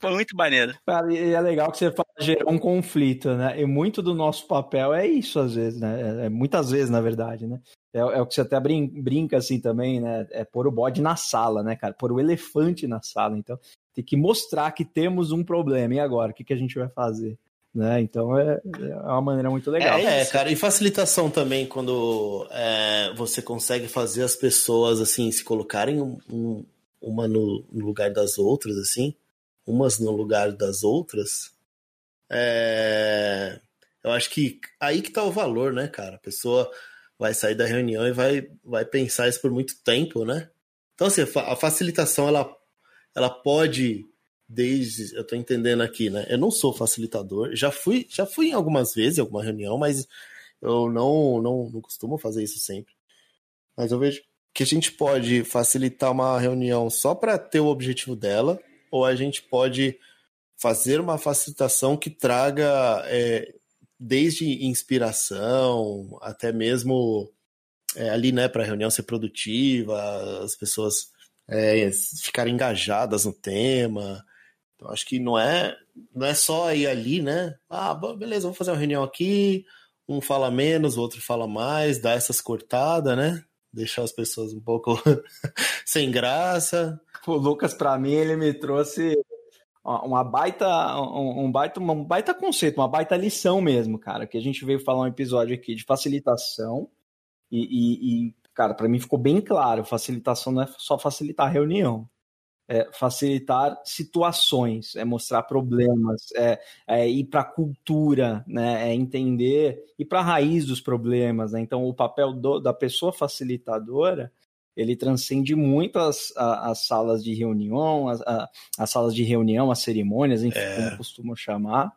Foi 0.00 0.10
muito 0.10 0.36
maneiro. 0.36 0.74
Cara, 0.84 1.12
e 1.14 1.32
é 1.32 1.40
legal 1.40 1.70
que 1.70 1.78
você 1.78 1.92
fala, 1.92 2.08
gerou 2.18 2.52
um 2.52 2.58
conflito, 2.58 3.36
né? 3.36 3.60
E 3.60 3.64
muito 3.64 4.02
do 4.02 4.12
nosso 4.14 4.48
papel 4.48 4.92
é 4.92 5.06
isso, 5.06 5.38
às 5.38 5.54
vezes, 5.54 5.80
né? 5.80 6.22
É, 6.22 6.26
é, 6.26 6.28
muitas 6.28 6.72
vezes, 6.72 6.90
na 6.90 7.00
verdade, 7.00 7.46
né? 7.46 7.60
É, 7.92 7.98
é, 7.98 8.20
o 8.20 8.26
que 8.26 8.34
você 8.34 8.40
até 8.40 8.58
brin 8.58 8.86
brinca 8.86 9.36
assim 9.36 9.60
também, 9.60 10.00
né? 10.00 10.26
É 10.30 10.44
pôr 10.44 10.66
o 10.66 10.72
bode 10.72 11.02
na 11.02 11.16
sala, 11.16 11.62
né, 11.62 11.76
cara? 11.76 11.92
Pôr 11.92 12.12
o 12.12 12.20
elefante 12.20 12.86
na 12.86 13.02
sala. 13.02 13.36
Então, 13.36 13.58
tem 13.94 14.02
que 14.02 14.16
mostrar 14.16 14.72
que 14.72 14.84
temos 14.84 15.32
um 15.32 15.44
problema. 15.44 15.94
E 15.94 16.00
agora? 16.00 16.32
O 16.32 16.34
que, 16.34 16.44
que 16.44 16.54
a 16.54 16.56
gente 16.56 16.78
vai 16.78 16.88
fazer? 16.88 17.38
Né? 17.74 18.02
Então 18.02 18.38
é, 18.38 18.60
é 18.80 18.96
uma 18.96 19.22
maneira 19.22 19.48
muito 19.48 19.70
legal. 19.70 19.98
É, 19.98 20.20
é 20.20 20.24
cara, 20.26 20.52
e 20.52 20.56
facilitação 20.56 21.30
também 21.30 21.66
quando 21.66 22.46
é, 22.50 23.14
você 23.16 23.40
consegue 23.40 23.88
fazer 23.88 24.22
as 24.22 24.36
pessoas 24.36 25.00
assim 25.00 25.32
se 25.32 25.42
colocarem 25.42 25.98
um, 25.98 26.18
um, 26.30 26.66
uma 27.00 27.26
no, 27.26 27.64
no, 27.72 27.86
lugar 27.86 28.10
das 28.12 28.36
outras, 28.36 28.76
assim, 28.76 29.14
umas 29.66 29.98
no 29.98 30.10
lugar 30.10 30.52
das 30.52 30.84
outras. 30.84 31.50
É, 32.30 33.58
eu 34.04 34.10
acho 34.10 34.28
que 34.28 34.60
aí 34.78 35.00
que 35.00 35.10
tá 35.10 35.24
o 35.24 35.32
valor, 35.32 35.72
né, 35.72 35.88
cara? 35.88 36.16
A 36.16 36.20
pessoa 36.20 36.70
vai 37.22 37.32
sair 37.34 37.54
da 37.54 37.64
reunião 37.64 38.04
e 38.04 38.10
vai, 38.10 38.50
vai 38.64 38.84
pensar 38.84 39.28
isso 39.28 39.40
por 39.40 39.52
muito 39.52 39.80
tempo, 39.84 40.24
né? 40.24 40.50
Então, 40.92 41.06
assim, 41.06 41.22
a 41.22 41.54
facilitação, 41.54 42.26
ela, 42.26 42.52
ela 43.14 43.30
pode 43.30 44.04
desde, 44.48 45.14
eu 45.14 45.24
tô 45.24 45.36
entendendo 45.36 45.84
aqui, 45.84 46.10
né? 46.10 46.26
Eu 46.28 46.36
não 46.36 46.50
sou 46.50 46.74
facilitador, 46.74 47.54
já 47.54 47.70
fui, 47.70 48.08
já 48.10 48.26
fui 48.26 48.48
em 48.48 48.54
algumas 48.54 48.92
vezes, 48.92 49.18
em 49.18 49.20
alguma 49.20 49.40
reunião, 49.40 49.78
mas 49.78 50.08
eu 50.60 50.90
não, 50.90 51.40
não, 51.40 51.70
não 51.70 51.80
costumo 51.80 52.18
fazer 52.18 52.42
isso 52.42 52.58
sempre. 52.58 52.92
Mas 53.76 53.92
eu 53.92 54.00
vejo 54.00 54.20
que 54.52 54.64
a 54.64 54.66
gente 54.66 54.90
pode 54.90 55.44
facilitar 55.44 56.10
uma 56.10 56.40
reunião 56.40 56.90
só 56.90 57.14
para 57.14 57.38
ter 57.38 57.60
o 57.60 57.68
objetivo 57.68 58.16
dela, 58.16 58.60
ou 58.90 59.04
a 59.04 59.14
gente 59.14 59.44
pode 59.44 59.96
fazer 60.56 60.98
uma 60.98 61.18
facilitação 61.18 61.96
que 61.96 62.10
traga 62.10 63.04
é, 63.06 63.54
desde 64.04 64.64
inspiração 64.66 66.18
até 66.20 66.52
mesmo 66.52 67.32
é, 67.94 68.10
ali, 68.10 68.32
né, 68.32 68.48
para 68.48 68.62
a 68.62 68.66
reunião 68.66 68.90
ser 68.90 69.04
produtiva, 69.04 70.42
as 70.42 70.56
pessoas 70.56 71.10
é, 71.48 71.90
ficarem 72.22 72.54
engajadas 72.54 73.24
no 73.24 73.32
tema, 73.32 74.24
então, 74.74 74.90
acho 74.90 75.06
que 75.06 75.20
não 75.20 75.38
é, 75.38 75.76
não 76.12 76.26
é 76.26 76.34
só 76.34 76.74
ir 76.74 76.88
ali, 76.88 77.22
né? 77.22 77.54
Ah, 77.70 77.94
beleza, 77.94 78.42
vamos 78.42 78.58
fazer 78.58 78.72
uma 78.72 78.78
reunião 78.78 79.04
aqui, 79.04 79.64
um 80.08 80.20
fala 80.20 80.50
menos, 80.50 80.96
o 80.96 81.00
outro 81.00 81.20
fala 81.20 81.46
mais, 81.46 82.00
dá 82.00 82.12
essas 82.12 82.40
cortadas, 82.40 83.16
né? 83.16 83.44
Deixar 83.72 84.02
as 84.02 84.10
pessoas 84.10 84.52
um 84.52 84.60
pouco 84.60 85.00
sem 85.86 86.10
graça. 86.10 87.00
O 87.24 87.34
Lucas, 87.34 87.72
para 87.72 87.96
mim, 87.96 88.12
ele 88.12 88.36
me 88.36 88.52
trouxe 88.52 89.14
uma 89.84 90.22
baita, 90.22 90.66
um, 91.00 91.46
um, 91.46 91.52
baita, 91.52 91.80
um 91.80 92.04
baita 92.04 92.34
conceito, 92.34 92.78
uma 92.80 92.88
baita 92.88 93.16
lição 93.16 93.60
mesmo, 93.60 93.98
cara. 93.98 94.26
Que 94.26 94.38
a 94.38 94.40
gente 94.40 94.64
veio 94.64 94.80
falar 94.80 95.02
um 95.02 95.06
episódio 95.06 95.54
aqui 95.54 95.74
de 95.74 95.84
facilitação 95.84 96.88
e, 97.50 97.60
e, 97.60 98.26
e 98.28 98.34
cara, 98.54 98.74
para 98.74 98.88
mim 98.88 99.00
ficou 99.00 99.18
bem 99.18 99.40
claro, 99.40 99.84
facilitação 99.84 100.52
não 100.52 100.62
é 100.62 100.66
só 100.78 100.98
facilitar 100.98 101.46
a 101.46 101.50
reunião 101.50 102.08
é 102.68 102.88
facilitar 102.92 103.78
situações, 103.84 104.94
é 104.96 105.04
mostrar 105.04 105.42
problemas, 105.42 106.32
é, 106.34 106.58
é 106.86 107.08
ir 107.08 107.24
para 107.24 107.44
cultura, 107.44 108.44
né, 108.46 108.88
é 108.88 108.94
entender, 108.94 109.78
ir 109.98 110.04
para 110.06 110.22
raiz 110.22 110.64
dos 110.64 110.80
problemas. 110.80 111.52
Né? 111.52 111.60
Então, 111.60 111.84
o 111.84 111.92
papel 111.92 112.32
do, 112.32 112.60
da 112.60 112.72
pessoa 112.72 113.12
facilitadora 113.12 114.32
ele 114.76 114.96
transcende 114.96 115.54
muito 115.54 115.98
as, 115.98 116.32
as 116.36 116.86
salas 116.86 117.22
de 117.22 117.34
reunião, 117.34 118.08
as, 118.08 118.20
as 118.78 118.90
salas 118.90 119.14
de 119.14 119.22
reunião, 119.22 119.70
as 119.70 119.80
cerimônias, 119.80 120.42
enfim, 120.42 120.58
é. 120.58 120.76
como 120.76 120.96
costumam 120.96 121.36
chamar. 121.36 121.92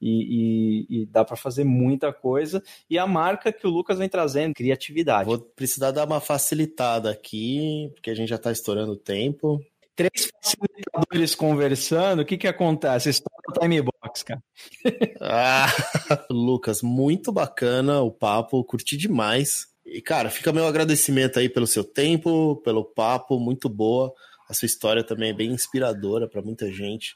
E, 0.00 0.86
e, 0.90 1.02
e, 1.02 1.06
dá 1.06 1.24
para 1.24 1.36
fazer 1.36 1.62
muita 1.62 2.10
coisa. 2.10 2.62
E 2.88 2.98
a 2.98 3.06
marca 3.06 3.52
que 3.52 3.66
o 3.66 3.70
Lucas 3.70 3.98
vem 3.98 4.08
trazendo, 4.08 4.54
criatividade. 4.54 5.28
Vou 5.28 5.38
precisar 5.38 5.90
dar 5.90 6.06
uma 6.06 6.20
facilitada 6.20 7.10
aqui, 7.10 7.90
porque 7.92 8.10
a 8.10 8.14
gente 8.14 8.30
já 8.30 8.36
está 8.36 8.50
estourando 8.50 8.92
o 8.92 8.96
tempo 8.96 9.60
três 9.98 10.30
facilitadores 10.40 11.34
conversando, 11.34 12.22
o 12.22 12.24
que 12.24 12.38
que 12.38 12.46
acontece? 12.46 13.10
Estoura 13.10 13.42
o 13.48 13.60
time 13.60 13.82
box, 13.82 14.22
cara. 14.22 14.40
ah, 15.20 15.66
Lucas, 16.30 16.82
muito 16.82 17.32
bacana 17.32 18.00
o 18.00 18.12
papo, 18.12 18.62
curti 18.62 18.96
demais. 18.96 19.66
E, 19.90 20.02
cara, 20.02 20.28
fica 20.28 20.52
meu 20.52 20.66
agradecimento 20.66 21.38
aí 21.38 21.48
pelo 21.48 21.66
seu 21.66 21.82
tempo, 21.82 22.56
pelo 22.56 22.84
papo, 22.84 23.40
muito 23.40 23.68
boa. 23.68 24.12
A 24.48 24.54
sua 24.54 24.66
história 24.66 25.02
também 25.02 25.30
é 25.30 25.34
bem 25.34 25.50
inspiradora 25.50 26.28
para 26.28 26.42
muita 26.42 26.70
gente. 26.70 27.14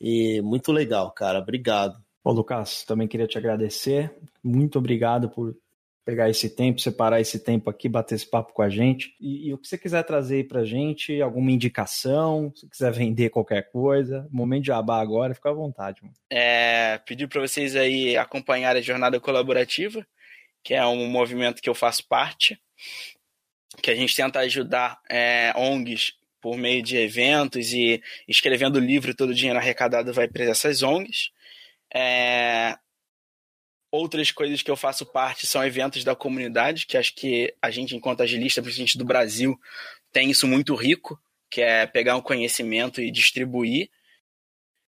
E 0.00 0.40
muito 0.42 0.72
legal, 0.72 1.10
cara. 1.10 1.38
Obrigado. 1.38 1.96
Ô, 2.24 2.32
Lucas, 2.32 2.84
também 2.84 3.08
queria 3.08 3.26
te 3.26 3.36
agradecer. 3.36 4.14
Muito 4.42 4.78
obrigado 4.78 5.28
por 5.28 5.56
pegar 6.08 6.30
esse 6.30 6.48
tempo, 6.48 6.80
separar 6.80 7.20
esse 7.20 7.38
tempo 7.38 7.68
aqui, 7.68 7.86
bater 7.86 8.14
esse 8.14 8.26
papo 8.26 8.54
com 8.54 8.62
a 8.62 8.70
gente. 8.70 9.14
E, 9.20 9.48
e 9.48 9.52
o 9.52 9.58
que 9.58 9.68
você 9.68 9.76
quiser 9.76 10.02
trazer 10.04 10.36
aí 10.36 10.44
pra 10.44 10.64
gente, 10.64 11.20
alguma 11.20 11.50
indicação, 11.50 12.50
se 12.56 12.66
quiser 12.66 12.90
vender 12.92 13.28
qualquer 13.28 13.70
coisa, 13.70 14.26
momento 14.30 14.64
de 14.64 14.72
abar 14.72 15.00
agora, 15.00 15.34
fica 15.34 15.50
à 15.50 15.52
vontade. 15.52 16.00
Mano. 16.02 16.14
É, 16.30 16.96
pedir 17.04 17.28
para 17.28 17.42
vocês 17.42 17.76
aí 17.76 18.16
acompanharem 18.16 18.80
a 18.80 18.82
Jornada 18.82 19.20
Colaborativa, 19.20 20.06
que 20.62 20.74
é 20.74 20.84
um 20.86 21.06
movimento 21.08 21.62
que 21.62 21.68
eu 21.68 21.74
faço 21.74 22.06
parte, 22.06 22.60
que 23.82 23.90
a 23.90 23.94
gente 23.94 24.14
tenta 24.14 24.40
ajudar 24.40 25.00
é, 25.08 25.52
ONGs 25.56 26.14
por 26.40 26.56
meio 26.56 26.82
de 26.82 26.96
eventos 26.96 27.72
e 27.72 28.02
escrevendo 28.26 28.78
livro, 28.78 29.14
todo 29.14 29.30
o 29.30 29.34
dinheiro 29.34 29.58
arrecadado 29.58 30.12
vai 30.12 30.28
para 30.28 30.44
essas 30.44 30.82
ONGs. 30.82 31.30
É, 31.94 32.78
Outras 33.90 34.30
coisas 34.30 34.60
que 34.60 34.70
eu 34.70 34.76
faço 34.76 35.06
parte 35.06 35.46
são 35.46 35.64
eventos 35.64 36.04
da 36.04 36.14
comunidade, 36.14 36.86
que 36.86 36.98
acho 36.98 37.14
que 37.14 37.54
a 37.60 37.70
gente, 37.70 37.96
enquanto 37.96 38.22
agilista, 38.22 38.60
principalmente 38.60 38.98
do 38.98 39.04
Brasil, 39.04 39.58
tem 40.12 40.30
isso 40.30 40.46
muito 40.46 40.74
rico, 40.74 41.18
que 41.50 41.62
é 41.62 41.86
pegar 41.86 42.14
um 42.14 42.20
conhecimento 42.20 43.00
e 43.00 43.10
distribuir. 43.10 43.88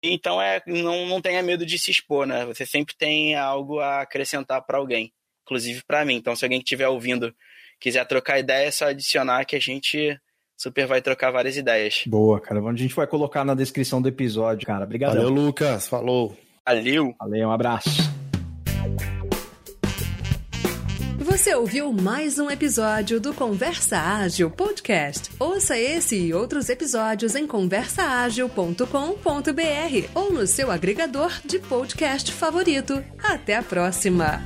Então 0.03 0.41
é 0.41 0.63
não, 0.67 1.07
não 1.07 1.21
tenha 1.21 1.43
medo 1.43 1.67
de 1.67 1.79
se 1.79 1.91
expor, 1.91 2.27
né? 2.27 2.47
Você 2.47 2.65
sempre 2.65 2.95
tem 2.97 3.35
algo 3.35 3.79
a 3.79 4.01
acrescentar 4.01 4.63
para 4.65 4.79
alguém, 4.79 5.13
inclusive 5.49 5.83
para 5.87 6.05
mim. 6.05 6.17
Então 6.17 6.37
se 6.37 6.45
alguém 6.45 6.59
que 6.59 6.65
estiver 6.65 6.89
ouvindo 6.89 7.35
quiser 7.81 8.05
trocar 8.07 8.39
ideia, 8.39 8.69
é 8.69 8.71
só 8.71 8.89
adicionar 8.89 9.45
que 9.45 9.57
a 9.57 9.61
gente 9.61 10.19
super 10.57 10.87
vai 10.87 11.01
trocar 11.01 11.31
várias 11.31 11.57
ideias. 11.57 12.03
Boa, 12.07 12.41
cara. 12.41 12.61
A 12.61 12.77
gente 12.77 12.95
vai 12.95 13.07
colocar 13.07 13.45
na 13.45 13.55
descrição 13.55 14.03
do 14.03 14.09
episódio, 14.09 14.67
cara. 14.67 14.85
Obrigado. 14.85 15.15
Valeu, 15.15 15.31
Lucas. 15.31 15.89
Falou. 15.89 16.37
Valeu. 16.67 17.15
Valeu, 17.19 17.49
um 17.49 17.53
abraço. 17.53 18.19
Você 21.39 21.55
ouviu 21.55 21.93
mais 21.93 22.39
um 22.39 22.51
episódio 22.51 23.21
do 23.21 23.33
Conversa 23.33 23.99
Ágil 23.99 24.51
Podcast. 24.51 25.31
Ouça 25.39 25.79
esse 25.79 26.17
e 26.17 26.35
outros 26.35 26.69
episódios 26.69 27.37
em 27.37 27.47
conversaagil.com.br 27.47 30.11
ou 30.15 30.33
no 30.33 30.47
seu 30.47 30.71
agregador 30.71 31.33
de 31.45 31.59
podcast 31.61 32.33
favorito. 32.33 33.05
Até 33.23 33.57
a 33.57 33.63
próxima! 33.63 34.43